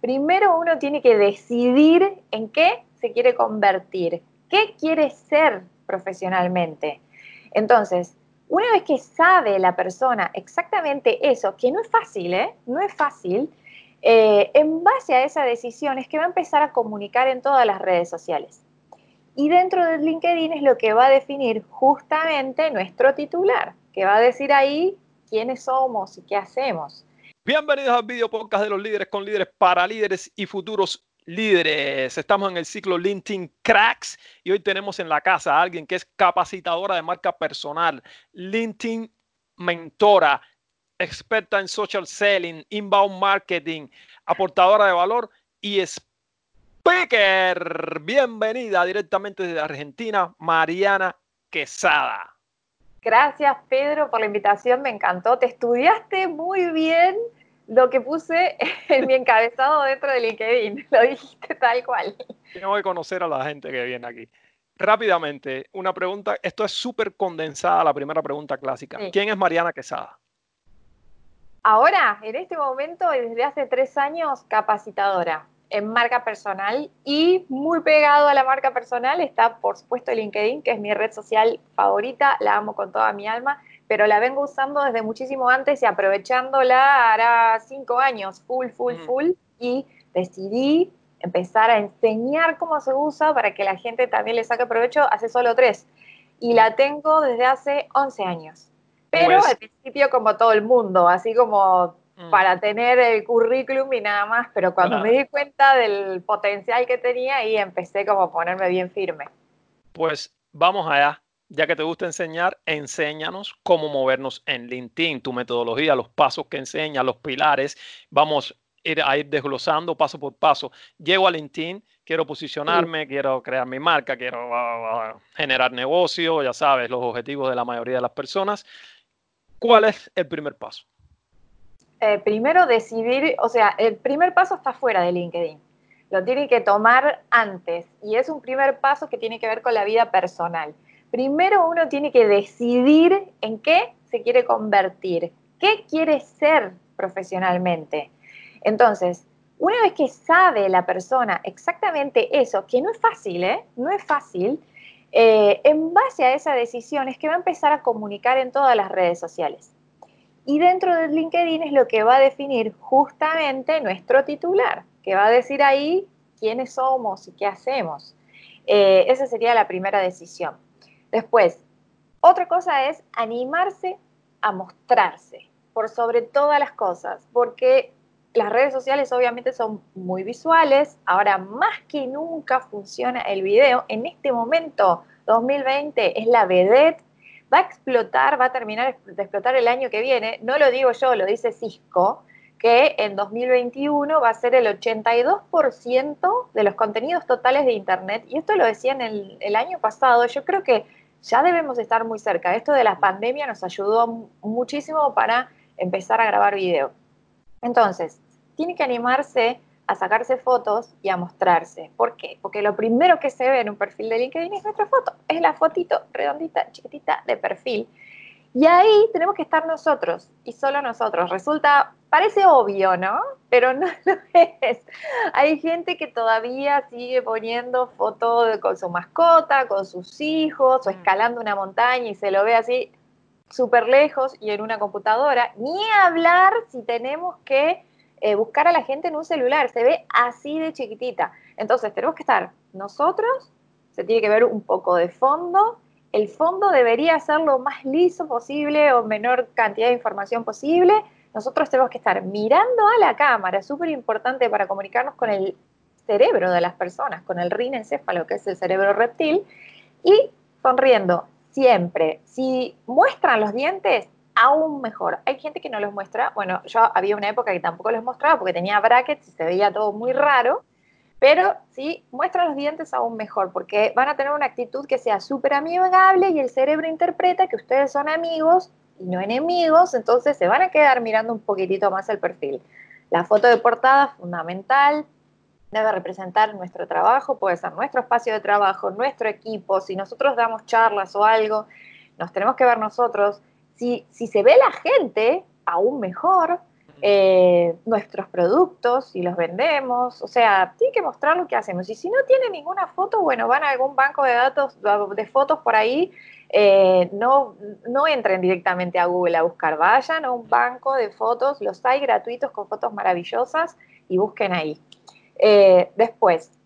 primero 0.00 0.58
uno 0.58 0.78
tiene 0.78 1.02
que 1.02 1.16
decidir 1.16 2.18
en 2.30 2.48
qué 2.48 2.84
se 3.00 3.12
quiere 3.12 3.34
convertir, 3.34 4.22
qué 4.48 4.74
quiere 4.78 5.10
ser 5.10 5.62
profesionalmente. 5.86 7.00
Entonces, 7.52 8.16
una 8.48 8.70
vez 8.72 8.82
que 8.82 8.98
sabe 8.98 9.58
la 9.58 9.76
persona 9.76 10.30
exactamente 10.34 11.30
eso, 11.30 11.56
que 11.56 11.70
no 11.70 11.80
es 11.80 11.88
fácil, 11.88 12.34
¿eh? 12.34 12.54
No 12.66 12.80
es 12.80 12.92
fácil, 12.94 13.48
eh, 14.02 14.50
en 14.54 14.82
base 14.82 15.14
a 15.14 15.24
esa 15.24 15.44
decisión 15.44 15.98
es 15.98 16.08
que 16.08 16.18
va 16.18 16.24
a 16.24 16.28
empezar 16.28 16.62
a 16.62 16.72
comunicar 16.72 17.28
en 17.28 17.42
todas 17.42 17.66
las 17.66 17.80
redes 17.80 18.08
sociales. 18.08 18.62
Y 19.36 19.48
dentro 19.48 19.84
del 19.84 20.04
LinkedIn 20.04 20.52
es 20.52 20.62
lo 20.62 20.76
que 20.78 20.92
va 20.92 21.06
a 21.06 21.10
definir 21.10 21.62
justamente 21.68 22.70
nuestro 22.70 23.14
titular, 23.14 23.74
que 23.92 24.04
va 24.04 24.16
a 24.16 24.20
decir 24.20 24.52
ahí 24.52 24.96
quiénes 25.28 25.64
somos 25.64 26.18
y 26.18 26.22
qué 26.22 26.36
hacemos. 26.36 27.04
Bienvenidos 27.42 27.96
al 27.96 28.04
video 28.04 28.28
podcast 28.28 28.64
de 28.64 28.68
los 28.68 28.82
líderes 28.82 29.08
con 29.08 29.24
líderes 29.24 29.48
para 29.56 29.86
líderes 29.86 30.30
y 30.36 30.44
futuros 30.44 31.06
líderes. 31.24 32.18
Estamos 32.18 32.50
en 32.50 32.58
el 32.58 32.66
ciclo 32.66 32.98
LinkedIn 32.98 33.50
Cracks 33.62 34.18
y 34.44 34.50
hoy 34.50 34.60
tenemos 34.60 34.98
en 34.98 35.08
la 35.08 35.22
casa 35.22 35.54
a 35.56 35.62
alguien 35.62 35.86
que 35.86 35.94
es 35.94 36.04
capacitadora 36.16 36.96
de 36.96 37.02
marca 37.02 37.32
personal, 37.32 38.02
LinkedIn 38.32 39.10
mentora, 39.56 40.42
experta 40.98 41.58
en 41.60 41.68
social 41.68 42.06
selling, 42.06 42.62
inbound 42.68 43.18
marketing, 43.18 43.88
aportadora 44.26 44.88
de 44.88 44.92
valor 44.92 45.30
y 45.62 45.80
speaker. 46.82 48.00
Bienvenida 48.02 48.84
directamente 48.84 49.44
desde 49.44 49.60
Argentina, 49.60 50.34
Mariana 50.38 51.16
Quesada. 51.48 52.29
Gracias, 53.02 53.56
Pedro, 53.68 54.10
por 54.10 54.20
la 54.20 54.26
invitación. 54.26 54.82
Me 54.82 54.90
encantó. 54.90 55.38
Te 55.38 55.46
estudiaste 55.46 56.28
muy 56.28 56.70
bien 56.70 57.16
lo 57.66 57.88
que 57.88 58.00
puse 58.00 58.56
en 58.88 59.06
mi 59.06 59.14
encabezado 59.14 59.82
dentro 59.82 60.10
de 60.10 60.20
LinkedIn. 60.20 60.86
Lo 60.90 61.02
dijiste 61.02 61.54
tal 61.54 61.84
cual. 61.84 62.14
Tengo 62.52 62.74
que 62.74 62.82
conocer 62.82 63.22
a 63.22 63.28
la 63.28 63.44
gente 63.44 63.70
que 63.70 63.84
viene 63.84 64.06
aquí. 64.06 64.28
Rápidamente, 64.76 65.66
una 65.72 65.92
pregunta. 65.92 66.36
Esto 66.42 66.64
es 66.64 66.72
súper 66.72 67.14
condensada, 67.14 67.84
la 67.84 67.94
primera 67.94 68.22
pregunta 68.22 68.56
clásica. 68.56 68.98
¿Quién 69.12 69.28
es 69.28 69.36
Mariana 69.36 69.72
Quesada? 69.72 70.18
Ahora, 71.62 72.18
en 72.22 72.36
este 72.36 72.56
momento, 72.56 73.10
desde 73.10 73.44
hace 73.44 73.66
tres 73.66 73.98
años, 73.98 74.44
capacitadora 74.48 75.46
en 75.70 75.88
marca 75.88 76.24
personal 76.24 76.90
y 77.04 77.46
muy 77.48 77.80
pegado 77.80 78.28
a 78.28 78.34
la 78.34 78.44
marca 78.44 78.72
personal 78.72 79.20
está, 79.20 79.58
por 79.58 79.76
supuesto, 79.76 80.12
LinkedIn, 80.12 80.62
que 80.62 80.72
es 80.72 80.80
mi 80.80 80.92
red 80.92 81.12
social 81.12 81.60
favorita, 81.74 82.36
la 82.40 82.56
amo 82.56 82.74
con 82.74 82.92
toda 82.92 83.12
mi 83.12 83.26
alma, 83.26 83.62
pero 83.86 84.06
la 84.06 84.20
vengo 84.20 84.42
usando 84.42 84.82
desde 84.82 85.02
muchísimo 85.02 85.48
antes 85.48 85.82
y 85.82 85.86
aprovechándola 85.86 87.12
hará 87.12 87.60
cinco 87.60 87.98
años, 87.98 88.42
full, 88.46 88.68
full, 88.68 88.94
full, 89.06 89.30
y 89.58 89.86
decidí 90.12 90.92
empezar 91.20 91.70
a 91.70 91.78
enseñar 91.78 92.58
cómo 92.58 92.80
se 92.80 92.92
usa 92.92 93.32
para 93.32 93.54
que 93.54 93.64
la 93.64 93.76
gente 93.76 94.06
también 94.06 94.36
le 94.36 94.44
saque 94.44 94.66
provecho 94.66 95.02
hace 95.10 95.28
solo 95.28 95.54
tres. 95.54 95.86
Y 96.40 96.54
la 96.54 96.74
tengo 96.74 97.20
desde 97.20 97.44
hace 97.44 97.88
11 97.94 98.24
años. 98.24 98.70
Pero 99.10 99.40
pues 99.40 99.50
al 99.50 99.56
principio 99.56 100.08
como 100.08 100.36
todo 100.36 100.52
el 100.52 100.62
mundo, 100.62 101.08
así 101.08 101.34
como 101.34 101.96
mm. 102.20 102.30
para 102.30 102.60
tener 102.60 102.98
el 102.98 103.24
currículum 103.24 103.92
y 103.92 104.00
nada 104.00 104.26
más, 104.26 104.48
pero 104.54 104.74
cuando 104.74 105.00
me 105.00 105.10
di 105.10 105.26
cuenta 105.26 105.76
del 105.76 106.22
potencial 106.22 106.86
que 106.86 106.98
tenía, 106.98 107.36
ahí 107.36 107.56
empecé 107.56 108.04
como 108.04 108.22
a 108.22 108.32
ponerme 108.32 108.68
bien 108.68 108.90
firme. 108.90 109.26
Pues 109.92 110.34
vamos 110.52 110.90
allá. 110.90 111.22
Ya 111.52 111.66
que 111.66 111.74
te 111.74 111.82
gusta 111.82 112.06
enseñar, 112.06 112.58
enséñanos 112.64 113.56
cómo 113.64 113.88
movernos 113.88 114.44
en 114.46 114.68
LinkedIn, 114.68 115.20
tu 115.20 115.32
metodología, 115.32 115.96
los 115.96 116.08
pasos 116.08 116.46
que 116.46 116.58
enseña, 116.58 117.02
los 117.02 117.16
pilares. 117.16 117.76
Vamos 118.08 118.56
a 119.04 119.16
ir 119.16 119.26
desglosando 119.26 119.96
paso 119.96 120.18
por 120.18 120.36
paso. 120.36 120.70
Llego 120.96 121.26
a 121.26 121.30
LinkedIn, 121.30 121.84
quiero 122.04 122.26
posicionarme, 122.26 123.06
quiero 123.06 123.42
crear 123.42 123.66
mi 123.66 123.78
marca, 123.78 124.16
quiero 124.16 124.48
uh, 124.48 125.16
uh, 125.16 125.20
generar 125.34 125.72
negocio, 125.72 126.42
ya 126.42 126.52
sabes, 126.52 126.88
los 126.88 127.02
objetivos 127.02 127.50
de 127.50 127.56
la 127.56 127.64
mayoría 127.64 127.96
de 127.96 128.02
las 128.02 128.12
personas. 128.12 128.64
¿Cuál 129.58 129.84
es 129.84 130.10
el 130.14 130.26
primer 130.26 130.56
paso? 130.56 130.84
Eh, 132.00 132.18
primero 132.18 132.66
decidir, 132.66 133.36
o 133.40 133.48
sea, 133.48 133.74
el 133.76 133.96
primer 133.96 134.32
paso 134.32 134.54
está 134.54 134.72
fuera 134.72 135.02
de 135.02 135.12
LinkedIn. 135.12 135.58
Lo 136.10 136.24
tiene 136.24 136.48
que 136.48 136.60
tomar 136.60 137.22
antes 137.30 137.86
y 138.02 138.16
es 138.16 138.28
un 138.28 138.40
primer 138.40 138.80
paso 138.80 139.08
que 139.08 139.18
tiene 139.18 139.38
que 139.38 139.46
ver 139.46 139.62
con 139.62 139.74
la 139.74 139.84
vida 139.84 140.10
personal. 140.10 140.74
Primero 141.10 141.68
uno 141.68 141.88
tiene 141.88 142.10
que 142.10 142.26
decidir 142.26 143.30
en 143.40 143.58
qué 143.58 143.92
se 144.10 144.22
quiere 144.22 144.44
convertir, 144.44 145.32
qué 145.58 145.84
quiere 145.88 146.20
ser 146.20 146.72
profesionalmente. 146.96 148.10
Entonces, 148.62 149.26
una 149.58 149.80
vez 149.82 149.92
que 149.92 150.08
sabe 150.08 150.68
la 150.68 150.86
persona 150.86 151.40
exactamente 151.44 152.40
eso, 152.40 152.66
que 152.66 152.80
no 152.80 152.90
es 152.90 152.98
fácil, 152.98 153.44
¿eh? 153.44 153.64
No 153.76 153.90
es 153.90 154.02
fácil, 154.02 154.58
eh, 155.12 155.60
en 155.64 155.92
base 155.92 156.24
a 156.24 156.34
esa 156.34 156.54
decisión 156.54 157.08
es 157.08 157.18
que 157.18 157.28
va 157.28 157.34
a 157.34 157.38
empezar 157.38 157.72
a 157.72 157.82
comunicar 157.82 158.38
en 158.38 158.52
todas 158.52 158.74
las 158.74 158.90
redes 158.90 159.18
sociales. 159.18 159.70
Y 160.44 160.58
dentro 160.58 160.94
del 160.96 161.12
LinkedIn 161.12 161.62
es 161.62 161.72
lo 161.72 161.86
que 161.86 162.02
va 162.02 162.16
a 162.16 162.20
definir 162.20 162.74
justamente 162.80 163.80
nuestro 163.80 164.24
titular, 164.24 164.84
que 165.02 165.14
va 165.14 165.26
a 165.26 165.30
decir 165.30 165.62
ahí 165.62 166.06
quiénes 166.38 166.74
somos 166.74 167.28
y 167.28 167.32
qué 167.32 167.46
hacemos. 167.46 168.14
Eh, 168.66 169.04
esa 169.08 169.26
sería 169.26 169.54
la 169.54 169.68
primera 169.68 170.00
decisión. 170.00 170.56
Después, 171.10 171.58
otra 172.20 172.48
cosa 172.48 172.88
es 172.88 173.02
animarse 173.12 173.98
a 174.40 174.52
mostrarse 174.52 175.48
por 175.72 175.88
sobre 175.88 176.22
todas 176.22 176.58
las 176.58 176.72
cosas, 176.72 177.26
porque 177.32 177.92
las 178.34 178.50
redes 178.50 178.72
sociales 178.72 179.12
obviamente 179.12 179.52
son 179.52 179.82
muy 179.94 180.22
visuales, 180.22 180.98
ahora 181.04 181.38
más 181.38 181.80
que 181.88 182.06
nunca 182.06 182.60
funciona 182.60 183.20
el 183.22 183.42
video. 183.42 183.84
En 183.88 184.06
este 184.06 184.32
momento, 184.32 185.02
2020, 185.26 186.20
es 186.20 186.26
la 186.26 186.46
vedette, 186.46 187.02
va 187.52 187.58
a 187.58 187.62
explotar, 187.62 188.40
va 188.40 188.46
a 188.46 188.52
terminar 188.52 188.96
de 189.04 189.22
explotar 189.22 189.56
el 189.56 189.68
año 189.68 189.90
que 189.90 190.00
viene. 190.00 190.38
No 190.42 190.58
lo 190.58 190.70
digo 190.70 190.92
yo, 190.92 191.14
lo 191.14 191.26
dice 191.26 191.52
Cisco, 191.52 192.22
que 192.58 192.94
en 192.98 193.16
2021 193.16 194.20
va 194.20 194.28
a 194.28 194.34
ser 194.34 194.54
el 194.54 194.66
82% 194.66 196.50
de 196.52 196.62
los 196.62 196.74
contenidos 196.74 197.26
totales 197.26 197.64
de 197.64 197.72
Internet. 197.72 198.24
Y 198.28 198.38
esto 198.38 198.54
lo 198.54 198.64
decían 198.64 199.00
el, 199.00 199.36
el 199.40 199.56
año 199.56 199.78
pasado. 199.78 200.26
Yo 200.26 200.44
creo 200.44 200.62
que 200.62 200.84
ya 201.22 201.42
debemos 201.42 201.78
estar 201.78 202.04
muy 202.04 202.18
cerca. 202.18 202.54
Esto 202.54 202.72
de 202.72 202.84
la 202.84 203.00
pandemia 203.00 203.46
nos 203.46 203.64
ayudó 203.64 204.28
muchísimo 204.42 205.14
para 205.14 205.50
empezar 205.76 206.20
a 206.20 206.26
grabar 206.26 206.54
video. 206.54 206.92
Entonces, 207.62 208.20
tiene 208.56 208.74
que 208.74 208.82
animarse 208.82 209.60
a 209.90 209.96
sacarse 209.96 210.36
fotos 210.36 210.94
y 211.02 211.08
a 211.08 211.16
mostrarse. 211.16 211.90
¿Por 211.96 212.14
qué? 212.14 212.38
Porque 212.40 212.62
lo 212.62 212.76
primero 212.76 213.18
que 213.18 213.28
se 213.28 213.50
ve 213.50 213.60
en 213.60 213.70
un 213.70 213.76
perfil 213.76 214.08
de 214.08 214.18
LinkedIn 214.18 214.54
es 214.54 214.62
nuestra 214.62 214.86
foto, 214.86 215.14
es 215.26 215.40
la 215.40 215.54
fotito 215.54 216.02
redondita, 216.12 216.70
chiquitita 216.70 217.24
de 217.26 217.36
perfil. 217.36 217.88
Y 218.54 218.66
ahí 218.66 219.08
tenemos 219.12 219.34
que 219.34 219.42
estar 219.42 219.66
nosotros 219.66 220.30
y 220.44 220.52
solo 220.52 220.80
nosotros. 220.80 221.28
Resulta, 221.28 221.92
parece 222.08 222.46
obvio, 222.46 222.96
¿no? 222.96 223.18
Pero 223.48 223.72
no 223.72 223.88
lo 224.04 224.14
es. 224.60 224.78
Hay 225.32 225.58
gente 225.58 225.96
que 225.96 226.06
todavía 226.06 226.86
sigue 226.88 227.20
poniendo 227.22 227.88
fotos 227.88 228.58
con 228.58 228.76
su 228.76 228.88
mascota, 228.90 229.66
con 229.66 229.84
sus 229.84 230.20
hijos, 230.20 230.86
o 230.86 230.90
mm. 230.90 230.92
escalando 230.92 231.40
una 231.40 231.56
montaña 231.56 232.08
y 232.10 232.14
se 232.14 232.30
lo 232.30 232.44
ve 232.44 232.54
así 232.54 232.92
súper 233.48 233.88
lejos 233.88 234.36
y 234.38 234.50
en 234.50 234.60
una 234.60 234.78
computadora. 234.78 235.52
Ni 235.56 235.82
hablar 236.04 236.52
si 236.68 236.80
tenemos 236.82 237.34
que 237.44 237.89
eh, 238.20 238.34
buscar 238.34 238.68
a 238.68 238.72
la 238.72 238.82
gente 238.82 239.08
en 239.08 239.16
un 239.16 239.24
celular, 239.24 239.70
se 239.70 239.82
ve 239.82 240.04
así 240.08 240.58
de 240.58 240.72
chiquitita. 240.72 241.32
Entonces 241.56 241.94
tenemos 241.94 242.14
que 242.14 242.22
estar 242.22 242.50
nosotros, 242.72 243.50
se 243.92 244.04
tiene 244.04 244.20
que 244.20 244.28
ver 244.28 244.44
un 244.44 244.60
poco 244.60 244.94
de 244.94 245.08
fondo, 245.08 245.78
el 246.12 246.28
fondo 246.28 246.70
debería 246.70 247.18
ser 247.20 247.40
lo 247.40 247.58
más 247.58 247.84
liso 247.84 248.26
posible 248.26 248.92
o 248.92 249.04
menor 249.04 249.48
cantidad 249.54 249.88
de 249.88 249.94
información 249.94 250.44
posible. 250.44 250.92
Nosotros 251.34 251.70
tenemos 251.70 251.90
que 251.90 251.98
estar 251.98 252.22
mirando 252.22 252.86
a 252.88 252.98
la 252.98 253.14
cámara, 253.14 253.62
súper 253.62 253.90
importante 253.90 254.50
para 254.50 254.66
comunicarnos 254.66 255.14
con 255.14 255.30
el 255.30 255.56
cerebro 256.06 256.50
de 256.50 256.60
las 256.60 256.74
personas, 256.74 257.22
con 257.22 257.38
el 257.38 257.50
rinencéfalo, 257.50 258.26
que 258.26 258.34
es 258.34 258.46
el 258.48 258.56
cerebro 258.56 258.92
reptil, 258.92 259.44
y 260.02 260.30
sonriendo 260.60 261.24
siempre. 261.50 262.20
Si 262.24 262.76
muestran 262.86 263.40
los 263.40 263.54
dientes, 263.54 264.08
aún 264.34 264.80
mejor. 264.80 265.18
Hay 265.26 265.38
gente 265.38 265.60
que 265.60 265.70
no 265.70 265.80
los 265.80 265.92
muestra. 265.92 266.32
Bueno, 266.34 266.62
yo 266.64 266.80
había 266.94 267.16
una 267.16 267.28
época 267.28 267.52
que 267.52 267.60
tampoco 267.60 267.90
los 267.90 268.02
mostraba 268.02 268.38
porque 268.38 268.52
tenía 268.52 268.80
brackets 268.80 269.28
y 269.28 269.30
se 269.32 269.44
veía 269.44 269.72
todo 269.72 269.92
muy 269.92 270.12
raro. 270.12 270.62
Pero 271.18 271.54
sí, 271.70 272.04
muestra 272.10 272.46
los 272.46 272.56
dientes 272.56 272.94
aún 272.94 273.16
mejor 273.16 273.52
porque 273.52 273.92
van 273.94 274.08
a 274.08 274.16
tener 274.16 274.32
una 274.32 274.46
actitud 274.46 274.86
que 274.86 274.96
sea 274.96 275.20
súper 275.20 275.52
amigable 275.52 276.30
y 276.30 276.40
el 276.40 276.48
cerebro 276.48 276.88
interpreta 276.88 277.46
que 277.46 277.56
ustedes 277.56 277.92
son 277.92 278.08
amigos 278.08 278.72
y 278.98 279.04
no 279.04 279.20
enemigos, 279.20 279.92
entonces 279.94 280.36
se 280.36 280.48
van 280.48 280.62
a 280.62 280.70
quedar 280.70 281.00
mirando 281.02 281.32
un 281.32 281.40
poquitito 281.40 281.90
más 281.90 282.08
el 282.08 282.18
perfil. 282.18 282.62
La 283.10 283.24
foto 283.24 283.48
de 283.48 283.58
portada 283.58 284.08
fundamental, 284.08 285.04
debe 285.70 285.92
representar 285.92 286.54
nuestro 286.54 286.86
trabajo, 286.86 287.38
puede 287.38 287.56
ser 287.56 287.72
nuestro 287.72 288.00
espacio 288.00 288.32
de 288.32 288.40
trabajo, 288.40 288.90
nuestro 288.90 289.28
equipo, 289.28 289.80
si 289.80 289.96
nosotros 289.96 290.36
damos 290.36 290.64
charlas 290.66 291.14
o 291.14 291.24
algo, 291.24 291.66
nos 292.18 292.32
tenemos 292.32 292.56
que 292.56 292.64
ver 292.64 292.78
nosotros 292.78 293.40
si, 293.80 294.26
se 294.26 294.42
ve 294.42 294.56
la 294.56 294.72
gente, 294.72 295.44
aún 295.64 296.00
mejor. 296.00 296.60
eh, 297.02 297.76
nuestros 297.86 298.28
productos 298.28 299.16
y 299.16 299.22
los 299.22 299.34
vendemos, 299.34 300.20
o 300.20 300.28
sea, 300.28 300.74
tiene 300.76 300.92
que 300.92 301.00
mostrar 301.00 301.34
lo 301.34 301.46
que 301.46 301.56
hacemos. 301.56 301.88
Y 301.88 301.94
si 301.94 302.10
no 302.10 302.18
tiene 302.26 302.50
ninguna 302.50 302.88
foto, 302.88 303.22
bueno, 303.22 303.48
van 303.48 303.64
a 303.64 303.70
algún 303.70 303.96
banco 303.96 304.22
de 304.22 304.34
datos, 304.34 304.76
de 305.16 305.26
fotos 305.26 305.60
por 305.60 305.76
ahí, 305.76 306.12
eh, 306.50 307.08
no, 307.12 307.56
no 307.88 308.06
entren 308.06 308.42
directamente 308.42 308.98
a 308.98 309.06
Google 309.06 309.38
a 309.38 309.42
buscar, 309.42 309.78
vayan 309.78 310.26
a 310.26 310.30
un 310.30 310.46
banco 310.46 310.92
de 310.94 311.10
fotos, 311.10 311.62
los 311.62 311.82
hay 311.86 312.00
gratuitos 312.00 312.50
con 312.50 312.68
fotos 312.68 312.92
maravillosas 312.92 313.78
y 314.08 314.18
busquen 314.18 314.52
ahí. 314.52 314.78
Eh, 315.38 315.90
después, 315.96 316.59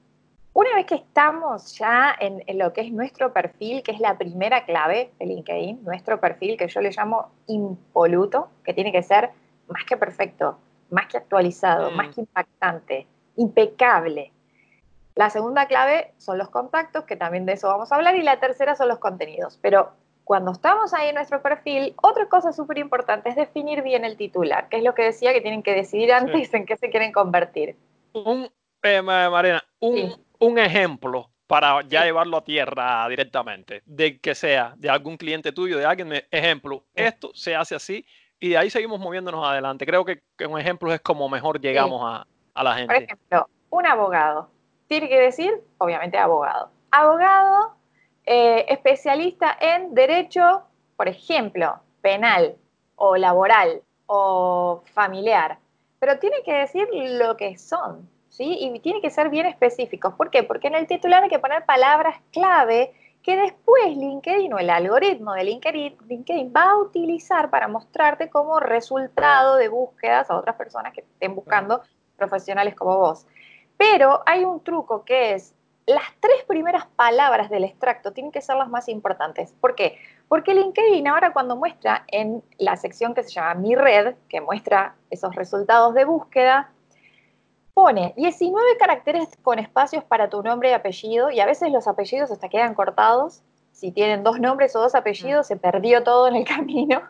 una 0.55 0.75
vez 0.77 0.87
que 0.87 0.95
estamos 0.95 1.77
ya 1.77 2.15
en, 2.19 2.43
en, 2.47 2.59
lo 2.59 2.73
que 2.73 2.81
es 2.81 2.93
nuestro 2.93 3.33
perfil, 3.33 3.83
que 3.83 3.91
es 3.93 4.01
la 4.01 4.17
primera 4.17 4.65
clave 4.65 5.13
de 5.19 5.27
LinkedIn, 5.27 5.85
nuestro 5.85 6.21
perfil 6.21 6.57
que 6.57 6.69
yo 6.69 6.81
le 6.81 6.91
llamo 6.91 7.33
impoluto, 7.49 8.49
que 8.65 8.73
tiene 8.73 8.93
que 8.93 9.03
ser 9.03 9.31
más 9.69 9.85
que 9.85 9.97
perfecto, 9.97 10.57
más 10.91 11.07
que 11.09 11.19
actualizado, 11.19 11.91
más 11.91 12.09
mm. 12.09 12.13
que 12.13 12.21
impactante, 12.21 13.07
impecable. 13.37 14.33
La 15.17 15.29
segunda 15.29 15.67
clave 15.67 16.13
son 16.19 16.39
los 16.39 16.51
contactos, 16.51 17.05
que 17.05 17.17
también 17.17 17.47
de 17.47 17.55
eso 17.55 17.69
vamos 17.69 17.91
a 17.91 17.97
hablar, 17.97 18.15
y 18.15 18.23
la 18.23 18.39
tercera 18.39 18.77
son 18.77 18.89
los 18.89 18.99
contenidos. 18.99 19.59
Pero 19.61 19.91
cuando 20.23 20.53
estamos 20.53 20.95
ahí 20.95 21.09
en 21.09 21.17
nuestro 21.17 21.43
perfil, 21.43 21.95
otra 22.01 22.29
cosa 22.29 22.53
súper 22.53 22.79
importante 22.79 23.29
es 23.29 23.37
definir 23.37 23.83
bien 23.83 24.05
el 24.05 24.17
titular, 24.17 24.69
que 24.69 24.79
es 24.79 24.85
lo 24.85 24.95
que 24.95 25.03
decía 25.03 25.33
que 25.33 25.41
tienen 25.41 25.65
que 25.65 25.75
decidir 25.75 26.13
antes 26.13 26.55
en 26.55 26.65
qué 26.65 26.77
se 26.77 26.91
quieren 26.91 27.13
convertir. 27.13 27.77
Un, 28.13 28.49
eh, 28.83 29.03
Marina, 29.03 29.63
un, 29.81 30.15
ejemplo 30.59 31.31
para 31.47 31.83
ya 31.83 32.05
llevarlo 32.05 32.39
a 32.39 32.45
tierra 32.45 33.09
directamente, 33.09 33.83
de 33.85 34.19
que 34.19 34.35
sea 34.35 34.75
de 34.77 34.89
algún 34.89 35.17
cliente 35.17 35.53
tuyo, 35.53 35.79
de 35.79 35.85
alguien, 35.85 36.13
ejemplo, 36.31 36.85
esto 36.95 37.31
se 37.35 37.55
hace 37.55 37.75
así 37.75 38.05
y 38.41 38.51
de 38.51 38.59
ahí 38.59 38.71
seguimos 38.71 39.01
moviéndonos 39.01 39.47
adelante. 39.47 39.87
Creo 39.87 40.05
que, 40.05 40.23
un 40.47 40.59
ejemplo 40.59 40.93
es 40.93 41.01
como 41.01 41.29
mejor 41.29 41.61
llegamos 41.61 42.03
a, 42.55 42.63
la 42.63 42.75
gente. 42.75 42.95
Por 42.95 43.03
ejemplo, 43.03 43.49
un 43.71 43.87
abogado. 43.87 44.51
Tiene 44.87 45.09
que 45.09 45.19
decir, 45.19 45.63
obviamente, 45.79 46.19
abogado. 46.19 46.71
Abogado 46.91 47.75
eh, 48.27 48.67
especialista 48.69 49.57
en 49.61 49.95
derecho, 49.95 50.63
por 50.97 51.09
ejemplo, 51.09 51.81
penal 52.03 52.57
o 52.97 53.17
laboral 53.17 53.83
o 54.07 54.83
familiar. 54.93 55.59
Pero 55.99 56.19
tiene 56.19 56.43
que 56.45 56.53
decir 56.53 56.87
lo 56.93 57.37
que 57.37 57.57
son, 57.57 58.09
¿sí? 58.35 58.57
Y 58.61 58.81
tiene 58.81 59.01
que 59.01 59.11
ser 59.11 59.31
bien 59.31 59.47
específicos. 59.47 60.15
¿Por 60.15 60.31
qué? 60.31 60.43
Porque 60.43 60.67
en 60.67 60.75
el 60.75 60.87
titular 60.87 61.23
hay 61.23 61.29
que 61.29 61.39
poner 61.39 61.65
palabras 61.65 62.21
clave 62.33 62.93
que 63.23 63.37
después 63.37 63.97
LinkedIn 63.97 64.53
o 64.53 64.59
el 64.59 64.69
algoritmo 64.69 65.33
de 65.33 65.45
LinkedIn, 65.45 66.53
va 66.55 66.73
a 66.73 66.77
utilizar 66.77 67.49
para 67.49 67.69
mostrarte 67.69 68.29
como 68.29 68.61
resultado 68.61 69.57
de 69.57 69.69
búsquedas 69.69 70.31
a 70.31 70.37
otras 70.37 70.57
personas 70.57 70.93
que 70.93 71.01
estén 71.01 71.35
buscando 71.35 71.81
profesionales 72.17 72.75
como 72.75 72.99
vos. 72.99 73.27
Pero 73.79 74.21
hay 74.27 74.45
un 74.45 74.63
truco 74.63 75.05
que 75.05 75.35
es 75.35 75.55
las 75.87 76.05
tres 76.21 76.45
primeras 76.47 76.87
palabras 76.97 77.51
del 77.51 77.65
extracto 77.65 78.13
tienen 78.13 78.33
que 78.33 78.43
ser 78.43 78.57
las 78.57 78.69
más 78.69 78.89
importantes. 78.89 79.55
¿Por 79.61 79.75
qué? 79.75 79.99
Porque 80.29 80.55
LinkedIn 80.55 81.07
ahora 81.07 81.33
cuando 81.33 81.57
muestra 81.57 82.05
en 82.09 82.43
la 82.59 82.77
sección 82.77 83.15
que 83.15 83.23
se 83.23 83.31
llama 83.31 83.55
Mi 83.55 83.75
Red, 83.75 84.17
que 84.29 84.41
muestra 84.41 84.97
esos 85.11 85.35
resultados 85.35 85.95
de 85.95 86.05
búsqueda, 86.05 86.74
pone 87.75 88.15
19 88.17 88.77
caracteres 88.79 89.29
con 89.43 89.59
espacios 89.59 90.05
para 90.05 90.31
tu 90.31 90.43
nombre 90.43 90.71
y 90.71 90.73
apellido, 90.73 91.31
y 91.31 91.41
a 91.41 91.47
veces 91.47 91.71
los 91.73 91.89
apellidos 91.89 92.31
hasta 92.31 92.49
quedan 92.49 92.75
cortados. 92.75 93.43
Si 93.73 93.91
tienen 93.91 94.23
dos 94.23 94.39
nombres 94.39 94.75
o 94.77 94.81
dos 94.81 94.95
apellidos, 94.95 95.49
se 95.49 95.57
perdió 95.57 96.05
todo 96.05 96.29
en 96.29 96.37
el 96.37 96.45
camino. 96.57 97.03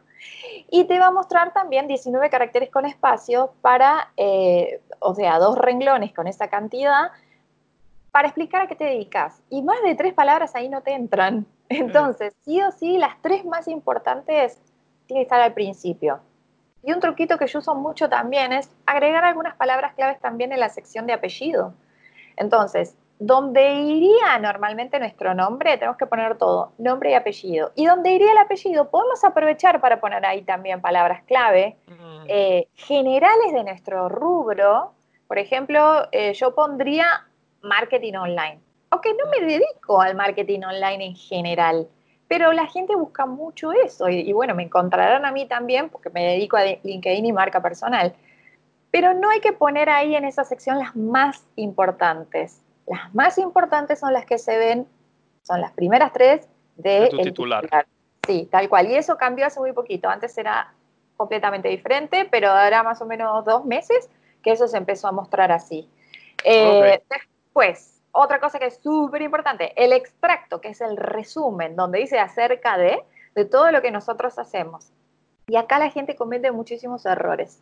Y 0.71 0.85
te 0.85 0.99
va 0.99 1.09
a 1.09 1.11
mostrar 1.11 1.53
también 1.53 1.87
19 1.87 2.31
caracteres 2.31 2.71
con 2.71 2.87
espacio 2.87 3.53
para, 3.61 4.11
eh, 4.17 4.81
o 4.99 5.15
sea, 5.15 5.39
dos 5.39 5.59
renglones 5.59 6.15
con 6.15 6.27
esa 6.27 6.49
cantidad, 6.49 7.11
para 8.11 8.29
explicar 8.29 8.63
a 8.63 8.67
qué 8.67 8.75
te 8.75 8.85
dedicas. 8.85 9.43
Y 9.51 9.61
más 9.63 9.83
de 9.83 9.95
tres 9.95 10.15
palabras 10.15 10.55
ahí 10.55 10.71
no 10.71 10.81
te 10.81 10.95
entran. 10.95 11.47
Entonces, 11.69 12.35
sí 12.45 12.63
o 12.63 12.71
sí, 12.73 12.97
las 12.97 13.21
tres 13.21 13.45
más 13.45 13.69
importantes 13.69 14.59
tienen 15.07 15.23
que 15.23 15.27
estar 15.27 15.41
al 15.41 15.53
principio. 15.53 16.21
Y 16.87 16.93
un 16.93 17.01
truquito 17.01 17.39
que 17.39 17.47
yo 17.47 17.61
uso 17.61 17.75
mucho 17.75 18.09
también 18.09 18.53
es 18.53 18.71
agregar 18.87 19.25
algunas 19.25 19.57
palabras 19.57 19.95
claves 19.95 20.21
también 20.21 20.53
en 20.53 20.61
la 20.61 20.69
sección 20.69 21.07
de 21.07 21.15
apellido. 21.15 21.73
Entonces, 22.37 22.97
donde 23.19 23.75
iría 23.75 24.39
normalmente 24.39 24.99
nuestro 24.99 25.35
nombre, 25.35 25.79
tenemos 25.79 25.97
que 25.97 26.07
poner 26.07 26.37
todo, 26.37 26.73
nombre 26.79 27.13
y 27.13 27.15
apellido. 27.15 27.73
Y 27.75 27.87
donde 27.87 28.11
iría 28.11 28.33
el 28.33 28.39
apellido, 28.39 28.91
podemos 28.91 29.25
aprovechar 29.25 29.81
para 29.81 30.01
poner 30.01 30.27
ahí 30.27 30.43
también 30.43 30.81
palabras 30.81 31.23
clave 31.25 31.77
mm. 31.87 32.25
eh, 32.29 32.69
generales 32.75 33.53
de 33.53 33.65
nuestro 33.65 34.09
rubro. 34.09 34.93
Por 35.27 35.39
ejemplo, 35.39 36.07
eh, 36.13 36.35
yo 36.35 36.55
pondría 36.55 37.07
marketing 37.63 38.15
online. 38.15 38.61
Aunque 38.91 39.15
no 39.15 39.31
me 39.31 39.47
dedico 39.47 40.01
al 40.01 40.15
marketing 40.15 40.61
online 40.61 41.07
en 41.07 41.17
general, 41.17 41.89
pero 42.35 42.53
la 42.53 42.67
gente 42.67 42.97
busca 42.97 43.27
mucho 43.27 43.71
eso 43.71 44.09
y, 44.09 44.33
bueno, 44.33 44.57
me 44.57 44.65
encontrarán 44.65 45.25
a 45.25 45.31
mí 45.31 45.47
también 45.47 45.89
porque 45.89 46.11
me 46.11 46.25
dedico 46.25 46.57
a 46.57 46.65
LinkedIn 46.65 47.25
y 47.25 47.33
marca 47.33 47.63
personal. 47.63 48.13
Pero 48.91 49.15
no 49.15 49.31
hay 49.31 49.39
que 49.39 49.53
poner 49.53 49.89
ahí 49.89 50.17
en 50.17 50.25
esa 50.25 50.43
sección 50.43 50.81
las 50.81 50.97
más 50.97 51.47
importantes. 51.55 52.61
Las 52.89 53.15
más 53.15 53.39
importantes 53.39 54.01
son 54.01 54.13
las 54.13 54.27
que 54.27 54.39
se 54.39 54.59
ven, 54.59 54.89
son 55.45 55.61
las 55.61 55.71
primeras 55.75 56.13
tres 56.13 56.49
de, 56.75 57.09
titular. 57.23 57.69
Sí, 58.27 58.49
tal 58.51 58.69
cual. 58.69 58.91
Y 58.91 58.97
eso 58.97 59.17
cambió 59.17 59.47
hace 59.47 59.61
muy 59.61 59.71
poquito. 59.71 60.09
Antes 60.09 60.37
era 60.37 60.75
completamente 61.17 61.69
diferente, 61.69 62.27
pero 62.29 62.51
ahora 62.51 62.83
más 62.83 63.01
o 63.01 63.07
menos 63.07 63.45
dos 63.45 63.65
meses 63.65 64.11
que 64.43 64.51
eso 64.51 64.67
se 64.67 64.77
empezó 64.77 65.07
a 65.07 65.13
mostrar 65.13 65.53
así. 65.53 65.89
Eh, 66.43 67.01
después, 67.09 67.94
otra 68.15 68.39
cosa 68.39 68.59
que 68.59 68.67
es 68.67 68.81
súper 68.83 69.23
importante, 69.23 69.73
el 69.77 69.93
extracto, 69.93 70.61
que 70.61 70.69
es 70.69 70.81
el 70.81 70.97
resumen, 70.97 71.75
donde 71.75 71.99
dice 71.99 72.19
acerca 72.19 72.79
de, 72.79 73.03
de 73.35 73.45
todo 73.45 73.73
lo 73.73 73.83
que 73.83 73.91
nosotros 73.91 74.39
hacemos. 74.39 74.93
Y 75.49 75.57
acá 75.57 75.79
la 75.79 75.91
gente 75.91 76.15
comete 76.17 76.53
muchísimos 76.53 77.05
errores. 77.05 77.61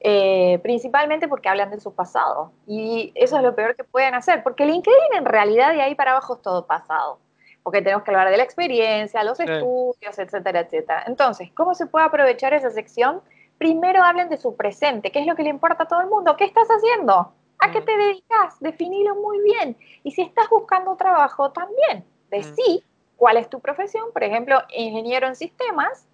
Eh, 0.00 0.60
principalmente 0.62 1.26
porque 1.26 1.48
hablan 1.48 1.70
de 1.70 1.80
su 1.80 1.94
pasado. 1.94 2.52
Y 2.66 3.10
eso 3.14 3.38
es 3.38 3.42
lo 3.42 3.54
peor 3.54 3.74
que 3.74 3.84
pueden 3.84 4.14
hacer, 4.14 4.42
porque 4.42 4.66
LinkedIn 4.66 5.14
en 5.16 5.24
realidad 5.24 5.72
de 5.72 5.80
ahí 5.80 5.94
para 5.94 6.10
abajo 6.10 6.34
es 6.34 6.42
todo 6.42 6.66
pasado, 6.66 7.18
porque 7.62 7.80
tenemos 7.80 8.04
que 8.04 8.10
hablar 8.10 8.30
de 8.30 8.36
la 8.36 8.42
experiencia, 8.42 9.24
los 9.24 9.40
estudios, 9.40 10.18
etcétera, 10.18 10.60
etcétera. 10.60 11.04
Entonces, 11.06 11.50
¿cómo 11.54 11.74
se 11.74 11.86
puede 11.86 12.04
aprovechar 12.04 12.52
esa 12.52 12.70
sección? 12.70 13.22
Primero 13.56 14.02
hablen 14.02 14.28
de 14.28 14.36
su 14.36 14.54
presente, 14.54 15.10
qué 15.10 15.20
es 15.20 15.26
lo 15.26 15.34
que 15.34 15.42
le 15.42 15.48
importa 15.48 15.84
a 15.84 15.88
todo 15.88 16.02
el 16.02 16.08
mundo, 16.08 16.36
qué 16.36 16.44
estás 16.44 16.68
haciendo, 16.68 17.32
¿A 17.58 17.70
qué 17.70 17.80
te 17.80 17.96
dedicas? 17.96 18.58
Definilo 18.60 19.14
muy 19.16 19.40
bien. 19.42 19.76
Y 20.02 20.10
si 20.12 20.22
estás 20.22 20.48
buscando 20.50 20.96
trabajo, 20.96 21.50
también 21.52 22.04
decí 22.30 22.84
cuál 23.16 23.38
es 23.38 23.48
tu 23.48 23.60
profesión, 23.60 24.12
por 24.12 24.22
ejemplo, 24.22 24.58
ingeniero 24.76 25.26
en 25.26 25.36
sistemas, 25.36 26.06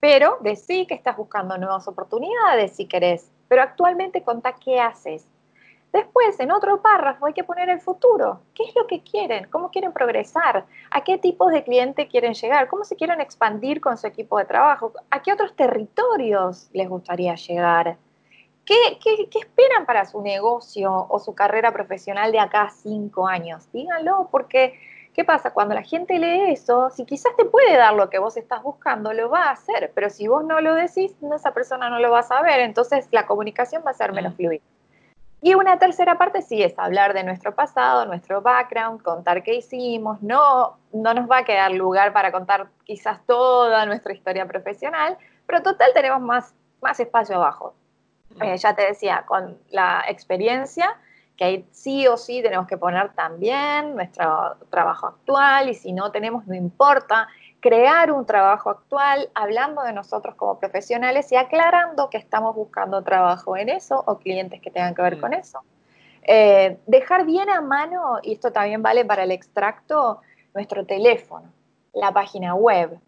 pero 0.00 0.38
decí 0.40 0.86
que 0.86 0.94
estás 0.94 1.16
buscando 1.16 1.56
nuevas 1.58 1.86
oportunidades 1.86 2.74
si 2.74 2.86
querés, 2.86 3.30
pero 3.48 3.62
actualmente 3.62 4.22
contá 4.22 4.54
qué 4.54 4.80
haces. 4.80 5.26
Después, 5.92 6.38
en 6.38 6.52
otro 6.52 6.80
párrafo, 6.80 7.26
hay 7.26 7.32
que 7.32 7.42
poner 7.42 7.68
el 7.68 7.80
futuro. 7.80 8.40
¿Qué 8.54 8.62
es 8.62 8.74
lo 8.76 8.86
que 8.86 9.02
quieren? 9.02 9.48
¿Cómo 9.50 9.70
quieren 9.70 9.92
progresar? 9.92 10.64
¿A 10.90 11.02
qué 11.02 11.18
tipos 11.18 11.50
de 11.50 11.64
cliente 11.64 12.06
quieren 12.06 12.34
llegar? 12.34 12.68
¿Cómo 12.68 12.84
se 12.84 12.94
quieren 12.94 13.20
expandir 13.20 13.80
con 13.80 13.98
su 13.98 14.06
equipo 14.06 14.38
de 14.38 14.44
trabajo? 14.44 14.92
¿A 15.10 15.20
qué 15.20 15.32
otros 15.32 15.54
territorios 15.56 16.70
les 16.72 16.88
gustaría 16.88 17.34
llegar? 17.34 17.96
¿Qué, 18.64 18.98
esperan 19.40 19.86
para 19.86 20.04
su 20.04 20.22
negocio 20.22 21.06
o 21.08 21.18
su 21.18 21.34
carrera 21.34 21.72
profesional 21.72 22.30
de 22.30 22.38
acá 22.38 22.62
a 22.62 22.70
cinco 22.70 23.26
años? 23.26 23.70
Díganlo, 23.72 24.28
porque 24.30 24.78
¿qué 25.14 25.24
pasa? 25.24 25.52
Cuando 25.52 25.74
la 25.74 25.82
gente 25.82 26.18
lee 26.18 26.52
eso, 26.52 26.90
si 26.90 27.04
quizás 27.04 27.34
te 27.36 27.44
puede 27.44 27.76
dar 27.76 27.94
lo 27.94 28.10
que 28.10 28.18
vos 28.18 28.36
estás 28.36 28.62
buscando, 28.62 29.12
lo 29.12 29.28
va 29.28 29.44
a 29.44 29.50
hacer, 29.52 29.90
pero 29.94 30.08
si 30.08 30.28
vos 30.28 30.44
no 30.44 30.60
lo 30.60 30.74
decís, 30.74 31.14
esa 31.34 31.52
persona 31.52 31.90
no 31.90 31.98
lo 31.98 32.10
va 32.10 32.20
a 32.20 32.22
saber, 32.22 32.60
entonces 32.60 33.08
la 33.10 33.26
comunicación 33.26 33.82
va 33.84 33.90
a 33.90 33.94
ser 33.94 34.12
menos 34.12 34.34
mm. 34.34 34.36
fluida. 34.36 34.62
Y 35.42 35.54
una 35.54 35.78
tercera 35.78 36.18
parte 36.18 36.42
sí 36.42 36.62
es 36.62 36.78
hablar 36.78 37.14
de 37.14 37.24
nuestro 37.24 37.54
pasado, 37.54 38.04
nuestro 38.04 38.42
background, 38.42 39.02
contar 39.02 39.42
qué 39.42 39.54
hicimos. 39.54 40.20
No, 40.22 40.76
no 40.92 41.14
nos 41.14 41.30
va 41.30 41.38
a 41.38 41.44
quedar 41.44 41.70
lugar 41.72 42.12
para 42.12 42.30
contar 42.30 42.68
quizás 42.84 43.24
toda 43.24 43.86
nuestra 43.86 44.12
historia 44.12 44.46
profesional, 44.46 45.16
pero 45.46 45.62
total 45.62 45.92
tenemos 45.94 46.20
más, 46.20 46.54
más 46.82 47.00
espacio 47.00 47.36
abajo. 47.36 47.74
Eh, 48.40 48.56
ya 48.56 48.74
te 48.74 48.86
decía, 48.86 49.24
con 49.26 49.58
la 49.70 50.04
experiencia, 50.08 50.96
que 51.36 51.44
ahí 51.44 51.68
sí 51.72 52.06
o 52.06 52.16
sí 52.16 52.42
tenemos 52.42 52.66
que 52.66 52.76
poner 52.76 53.12
también 53.14 53.94
nuestro 53.96 54.56
trabajo 54.70 55.08
actual 55.08 55.68
y 55.68 55.74
si 55.74 55.92
no 55.92 56.12
tenemos, 56.12 56.46
no 56.46 56.54
importa, 56.54 57.28
crear 57.60 58.12
un 58.12 58.26
trabajo 58.26 58.70
actual 58.70 59.30
hablando 59.34 59.82
de 59.82 59.92
nosotros 59.92 60.34
como 60.34 60.58
profesionales 60.58 61.30
y 61.32 61.36
aclarando 61.36 62.08
que 62.10 62.18
estamos 62.18 62.54
buscando 62.54 63.02
trabajo 63.02 63.56
en 63.56 63.68
eso 63.68 64.02
o 64.06 64.18
clientes 64.18 64.60
que 64.60 64.70
tengan 64.70 64.94
que 64.94 65.02
ver 65.02 65.16
mm. 65.16 65.20
con 65.20 65.34
eso. 65.34 65.60
Eh, 66.22 66.78
dejar 66.86 67.24
bien 67.24 67.48
a 67.48 67.60
mano, 67.60 68.18
y 68.22 68.34
esto 68.34 68.52
también 68.52 68.82
vale 68.82 69.04
para 69.04 69.24
el 69.24 69.30
extracto, 69.30 70.20
nuestro 70.54 70.84
teléfono, 70.84 71.50
la 71.94 72.12
página 72.12 72.54
web, 72.54 72.98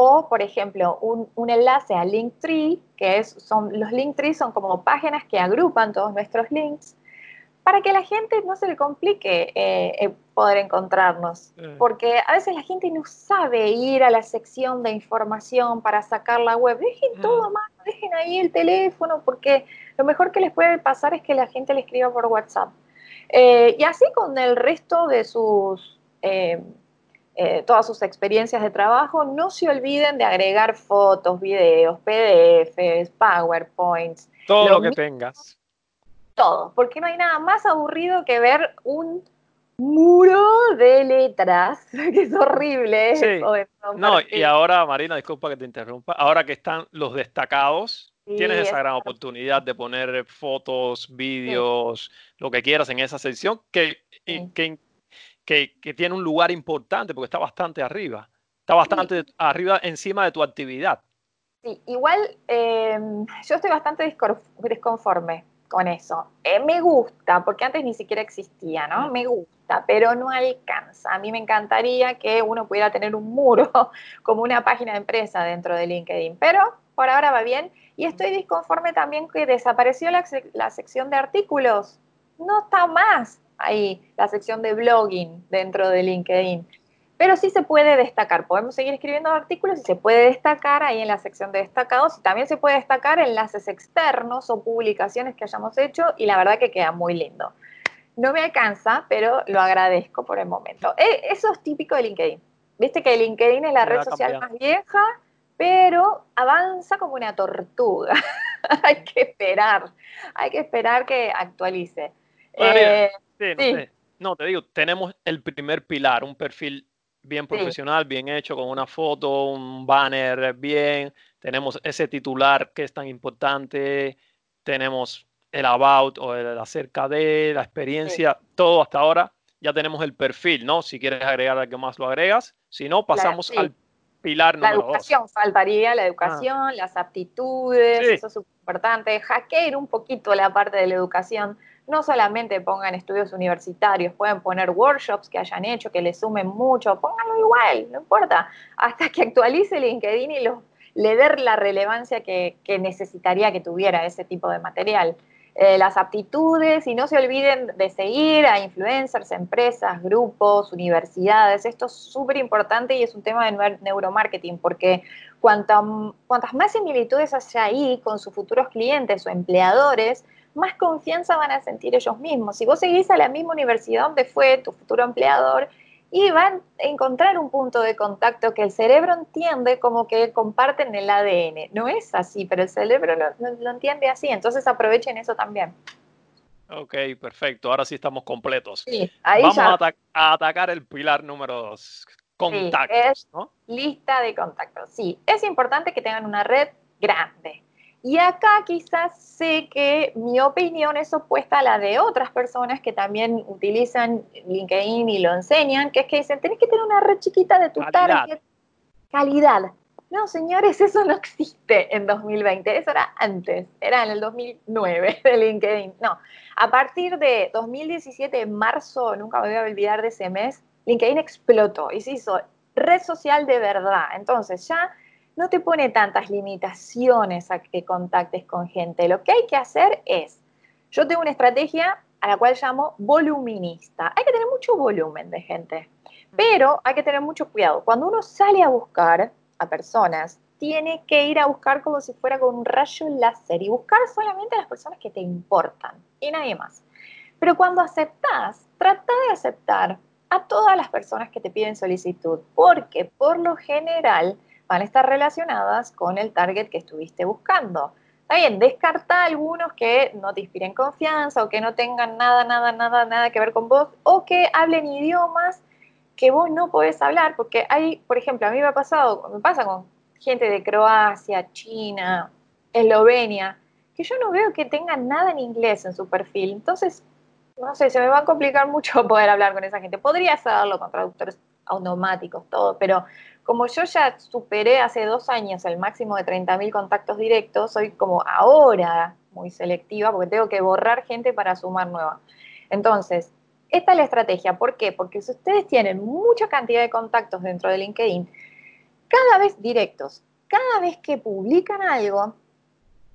O, 0.00 0.28
por 0.28 0.42
ejemplo, 0.42 0.96
un, 1.00 1.50
enlace 1.50 1.92
a 1.92 2.04
Linktree, 2.04 2.78
que 2.96 3.18
es, 3.18 3.30
son, 3.30 3.80
los 3.80 3.90
Linktree 3.90 4.32
son 4.32 4.52
como 4.52 4.84
páginas 4.84 5.24
que 5.24 5.40
agrupan 5.40 5.92
todos 5.92 6.12
nuestros 6.12 6.48
links 6.52 6.96
para 7.64 7.80
que 7.80 7.92
la 7.92 8.04
gente 8.04 8.40
no 8.46 8.54
se 8.54 8.68
le 8.68 8.76
complique 8.76 9.50
eh, 9.56 9.92
eh, 10.00 10.14
poder 10.34 10.58
encontrarnos. 10.58 11.52
Porque 11.78 12.20
a 12.24 12.34
veces 12.34 12.54
la 12.54 12.62
gente 12.62 12.88
no 12.92 13.02
sabe 13.06 13.70
ir 13.70 14.04
a 14.04 14.10
la 14.10 14.22
sección 14.22 14.84
de 14.84 14.92
información 14.92 15.82
para 15.82 16.00
sacar 16.02 16.38
la 16.42 16.56
web. 16.56 16.78
Dejen 16.78 17.20
todo 17.20 17.50
más, 17.50 17.68
dejen 17.84 18.14
ahí 18.14 18.38
el 18.38 18.52
teléfono, 18.52 19.22
porque 19.24 19.66
lo 19.96 20.04
mejor 20.04 20.30
que 20.30 20.38
les 20.38 20.52
puede 20.52 20.78
pasar 20.78 21.12
es 21.12 21.22
que 21.22 21.34
la 21.34 21.48
gente 21.48 21.74
le 21.74 21.80
escriba 21.80 22.12
por 22.12 22.26
WhatsApp. 22.26 22.68
Eh, 23.30 23.74
y 23.76 23.82
así 23.82 24.04
con 24.14 24.38
el 24.38 24.54
resto 24.54 25.08
de 25.08 25.24
sus, 25.24 25.98
todas 27.66 27.86
sus 27.86 28.02
experiencias 28.02 28.62
de 28.62 28.70
trabajo, 28.70 29.24
no 29.24 29.50
se 29.50 29.68
olviden 29.68 30.18
de 30.18 30.24
agregar 30.24 30.74
fotos, 30.74 31.40
videos, 31.40 31.98
PDFs, 32.00 33.10
PowerPoints. 33.10 34.28
Todo 34.46 34.68
lo 34.68 34.80
que 34.80 34.90
tengas 34.90 35.58
todo, 36.38 36.72
porque 36.74 37.00
no 37.00 37.08
hay 37.08 37.18
nada 37.18 37.38
más 37.40 37.66
aburrido 37.66 38.24
que 38.24 38.40
ver 38.40 38.74
un 38.84 39.22
muro 39.76 40.74
de 40.76 41.04
letras, 41.04 41.86
que 41.90 42.22
es 42.22 42.32
horrible. 42.32 43.16
Sí. 43.16 43.40
no, 43.96 44.20
y 44.30 44.42
ahora, 44.44 44.86
Marina, 44.86 45.16
disculpa 45.16 45.50
que 45.50 45.56
te 45.58 45.66
interrumpa, 45.66 46.12
ahora 46.12 46.44
que 46.44 46.52
están 46.52 46.86
los 46.92 47.12
destacados, 47.14 48.14
tienes 48.24 48.68
esa 48.68 48.78
gran 48.78 48.94
oportunidad 48.94 49.62
de 49.62 49.74
poner 49.74 50.24
fotos, 50.26 51.08
vídeos, 51.14 52.10
lo 52.38 52.50
que 52.50 52.62
quieras 52.62 52.88
en 52.90 52.98
esa 52.98 53.18
sección, 53.18 53.60
que, 53.70 53.98
que, 54.54 54.78
que, 55.48 55.94
tiene 55.94 56.14
un 56.14 56.22
lugar 56.22 56.50
importante 56.50 57.14
porque 57.14 57.24
está 57.24 57.38
bastante 57.38 57.82
arriba, 57.82 58.28
está 58.60 58.74
bastante 58.74 59.24
arriba 59.38 59.80
encima 59.82 60.24
de 60.24 60.32
tu 60.32 60.42
actividad. 60.42 61.00
Sí, 61.64 61.80
igual 61.86 62.36
eh, 62.46 62.98
yo 63.46 63.54
estoy 63.54 63.70
bastante 63.70 64.14
disconforme 64.62 65.44
con 65.68 65.88
eso. 65.88 66.26
Eh, 66.44 66.60
me 66.60 66.82
gusta, 66.82 67.42
porque 67.46 67.64
antes 67.64 67.82
ni 67.82 67.94
siquiera 67.94 68.20
existía, 68.20 68.86
¿no? 68.88 69.10
Me 69.10 69.24
gusta, 69.24 69.84
pero 69.86 70.14
no 70.14 70.28
alcanza. 70.28 71.14
A 71.14 71.18
mí 71.18 71.32
me 71.32 71.38
encantaría 71.38 72.18
que 72.18 72.42
uno 72.42 72.68
pudiera 72.68 72.90
tener 72.90 73.14
un 73.14 73.32
muro 73.34 73.70
como 74.22 74.42
una 74.42 74.62
página 74.64 74.92
de 74.92 74.98
empresa 74.98 75.42
dentro 75.44 75.74
de 75.74 75.86
LinkedIn, 75.86 76.36
pero 76.36 76.74
por 76.94 77.08
ahora 77.08 77.30
va 77.32 77.42
bien. 77.42 77.72
Y 77.96 78.04
estoy 78.04 78.30
disconforme 78.30 78.92
también 78.92 79.28
que 79.28 79.46
desapareció 79.46 80.10
la, 80.10 80.24
la 80.52 80.68
sección 80.68 81.08
de 81.08 81.16
artículos. 81.16 81.98
No 82.38 82.64
está 82.64 82.86
más 82.86 83.40
ahí 83.58 84.00
la 84.16 84.28
sección 84.28 84.62
de 84.62 84.74
blogging 84.74 85.44
dentro 85.50 85.88
de 85.88 86.02
LinkedIn 86.02 86.66
pero 87.18 87.36
sí 87.36 87.50
se 87.50 87.62
puede 87.62 87.96
destacar. 87.96 88.46
Podemos 88.46 88.76
seguir 88.76 88.94
escribiendo 88.94 89.30
artículos 89.30 89.80
y 89.80 89.82
se 89.82 89.96
puede 89.96 90.26
destacar 90.26 90.84
ahí 90.84 91.00
en 91.00 91.08
la 91.08 91.18
sección 91.18 91.50
de 91.50 91.58
destacados 91.58 92.16
y 92.18 92.22
también 92.22 92.46
se 92.46 92.56
puede 92.56 92.76
destacar 92.76 93.18
enlaces 93.18 93.66
externos 93.66 94.48
o 94.50 94.62
publicaciones 94.62 95.34
que 95.34 95.44
hayamos 95.44 95.76
hecho 95.78 96.04
y 96.16 96.26
la 96.26 96.38
verdad 96.38 96.60
que 96.60 96.70
queda 96.70 96.92
muy 96.92 97.14
lindo. 97.14 97.52
No 98.16 98.32
me 98.32 98.40
alcanza, 98.40 99.04
pero 99.08 99.42
lo 99.48 99.60
agradezco 99.60 100.24
por 100.24 100.38
el 100.38 100.46
momento. 100.46 100.94
E, 100.96 101.22
eso 101.30 101.52
es 101.52 101.60
típico 101.62 101.96
de 101.96 102.02
LinkedIn. 102.04 102.40
Viste 102.78 103.02
que 103.02 103.16
LinkedIn 103.16 103.64
es 103.64 103.72
la 103.72 103.84
red 103.84 104.02
social 104.02 104.38
más 104.38 104.52
vieja, 104.52 105.04
pero 105.56 106.24
avanza 106.36 106.98
como 106.98 107.14
una 107.14 107.34
tortuga. 107.34 108.14
hay 108.84 109.02
que 109.02 109.22
esperar, 109.22 109.90
hay 110.34 110.50
que 110.50 110.60
esperar 110.60 111.04
que 111.04 111.32
actualice. 111.34 112.12
Eh, 112.52 113.10
sí, 113.38 113.54
no 114.18 114.36
te 114.36 114.44
digo, 114.46 114.64
tenemos 114.64 115.14
el 115.24 115.42
primer 115.42 115.86
pilar, 115.86 116.24
un 116.24 116.34
perfil 116.34 116.86
bien 117.22 117.46
profesional, 117.46 118.04
bien 118.04 118.28
hecho, 118.28 118.56
con 118.56 118.68
una 118.68 118.86
foto, 118.86 119.46
un 119.46 119.86
banner 119.86 120.54
bien. 120.54 121.12
Tenemos 121.38 121.78
ese 121.82 122.08
titular 122.08 122.72
que 122.74 122.84
es 122.84 122.92
tan 122.92 123.06
importante. 123.06 124.16
Tenemos 124.62 125.26
el 125.52 125.64
about 125.64 126.18
o 126.18 126.34
el 126.34 126.58
acerca 126.58 127.08
de 127.08 127.52
la 127.54 127.62
experiencia, 127.62 128.38
todo 128.54 128.82
hasta 128.82 128.98
ahora. 128.98 129.32
Ya 129.60 129.72
tenemos 129.72 130.02
el 130.02 130.14
perfil, 130.14 130.64
¿no? 130.64 130.82
Si 130.82 130.98
quieres 130.98 131.22
agregar 131.22 131.58
algo 131.58 131.78
más, 131.78 131.98
lo 131.98 132.06
agregas. 132.06 132.54
Si 132.68 132.88
no, 132.88 133.04
pasamos 133.06 133.50
al 133.56 133.74
pilar 134.20 134.58
La 134.58 134.72
educación, 134.72 135.28
faltaría 135.28 135.94
la 135.94 136.02
ah. 136.02 136.06
educación, 136.06 136.76
las 136.76 136.96
aptitudes, 136.96 138.00
eso 138.08 138.26
es 138.26 138.36
importante. 138.36 139.20
Hackear 139.20 139.76
un 139.76 139.86
poquito 139.86 140.34
la 140.34 140.52
parte 140.52 140.76
de 140.76 140.86
la 140.86 140.94
educación 140.94 141.56
no 141.88 142.02
solamente 142.02 142.60
pongan 142.60 142.94
estudios 142.94 143.32
universitarios, 143.32 144.12
pueden 144.12 144.40
poner 144.42 144.70
workshops 144.70 145.28
que 145.28 145.38
hayan 145.38 145.64
hecho, 145.64 145.90
que 145.90 146.02
le 146.02 146.12
sumen 146.12 146.46
mucho, 146.46 147.00
pónganlo 147.00 147.38
igual, 147.38 147.86
no 147.90 148.00
importa, 148.00 148.50
hasta 148.76 149.08
que 149.08 149.22
actualice 149.22 149.80
LinkedIn 149.80 150.30
y 150.30 150.48
le 150.94 151.16
dé 151.16 151.36
la 151.38 151.56
relevancia 151.56 152.22
que, 152.22 152.58
necesitaría 152.78 153.52
que 153.52 153.60
tuviera 153.60 154.04
ese 154.04 154.24
tipo 154.24 154.50
de 154.50 154.58
material. 154.58 155.16
Eh, 155.60 155.76
las 155.76 155.96
aptitudes 155.96 156.86
y 156.86 156.94
no 156.94 157.08
se 157.08 157.18
olviden 157.18 157.72
de 157.76 157.90
seguir 157.90 158.46
a 158.46 158.60
influencers, 158.60 159.32
empresas, 159.32 160.00
grupos, 160.00 160.72
universidades. 160.72 161.64
Esto 161.64 161.86
es 161.86 161.92
súper 161.92 162.36
importante 162.36 162.94
y 162.94 163.02
es 163.02 163.12
un 163.16 163.22
tema 163.22 163.50
de 163.50 163.76
neuromarketing 163.82 164.58
porque 164.58 165.02
cuantas 165.40 166.54
más 166.54 166.70
similitudes 166.70 167.34
haya 167.34 167.64
ahí 167.64 168.00
con 168.04 168.20
sus 168.20 168.32
futuros 168.32 168.68
clientes 168.68 169.26
o 169.26 169.30
empleadores, 169.30 170.24
más 170.54 170.74
confianza 170.74 171.36
van 171.36 171.50
a 171.50 171.60
sentir 171.60 171.92
ellos 171.92 172.16
mismos. 172.20 172.56
Si 172.56 172.64
vos 172.64 172.78
seguís 172.78 173.10
a 173.10 173.16
la 173.16 173.28
misma 173.28 173.54
universidad 173.54 174.04
donde 174.04 174.26
fue 174.26 174.58
tu 174.58 174.70
futuro 174.70 175.02
empleador, 175.02 175.68
y 176.10 176.30
van 176.30 176.62
a 176.82 176.86
encontrar 176.86 177.38
un 177.38 177.50
punto 177.50 177.80
de 177.80 177.94
contacto 177.94 178.54
que 178.54 178.62
el 178.62 178.70
cerebro 178.70 179.14
entiende 179.14 179.78
como 179.78 180.06
que 180.06 180.32
comparten 180.32 180.94
el 180.94 181.08
ADN. 181.10 181.70
No 181.72 181.88
es 181.88 182.14
así, 182.14 182.46
pero 182.46 182.62
el 182.62 182.68
cerebro 182.68 183.14
lo, 183.38 183.70
entiende 183.70 184.08
así, 184.08 184.28
entonces 184.28 184.66
aprovechen 184.66 185.18
eso 185.18 185.34
también. 185.34 185.74
Ok, 186.70 186.94
perfecto. 187.20 187.70
Ahora 187.70 187.84
sí 187.84 187.94
estamos 187.94 188.24
completos. 188.24 188.84
Vamos 189.24 189.58
A, 189.58 190.32
atacar 190.32 190.70
el 190.70 190.84
pilar 190.84 191.24
número 191.24 191.62
dos, 191.62 192.06
contactos. 192.36 193.28
Lista 193.66 194.20
de 194.20 194.34
contactos. 194.34 194.90
Sí, 194.90 195.18
es 195.26 195.42
importante 195.44 195.92
que 195.92 196.02
tengan 196.02 196.24
una 196.24 196.44
red 196.44 196.68
grande. 197.00 197.62
Y 198.02 198.18
acá 198.18 198.62
quizás 198.64 199.20
sé 199.20 199.68
que 199.70 200.12
mi 200.14 200.38
opinión 200.40 200.96
es 200.96 201.12
opuesta 201.12 201.58
a 201.58 201.62
la 201.62 201.78
de 201.78 201.98
otras 201.98 202.30
personas 202.30 202.80
que 202.80 202.92
también 202.92 203.44
utilizan 203.46 204.24
LinkedIn 204.46 205.08
y 205.08 205.18
lo 205.18 205.34
enseñan, 205.34 205.90
que 205.90 206.00
es 206.00 206.06
que 206.06 206.18
dicen, 206.18 206.40
tenés 206.40 206.58
que 206.58 206.68
tener 206.68 206.84
una 206.84 207.00
red 207.00 207.18
chiquita 207.18 207.58
de 207.58 207.70
tu 207.70 207.80
Calidad. 207.80 208.06
target. 208.06 208.40
Calidad. 209.10 209.62
No, 210.10 210.26
señores, 210.26 210.80
eso 210.80 211.04
no 211.04 211.14
existe 211.14 211.94
en 211.94 212.06
2020, 212.06 212.78
eso 212.78 212.90
era 212.90 213.12
antes, 213.16 213.66
era 213.80 214.04
en 214.04 214.12
el 214.12 214.20
2009 214.20 215.20
de 215.24 215.36
LinkedIn. 215.36 215.94
No, 216.00 216.18
a 216.56 216.70
partir 216.70 217.18
de 217.18 217.50
2017, 217.52 218.40
en 218.40 218.52
marzo, 218.52 219.16
nunca 219.16 219.40
me 219.40 219.48
voy 219.48 219.56
a 219.56 219.62
olvidar 219.62 220.00
de 220.00 220.08
ese 220.08 220.30
mes, 220.30 220.62
LinkedIn 220.86 221.18
explotó 221.18 221.90
y 221.90 222.00
se 222.00 222.12
hizo 222.12 222.40
red 222.74 223.02
social 223.02 223.44
de 223.46 223.58
verdad. 223.58 224.06
Entonces 224.14 224.66
ya 224.66 224.90
no 225.38 225.48
te 225.48 225.60
pone 225.60 225.88
tantas 225.90 226.30
limitaciones 226.30 227.52
a 227.52 227.60
que 227.60 227.84
contactes 227.84 228.44
con 228.44 228.66
gente. 228.66 229.06
Lo 229.06 229.22
que 229.22 229.30
hay 229.30 229.46
que 229.46 229.54
hacer 229.54 230.02
es, 230.04 230.40
yo 230.90 231.06
tengo 231.06 231.20
una 231.20 231.30
estrategia 231.30 232.02
a 232.20 232.26
la 232.26 232.36
cual 232.36 232.56
llamo 232.60 232.96
voluminista. 232.98 234.12
Hay 234.16 234.24
que 234.24 234.32
tener 234.32 234.48
mucho 234.48 234.76
volumen 234.76 235.30
de 235.30 235.40
gente, 235.40 235.88
pero 236.34 236.80
hay 236.82 236.92
que 236.94 237.04
tener 237.04 237.20
mucho 237.20 237.48
cuidado. 237.52 237.84
Cuando 237.84 238.08
uno 238.08 238.20
sale 238.20 238.64
a 238.64 238.68
buscar 238.68 239.30
a 239.60 239.68
personas, 239.68 240.40
tiene 240.58 241.04
que 241.06 241.26
ir 241.26 241.38
a 241.38 241.46
buscar 241.46 241.82
como 241.82 242.00
si 242.00 242.14
fuera 242.14 242.40
con 242.40 242.56
un 242.56 242.64
rayo 242.64 243.08
láser 243.08 243.62
y 243.62 243.68
buscar 243.68 244.00
solamente 244.12 244.56
a 244.56 244.58
las 244.58 244.68
personas 244.68 244.98
que 244.98 245.10
te 245.10 245.20
importan 245.20 246.02
y 246.18 246.32
nadie 246.32 246.56
más. 246.56 246.82
Pero 247.38 247.56
cuando 247.56 247.80
aceptas, 247.80 248.66
trata 248.76 249.12
de 249.28 249.34
aceptar 249.34 249.98
a 250.30 250.42
todas 250.48 250.76
las 250.76 250.88
personas 250.88 251.30
que 251.30 251.38
te 251.38 251.48
piden 251.48 251.76
solicitud, 251.76 252.40
porque 252.56 253.04
por 253.04 253.38
lo 253.38 253.54
general 253.54 254.36
van 254.68 254.82
a 254.82 254.84
estar 254.84 255.08
relacionadas 255.08 255.92
con 255.92 256.18
el 256.18 256.32
target 256.32 256.68
que 256.68 256.78
estuviste 256.78 257.24
buscando. 257.24 257.92
Está 258.22 258.36
bien, 258.36 258.58
descarta 258.58 259.24
algunos 259.24 259.72
que 259.72 260.12
no 260.20 260.34
te 260.34 260.42
inspiren 260.42 260.74
confianza 260.74 261.42
o 261.42 261.48
que 261.48 261.62
no 261.62 261.74
tengan 261.74 262.18
nada, 262.18 262.44
nada, 262.44 262.72
nada, 262.72 263.06
nada 263.06 263.30
que 263.30 263.40
ver 263.40 263.52
con 263.52 263.68
vos 263.68 263.88
o 264.02 264.24
que 264.26 264.48
hablen 264.52 264.86
idiomas 264.86 265.62
que 266.14 266.30
vos 266.30 266.50
no 266.50 266.70
podés 266.70 267.00
hablar, 267.00 267.36
porque 267.36 267.64
hay, 267.70 267.96
por 268.06 268.18
ejemplo, 268.18 268.46
a 268.46 268.50
mí 268.50 268.60
me 268.60 268.66
ha 268.66 268.74
pasado, 268.74 269.30
me 269.32 269.40
pasa 269.40 269.64
con 269.64 269.86
gente 270.18 270.50
de 270.50 270.62
Croacia, 270.64 271.50
China, 271.52 272.30
Eslovenia, 272.72 273.56
que 273.94 274.02
yo 274.02 274.16
no 274.18 274.30
veo 274.30 274.52
que 274.52 274.64
tengan 274.64 275.08
nada 275.08 275.30
en 275.30 275.38
inglés 275.38 275.84
en 275.84 275.94
su 275.94 276.08
perfil. 276.08 276.50
Entonces, 276.50 277.04
no 277.56 277.74
sé, 277.74 277.88
se 277.88 278.00
me 278.00 278.08
va 278.08 278.18
a 278.18 278.24
complicar 278.24 278.68
mucho 278.68 279.06
poder 279.08 279.30
hablar 279.30 279.54
con 279.54 279.64
esa 279.64 279.80
gente. 279.80 279.96
Podría 279.96 280.34
hacerlo 280.34 280.78
con 280.78 280.90
traductores 280.90 281.38
automáticos, 281.66 282.44
todo, 282.50 282.78
pero 282.78 283.04
como 283.48 283.66
yo 283.66 283.84
ya 283.84 284.20
superé 284.20 284.78
hace 284.78 285.06
dos 285.06 285.30
años 285.30 285.64
el 285.64 285.78
máximo 285.78 286.16
de 286.16 286.26
30.000 286.26 286.70
contactos 286.70 287.16
directos, 287.16 287.72
soy 287.72 287.92
como 287.92 288.22
ahora 288.26 289.16
muy 289.32 289.48
selectiva 289.48 290.12
porque 290.12 290.26
tengo 290.26 290.50
que 290.50 290.60
borrar 290.60 291.06
gente 291.06 291.32
para 291.32 291.56
sumar 291.56 291.86
nueva. 291.86 292.20
Entonces, 292.68 293.32
esta 293.70 293.92
es 293.92 293.96
la 293.96 294.04
estrategia. 294.04 294.58
¿Por 294.58 294.76
qué? 294.76 294.92
Porque 294.92 295.22
si 295.22 295.30
ustedes 295.30 295.66
tienen 295.66 296.04
mucha 296.04 296.48
cantidad 296.48 296.82
de 296.82 296.90
contactos 296.90 297.42
dentro 297.42 297.70
de 297.70 297.78
LinkedIn, 297.78 298.28
cada 299.08 299.38
vez 299.38 299.58
directos, 299.62 300.22
cada 300.46 300.80
vez 300.82 300.98
que 300.98 301.16
publican 301.16 301.80
algo, 301.80 302.34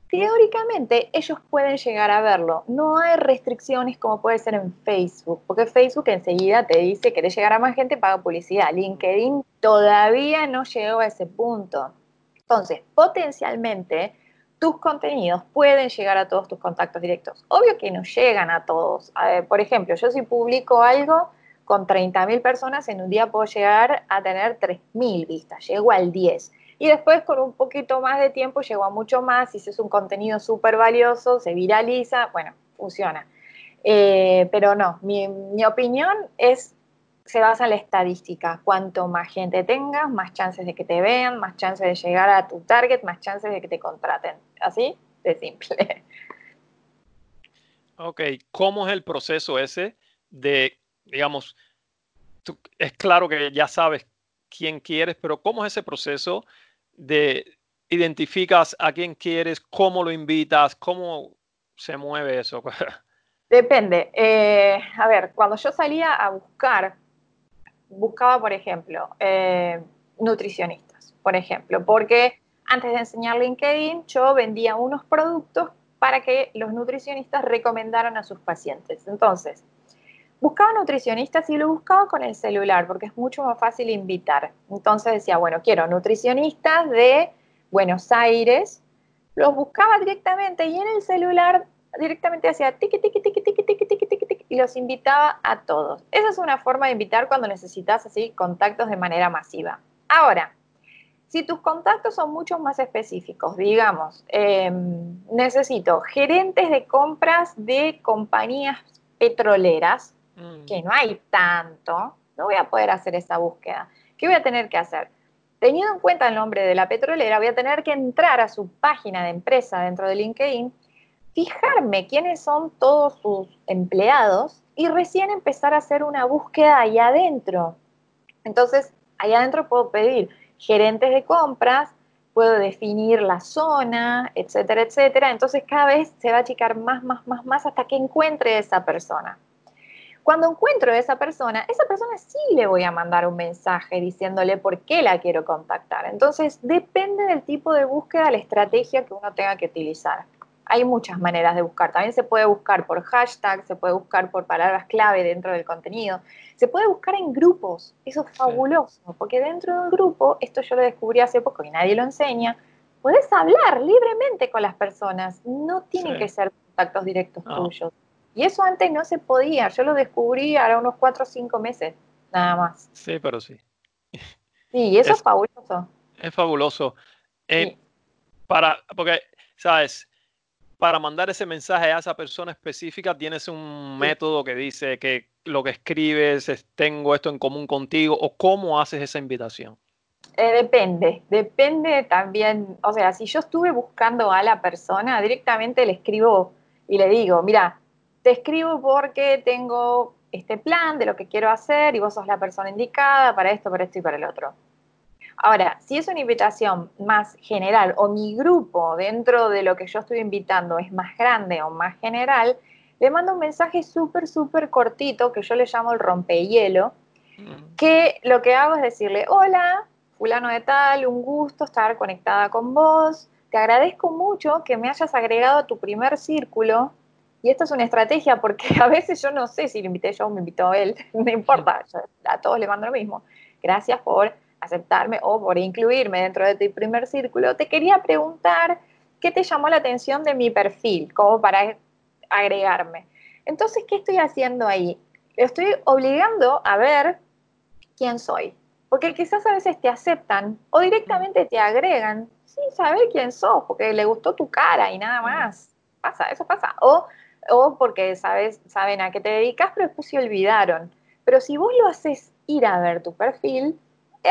teóricamente 0.10 1.10
ellos 1.13 1.39
pueden 1.50 1.77
llegar 1.77 2.12
a 2.12 2.22
verlo. 2.22 2.63
No 2.67 2.98
hay 2.98 3.17
restricciones 3.17 3.98
como 3.98 4.22
puede 4.22 4.39
ser 4.39 4.55
en 4.55 4.74
Facebook, 4.83 5.41
porque 5.48 5.65
Facebook 5.65 6.05
enseguida 6.07 6.67
te 6.67 6.79
dice 6.79 7.01
que 7.01 7.13
querés 7.13 7.36
llegar 7.36 7.53
a 7.53 7.60
más 7.60 7.75
gente, 7.75 7.98
paga 7.98 8.22
publicidad. 8.22 8.72
LinkedIn 8.74 9.43
todavía 9.60 10.48
no 10.48 10.63
llegó 10.63 11.00
a 11.00 11.07
ese 11.07 11.25
punto. 11.25 11.91
Entonces, 12.36 12.81
potencialmente, 12.93 14.13
tus 14.60 14.79
contenidos 14.79 15.43
pueden 15.51 15.89
llegar 15.89 16.17
a 16.17 16.27
todos 16.27 16.48
tus 16.48 16.60
contactos 16.60 17.01
directos. 17.01 17.43
Obvio 17.48 17.77
que 17.77 17.91
no 17.91 18.03
llegan 18.03 18.50
a 18.50 18.65
todos. 18.65 19.12
por 19.48 19.60
ejemplo, 19.60 19.95
yo 19.95 20.12
si 20.12 20.22
publico 20.22 20.81
algo 20.81 21.29
con 21.65 21.88
30.000 21.88 22.41
personas, 22.41 22.88
en 22.88 23.01
un 23.01 23.10
día 23.10 23.31
puedo 23.31 23.45
llegar 23.45 24.03
a 24.10 24.22
tener 24.22 24.60
3.000 24.60 25.27
vistas, 25.27 25.67
llego 25.67 25.91
al 25.91 26.12
10 26.12 26.51
y 26.83 26.87
después 26.87 27.23
con 27.23 27.39
un 27.39 27.53
poquito 27.53 28.01
más 28.01 28.19
de 28.19 28.29
tiempo 28.29 28.59
llegó 28.59 28.83
a 28.83 28.89
mucho 28.89 29.21
más, 29.21 29.55
y 29.55 29.59
si 29.59 29.69
es 29.69 29.79
un 29.79 29.87
contenido 29.87 30.37
súper 30.41 30.75
valioso, 30.75 31.39
se 31.39 31.53
viraliza, 31.53 32.25
bueno, 32.33 32.53
funciona. 32.75 33.25
Eh, 33.85 34.49
pero 34.51 34.75
no, 34.75 34.99
mi, 35.01 35.63
opinión 35.63 36.13
es, 36.37 36.75
se 37.23 37.39
basa 37.39 37.63
en 37.63 37.69
la 37.69 37.77
estadística. 37.77 38.59
Cuanto 38.65 39.07
más 39.07 39.31
gente 39.31 39.63
tengas, 39.63 40.09
más 40.09 40.33
chances 40.33 40.65
de 40.65 40.75
que 40.75 40.83
te 40.83 40.99
vean, 40.99 41.39
más 41.39 41.55
chances 41.55 41.87
de 41.87 41.95
llegar 41.95 42.29
a 42.29 42.49
tu 42.49 42.59
target, 42.59 43.01
más 43.03 43.21
chances 43.21 43.49
de 43.49 43.61
que 43.61 43.69
te 43.69 43.79
contraten. 43.79 44.35
Así 44.59 44.97
de 45.23 45.39
simple. 45.39 46.03
Ok, 47.95 48.19
¿cómo 48.51 48.85
es 48.87 48.91
el 48.91 49.03
proceso 49.03 49.57
ese 49.57 49.95
de, 50.31 50.77
digamos, 51.05 51.55
es 52.77 52.91
claro 52.91 53.29
que 53.29 53.53
ya 53.53 53.69
sabes 53.69 54.05
quién 54.55 54.79
quieres, 54.79 55.15
pero 55.15 55.41
¿cómo 55.41 55.65
es 55.65 55.73
ese 55.73 55.81
proceso 55.81 56.45
de 56.95 57.45
identificas 57.89 58.75
a 58.79 58.91
quién 58.91 59.15
quieres, 59.15 59.59
cómo 59.59 60.03
lo 60.03 60.12
invitas, 60.12 60.75
cómo 60.75 61.31
se 61.75 61.97
mueve 61.97 62.39
eso? 62.39 62.63
Depende. 63.50 64.09
Eh, 64.13 64.79
a 64.97 65.07
ver, 65.07 65.31
cuando 65.35 65.55
yo 65.55 65.71
salía 65.71 66.13
a 66.13 66.29
buscar, 66.31 66.95
buscaba, 67.89 68.39
por 68.39 68.51
ejemplo, 68.51 69.09
eh, 69.19 69.81
nutricionistas, 70.19 71.13
por 71.21 71.35
ejemplo, 71.35 71.85
porque 71.85 72.39
antes 72.65 72.91
de 72.91 73.00
enseñar 73.00 73.38
LinkedIn, 73.38 74.05
yo 74.07 74.33
vendía 74.33 74.75
unos 74.75 75.03
productos 75.05 75.69
para 76.00 76.21
que 76.21 76.51
los 76.53 76.73
nutricionistas 76.73 77.43
recomendaran 77.43 78.17
a 78.17 78.23
sus 78.23 78.39
pacientes. 78.39 79.07
Entonces, 79.07 79.63
buscaba 80.43 80.73
nutricionistas 80.73 81.50
y 81.50 81.55
lo 81.55 81.69
buscaba 81.69 82.05
con 82.09 82.21
el 82.21 82.35
celular 82.35 82.85
porque 82.85 83.05
es 83.05 83.15
mucho 83.15 83.45
más 83.45 83.57
fácil 83.57 83.89
invitar. 83.89 84.51
Entonces 84.69 85.13
decía, 85.13 85.38
bueno, 85.38 85.62
quiero 85.63 85.88
nutricionistas 85.88 86.89
de 86.89 87.31
Buenos 87.71 88.12
Aires. 88.12 88.83
Los 89.35 89.55
buscaba 89.55 90.00
directamente 90.00 90.65
y 90.65 90.75
en 90.75 90.88
el 90.97 91.01
celular 91.01 91.65
directamente 91.97 92.50
hacía 92.50 92.77
tiqui, 92.77 93.00
tiqui, 93.00 93.21
tiqui, 93.21 93.41
tiqui, 93.41 93.63
tiqui, 93.63 93.85
tiqui, 93.85 94.05
tiqui, 94.05 94.25
tiqui, 94.25 94.45
y 94.50 94.57
los 94.57 94.75
invitaba 94.75 95.39
a 95.43 95.62
todos. 95.62 96.03
Esa 96.12 96.27
es 96.27 96.38
una 96.38 96.57
forma 96.57 96.88
de 96.88 96.91
invitar 96.91 97.29
cuando 97.29 97.47
necesitas 97.47 98.05
así 98.05 98.31
contactos 98.31 98.89
de 98.89 98.97
manera 98.97 99.29
masiva. 99.29 99.79
Ahora, 100.09 100.53
si 101.29 101.43
tus 101.43 101.62
contactos 101.62 102.15
son 102.15 102.33
mucho 102.33 102.59
más 102.59 102.79
específicos, 102.79 103.55
digamos, 103.55 104.25
necesito 105.31 106.01
gerentes 106.01 106.69
de 106.69 106.85
compras 106.85 107.53
de 107.55 108.01
compañías 108.01 108.79
petroleras, 109.17 110.13
Mm. 110.35 110.65
que 110.65 110.81
no 110.81 110.91
hay 110.91 111.21
tanto, 111.29 112.15
no 112.37 112.45
voy 112.45 112.55
a 112.55 112.69
poder 112.69 112.89
hacer 112.89 113.15
esa 113.15 113.37
búsqueda. 113.37 113.87
¿Qué 114.17 114.27
voy 114.27 114.35
a 114.35 114.43
tener 114.43 114.69
que 114.69 114.77
hacer? 114.77 115.09
Teniendo 115.59 115.93
en 115.93 115.99
cuenta 115.99 116.27
el 116.27 116.35
nombre 116.35 116.63
de 116.63 116.75
la 116.75 116.89
petrolera, 116.89 117.37
voy 117.37 117.47
a 117.47 117.55
tener 117.55 117.83
que 117.83 117.93
entrar 117.93 118.41
a 118.41 118.49
su 118.49 118.67
página 118.67 119.23
de 119.23 119.29
empresa 119.29 119.81
dentro 119.81 120.07
de 120.07 120.15
LinkedIn, 120.15 120.73
fijarme 121.33 122.07
quiénes 122.07 122.41
son 122.41 122.71
todos 122.79 123.19
sus 123.19 123.47
empleados 123.67 124.61
y 124.75 124.87
recién 124.87 125.29
empezar 125.29 125.73
a 125.73 125.77
hacer 125.77 126.03
una 126.03 126.25
búsqueda 126.25 126.79
ahí 126.79 126.97
adentro. 126.97 127.75
Entonces, 128.43 128.91
ahí 129.17 129.34
adentro 129.34 129.67
puedo 129.69 129.91
pedir 129.91 130.29
gerentes 130.58 131.12
de 131.12 131.23
compras, 131.23 131.89
puedo 132.34 132.53
definir 132.53 133.21
la 133.21 133.39
zona, 133.39 134.31
etcétera, 134.36 134.81
etcétera. 134.81 135.29
Entonces, 135.29 135.63
cada 135.67 135.86
vez 135.86 136.13
se 136.17 136.31
va 136.31 136.38
a 136.38 136.41
achicar 136.41 136.75
más, 136.75 137.03
más, 137.03 137.25
más, 137.27 137.45
más 137.45 137.65
hasta 137.65 137.86
que 137.86 137.95
encuentre 137.95 138.58
esa 138.58 138.84
persona. 138.84 139.38
Cuando 140.23 140.49
encuentro 140.49 140.91
a 140.91 140.97
esa 140.97 141.17
persona, 141.17 141.65
esa 141.67 141.83
persona 141.86 142.17
sí 142.17 142.38
le 142.55 142.65
voy 142.65 142.83
a 142.83 142.91
mandar 142.91 143.27
un 143.27 143.36
mensaje 143.36 143.99
diciéndole 143.99 144.57
por 144.57 144.79
qué 144.79 145.01
la 145.01 145.19
quiero 145.19 145.43
contactar. 145.43 146.05
Entonces, 146.05 146.59
depende 146.62 147.25
del 147.25 147.41
tipo 147.41 147.73
de 147.73 147.83
búsqueda, 147.83 148.31
la 148.31 148.38
estrategia 148.38 149.05
que 149.05 149.13
uno 149.13 149.33
tenga 149.33 149.57
que 149.57 149.65
utilizar. 149.65 150.23
Hay 150.65 150.86
muchas 150.86 151.19
maneras 151.19 151.55
de 151.55 151.62
buscar. 151.62 151.91
También 151.91 152.13
se 152.13 152.23
puede 152.23 152.45
buscar 152.45 152.88
por 152.88 153.03
hashtag, 153.03 153.65
se 153.65 153.75
puede 153.75 153.93
buscar 153.93 154.31
por 154.31 154.45
palabras 154.45 154.86
clave 154.86 155.23
dentro 155.23 155.51
del 155.51 155.65
contenido. 155.65 156.21
Se 156.55 156.69
puede 156.69 156.88
buscar 156.88 157.15
en 157.15 157.33
grupos. 157.33 157.93
Eso 158.05 158.25
es 158.25 158.38
fabuloso, 158.38 159.01
porque 159.17 159.41
dentro 159.41 159.81
del 159.81 159.91
grupo, 159.91 160.38
esto 160.39 160.62
yo 160.62 160.77
lo 160.77 160.83
descubrí 160.83 161.19
hace 161.19 161.41
poco 161.41 161.65
y 161.65 161.69
nadie 161.69 161.95
lo 161.95 162.03
enseña, 162.03 162.55
puedes 163.01 163.31
hablar 163.33 163.81
libremente 163.81 164.49
con 164.49 164.62
las 164.62 164.75
personas. 164.75 165.41
No 165.43 165.81
tienen 165.81 166.17
que 166.17 166.29
ser 166.29 166.49
contactos 166.67 167.03
directos 167.03 167.43
tuyos. 167.43 167.91
Y 168.36 168.43
eso 168.43 168.63
antes 168.63 168.91
no 168.91 169.06
se 169.06 169.19
podía. 169.19 169.69
Yo 169.69 169.84
lo 169.84 169.93
descubrí 169.93 170.56
ahora 170.58 170.80
unos 170.80 170.96
cuatro 170.96 171.24
o 171.24 171.26
cinco 171.26 171.60
meses, 171.60 171.93
nada 172.32 172.56
más. 172.56 172.89
Sí, 172.93 173.19
pero 173.19 173.39
sí. 173.39 173.58
Sí, 174.72 174.89
y 174.89 174.98
eso 174.98 175.13
es, 175.13 175.22
fabuloso. 175.22 175.88
Es 176.19 176.34
fabuloso. 176.34 176.96
Eh, 177.48 177.78
para, 178.48 178.80
porque, 178.96 179.22
¿sabes? 179.56 180.08
Para 180.78 180.98
mandar 181.00 181.30
ese 181.30 181.46
mensaje 181.46 181.91
a 181.91 182.00
esa 182.00 182.15
persona 182.15 182.52
específica, 182.52 183.15
tienes 183.15 183.48
un 183.48 183.98
método 184.00 184.43
que 184.43 184.56
dice 184.56 184.98
que 184.98 185.30
lo 185.46 185.63
que 185.63 185.72
escribes 185.72 186.50
es 186.50 186.65
tengo 186.76 187.13
esto 187.13 187.30
en 187.30 187.38
común 187.38 187.67
contigo, 187.67 188.17
o 188.19 188.36
cómo 188.36 188.80
haces 188.80 189.02
esa 189.02 189.19
invitación. 189.19 189.78
Eh, 190.36 190.52
depende, 190.54 191.22
depende 191.30 192.04
también, 192.04 192.78
o 192.82 192.91
sea, 192.91 193.13
si 193.13 193.26
yo 193.26 193.39
estuve 193.39 193.72
buscando 193.72 194.32
a 194.32 194.41
la 194.41 194.62
persona, 194.62 195.22
directamente 195.22 195.86
le 195.86 195.93
escribo 195.93 196.54
y 196.88 196.98
le 196.98 197.08
digo, 197.10 197.43
mira, 197.43 197.80
te 198.23 198.31
escribo 198.31 198.81
porque 198.81 199.41
tengo 199.45 200.15
este 200.31 200.57
plan 200.57 200.97
de 200.97 201.05
lo 201.05 201.15
que 201.15 201.27
quiero 201.27 201.49
hacer 201.49 201.95
y 201.95 201.99
vos 201.99 202.15
sos 202.15 202.25
la 202.25 202.39
persona 202.39 202.69
indicada 202.69 203.36
para 203.36 203.51
esto, 203.51 203.69
para 203.69 203.83
esto 203.83 203.99
y 203.99 204.01
para 204.01 204.17
el 204.17 204.23
otro. 204.23 204.53
Ahora, 205.38 205.77
si 205.81 205.97
es 205.97 206.07
una 206.07 206.21
invitación 206.21 206.89
más 206.99 207.36
general 207.41 207.93
o 207.97 208.07
mi 208.07 208.36
grupo 208.36 208.95
dentro 208.95 209.49
de 209.49 209.62
lo 209.62 209.75
que 209.75 209.88
yo 209.88 209.99
estoy 209.99 210.19
invitando 210.19 210.79
es 210.79 210.91
más 210.91 211.17
grande 211.17 211.62
o 211.62 211.69
más 211.69 211.99
general, 211.99 212.57
le 212.99 213.12
mando 213.12 213.33
un 213.33 213.39
mensaje 213.39 213.83
súper, 213.83 214.27
súper 214.27 214.69
cortito 214.69 215.31
que 215.31 215.41
yo 215.41 215.55
le 215.55 215.65
llamo 215.65 215.91
el 215.91 215.99
rompehielo, 215.99 216.93
mm. 217.38 217.75
que 217.75 218.21
lo 218.23 218.41
que 218.41 218.55
hago 218.55 218.75
es 218.75 218.81
decirle, 218.81 219.25
hola, 219.27 219.86
fulano 220.17 220.47
de 220.47 220.62
tal, 220.62 221.05
un 221.05 221.21
gusto 221.21 221.65
estar 221.65 221.97
conectada 221.97 222.49
con 222.49 222.73
vos, 222.73 223.29
te 223.51 223.57
agradezco 223.57 224.12
mucho 224.12 224.63
que 224.63 224.77
me 224.77 224.89
hayas 224.89 225.13
agregado 225.13 225.59
a 225.59 225.67
tu 225.67 225.77
primer 225.77 226.17
círculo 226.17 226.93
y 227.43 227.51
esto 227.51 227.65
es 227.65 227.71
una 227.71 227.84
estrategia 227.84 228.41
porque 228.41 228.67
a 228.82 228.88
veces 228.88 229.21
yo 229.21 229.29
no 229.29 229.45
sé 229.47 229.67
si 229.67 229.82
lo 229.82 229.88
invité 229.88 230.13
yo 230.13 230.25
o 230.25 230.29
me 230.29 230.39
invitó 230.39 230.73
él, 230.73 230.95
no 231.13 231.29
importa, 231.29 231.86
a 232.23 232.41
todos 232.41 232.58
le 232.58 232.67
mando 232.67 232.88
lo 232.88 232.93
mismo. 232.93 233.23
Gracias 233.62 234.01
por 234.01 234.34
aceptarme 234.60 235.19
o 235.21 235.39
por 235.41 235.58
incluirme 235.58 236.23
dentro 236.23 236.47
de 236.47 236.56
tu 236.56 236.73
primer 236.73 237.06
círculo. 237.06 237.56
Te 237.56 237.67
quería 237.67 238.01
preguntar 238.01 238.79
qué 239.19 239.29
te 239.29 239.43
llamó 239.43 239.67
la 239.69 239.77
atención 239.77 240.23
de 240.23 240.34
mi 240.34 240.49
perfil, 240.49 241.13
como 241.13 241.39
para 241.41 241.77
agregarme. 242.29 243.06
Entonces, 243.45 243.84
¿qué 243.88 243.97
estoy 243.97 244.17
haciendo 244.17 244.65
ahí? 244.65 244.97
Estoy 245.36 245.75
obligando 245.84 246.62
a 246.63 246.77
ver 246.77 247.19
quién 247.97 248.19
soy. 248.19 248.53
Porque 248.88 249.13
quizás 249.13 249.45
a 249.45 249.53
veces 249.53 249.79
te 249.82 249.89
aceptan 249.89 250.58
o 250.69 250.79
directamente 250.79 251.45
te 251.45 251.60
agregan 251.60 252.29
sin 252.45 252.71
saber 252.71 253.10
quién 253.12 253.32
sos, 253.32 253.63
porque 253.67 253.91
le 253.91 254.06
gustó 254.06 254.34
tu 254.36 254.49
cara 254.49 254.91
y 254.91 254.97
nada 254.97 255.21
más. 255.21 255.75
Pasa, 255.99 256.25
eso 256.25 256.45
pasa. 256.45 256.75
O 256.82 257.08
o 257.49 257.77
porque 257.77 258.15
sabes, 258.15 258.62
saben 258.67 259.01
a 259.01 259.12
qué 259.12 259.19
te 259.21 259.29
dedicas, 259.29 259.71
pero 259.75 259.88
después 259.88 260.08
se 260.08 260.17
olvidaron. 260.17 260.91
Pero 261.25 261.41
si 261.41 261.58
vos 261.58 261.71
lo 261.79 261.88
haces 261.88 262.32
ir 262.47 262.65
a 262.65 262.79
ver 262.79 263.01
tu 263.01 263.15
perfil, 263.15 263.79
eh, 264.23 264.29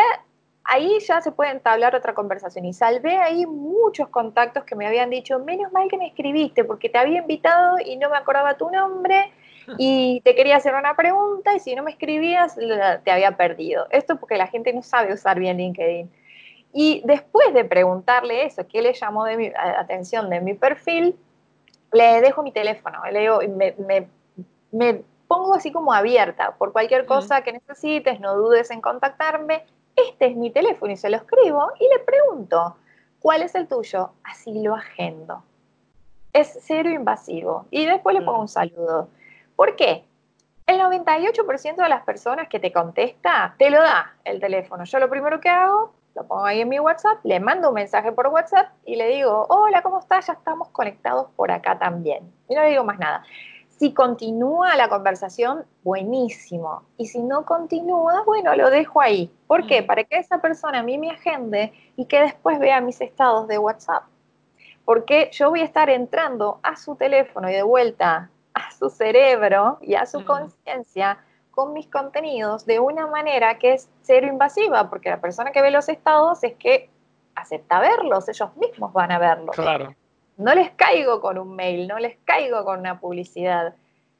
ahí 0.64 0.98
ya 1.00 1.20
se 1.20 1.32
puede 1.32 1.50
entablar 1.50 1.94
otra 1.94 2.14
conversación. 2.14 2.64
Y 2.64 2.72
salvé 2.72 3.16
ahí 3.16 3.46
muchos 3.46 4.08
contactos 4.08 4.64
que 4.64 4.74
me 4.74 4.86
habían 4.86 5.10
dicho, 5.10 5.38
menos 5.38 5.72
mal 5.72 5.88
que 5.88 5.96
me 5.96 6.08
escribiste, 6.08 6.64
porque 6.64 6.88
te 6.88 6.98
había 6.98 7.20
invitado 7.20 7.76
y 7.84 7.96
no 7.96 8.10
me 8.10 8.16
acordaba 8.16 8.56
tu 8.56 8.70
nombre 8.70 9.32
y 9.78 10.20
te 10.24 10.34
quería 10.34 10.56
hacer 10.56 10.74
una 10.74 10.96
pregunta 10.96 11.54
y 11.54 11.60
si 11.60 11.74
no 11.74 11.82
me 11.82 11.92
escribías 11.92 12.56
te 13.04 13.10
había 13.10 13.36
perdido. 13.36 13.86
Esto 13.90 14.16
porque 14.16 14.36
la 14.36 14.46
gente 14.46 14.72
no 14.72 14.82
sabe 14.82 15.12
usar 15.12 15.38
bien 15.38 15.58
LinkedIn. 15.58 16.10
Y 16.72 17.02
después 17.04 17.52
de 17.52 17.64
preguntarle 17.64 18.44
eso, 18.44 18.66
¿qué 18.66 18.80
le 18.80 18.94
llamó 18.94 19.24
de 19.24 19.36
mi 19.36 19.52
atención 19.54 20.30
de 20.30 20.40
mi 20.40 20.54
perfil? 20.54 21.16
Le 21.92 22.20
dejo 22.20 22.42
mi 22.42 22.52
teléfono, 22.52 23.00
le 23.10 23.20
digo, 23.20 23.40
me, 23.56 24.08
me, 24.70 25.04
pongo 25.28 25.54
así 25.54 25.70
como 25.72 25.92
abierta 25.92 26.54
por 26.56 26.72
cualquier 26.72 27.06
cosa 27.06 27.42
que 27.42 27.52
necesites, 27.52 28.20
no 28.20 28.36
dudes 28.36 28.70
en 28.70 28.80
contactarme, 28.80 29.64
este 29.96 30.26
es 30.26 30.36
mi 30.36 30.50
teléfono 30.50 30.92
y 30.92 30.96
se 30.96 31.10
lo 31.10 31.18
escribo 31.18 31.72
y 31.78 31.88
le 31.88 31.98
pregunto, 32.00 32.76
¿cuál 33.20 33.42
es 33.42 33.54
el 33.54 33.68
tuyo? 33.68 34.10
Así 34.24 34.62
lo 34.62 34.74
agendo. 34.74 35.42
Es 36.32 36.58
cero 36.62 36.90
invasivo. 36.90 37.66
Y 37.70 37.84
después 37.84 38.16
le 38.16 38.22
pongo 38.22 38.40
un 38.40 38.48
saludo. 38.48 39.08
¿Por 39.54 39.76
qué? 39.76 40.04
El 40.66 40.80
98% 40.80 41.76
de 41.76 41.88
las 41.88 42.04
personas 42.04 42.48
que 42.48 42.58
te 42.58 42.72
contesta 42.72 43.54
te 43.58 43.68
lo 43.68 43.82
da 43.82 44.14
el 44.24 44.40
teléfono. 44.40 44.84
Yo 44.84 44.98
lo 44.98 45.10
primero 45.10 45.40
que 45.40 45.50
hago, 45.50 45.92
lo 46.14 46.26
pongo 46.26 46.44
ahí 46.44 46.60
en 46.60 46.68
mi 46.68 46.78
WhatsApp, 46.78 47.18
le 47.24 47.40
mando 47.40 47.68
un 47.68 47.74
mensaje 47.74 48.12
por 48.12 48.26
WhatsApp 48.28 48.68
y 48.84 48.96
le 48.96 49.08
digo, 49.08 49.46
hola, 49.48 49.82
¿cómo 49.82 49.98
estás? 49.98 50.26
Ya 50.26 50.34
estamos 50.34 50.68
conectados 50.68 51.28
por 51.36 51.50
acá 51.50 51.78
también. 51.78 52.32
Y 52.48 52.54
no 52.54 52.62
le 52.62 52.70
digo 52.70 52.84
más 52.84 52.98
nada. 52.98 53.24
Si 53.68 53.94
continúa 53.94 54.76
la 54.76 54.88
conversación, 54.88 55.64
buenísimo. 55.82 56.84
Y 56.98 57.06
si 57.06 57.20
no 57.22 57.44
continúa, 57.44 58.22
bueno, 58.24 58.54
lo 58.54 58.70
dejo 58.70 59.00
ahí. 59.00 59.32
¿Por 59.46 59.66
qué? 59.66 59.82
Para 59.82 60.04
que 60.04 60.18
esa 60.18 60.40
persona 60.40 60.80
a 60.80 60.82
mí 60.82 60.98
me 60.98 61.10
agende 61.10 61.72
y 61.96 62.04
que 62.04 62.20
después 62.20 62.60
vea 62.60 62.80
mis 62.80 63.00
estados 63.00 63.48
de 63.48 63.58
WhatsApp. 63.58 64.04
Porque 64.84 65.30
yo 65.32 65.50
voy 65.50 65.60
a 65.60 65.64
estar 65.64 65.90
entrando 65.90 66.60
a 66.62 66.76
su 66.76 66.94
teléfono 66.94 67.48
y 67.50 67.54
de 67.54 67.62
vuelta 67.62 68.30
a 68.54 68.70
su 68.70 68.90
cerebro 68.90 69.78
y 69.80 69.94
a 69.94 70.06
su 70.06 70.24
conciencia 70.24 71.18
con 71.52 71.72
mis 71.72 71.86
contenidos 71.86 72.66
de 72.66 72.80
una 72.80 73.06
manera 73.06 73.58
que 73.58 73.74
es 73.74 73.88
cero 74.02 74.26
invasiva, 74.26 74.90
porque 74.90 75.10
la 75.10 75.20
persona 75.20 75.52
que 75.52 75.62
ve 75.62 75.70
los 75.70 75.88
estados 75.88 76.42
es 76.42 76.54
que 76.54 76.90
acepta 77.36 77.78
verlos, 77.78 78.28
ellos 78.28 78.56
mismos 78.56 78.92
van 78.92 79.12
a 79.12 79.18
verlos. 79.18 79.54
Claro 79.54 79.94
no 80.36 80.54
les 80.54 80.70
caigo 80.72 81.20
con 81.20 81.38
un 81.38 81.54
mail, 81.54 81.88
no 81.88 81.98
les 81.98 82.16
caigo 82.24 82.64
con 82.64 82.80
una 82.80 83.00
publicidad. 83.00 83.74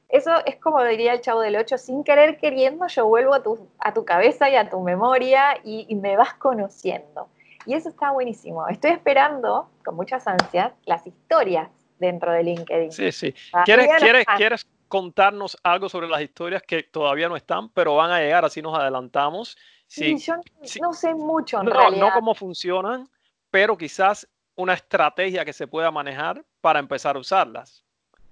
Eso 0.09 0.31
es 0.45 0.57
como 0.57 0.83
diría 0.83 1.13
el 1.13 1.21
chavo 1.21 1.41
del 1.41 1.55
8, 1.55 1.77
sin 1.77 2.03
querer 2.03 2.37
queriendo 2.37 2.87
yo 2.87 3.07
vuelvo 3.07 3.33
a 3.33 3.41
tu, 3.41 3.67
a 3.79 3.93
tu 3.93 4.05
cabeza 4.05 4.49
y 4.49 4.55
a 4.55 4.69
tu 4.69 4.79
memoria 4.81 5.57
y, 5.63 5.93
me 5.95 6.15
vas 6.15 6.33
conociendo. 6.35 7.27
Y 7.65 7.73
eso 7.73 7.89
está 7.89 8.11
buenísimo. 8.11 8.67
Estoy 8.67 8.91
esperando 8.91 9.69
con 9.83 9.95
muchas 9.95 10.27
ansias 10.27 10.73
las 10.85 11.07
historias 11.07 11.69
dentro 12.03 12.31
de 12.31 12.43
LinkedIn. 12.43 12.91
Sí, 12.91 13.11
sí. 13.11 13.33
¿Quieres, 13.65 13.87
¿quieres, 13.99 14.25
¿Quieres 14.37 14.67
contarnos 14.87 15.57
algo 15.63 15.89
sobre 15.89 16.07
las 16.07 16.21
historias 16.21 16.61
que 16.61 16.83
todavía 16.83 17.27
no 17.27 17.35
están, 17.35 17.69
pero 17.69 17.95
van 17.95 18.11
a 18.11 18.19
llegar, 18.19 18.45
así 18.45 18.61
nos 18.61 18.77
adelantamos? 18.77 19.57
Sí, 19.87 20.17
yo 20.17 20.35
no 20.81 20.93
sé 20.93 21.13
mucho 21.13 21.59
en 21.59 21.65
no, 21.65 21.71
realidad. 21.71 22.07
No 22.07 22.13
cómo 22.13 22.35
funcionan, 22.35 23.09
pero 23.49 23.77
quizás 23.77 24.27
una 24.55 24.73
estrategia 24.73 25.45
que 25.45 25.53
se 25.53 25.67
pueda 25.67 25.91
manejar 25.91 26.43
para 26.61 26.79
empezar 26.79 27.15
a 27.15 27.19
usarlas. 27.19 27.83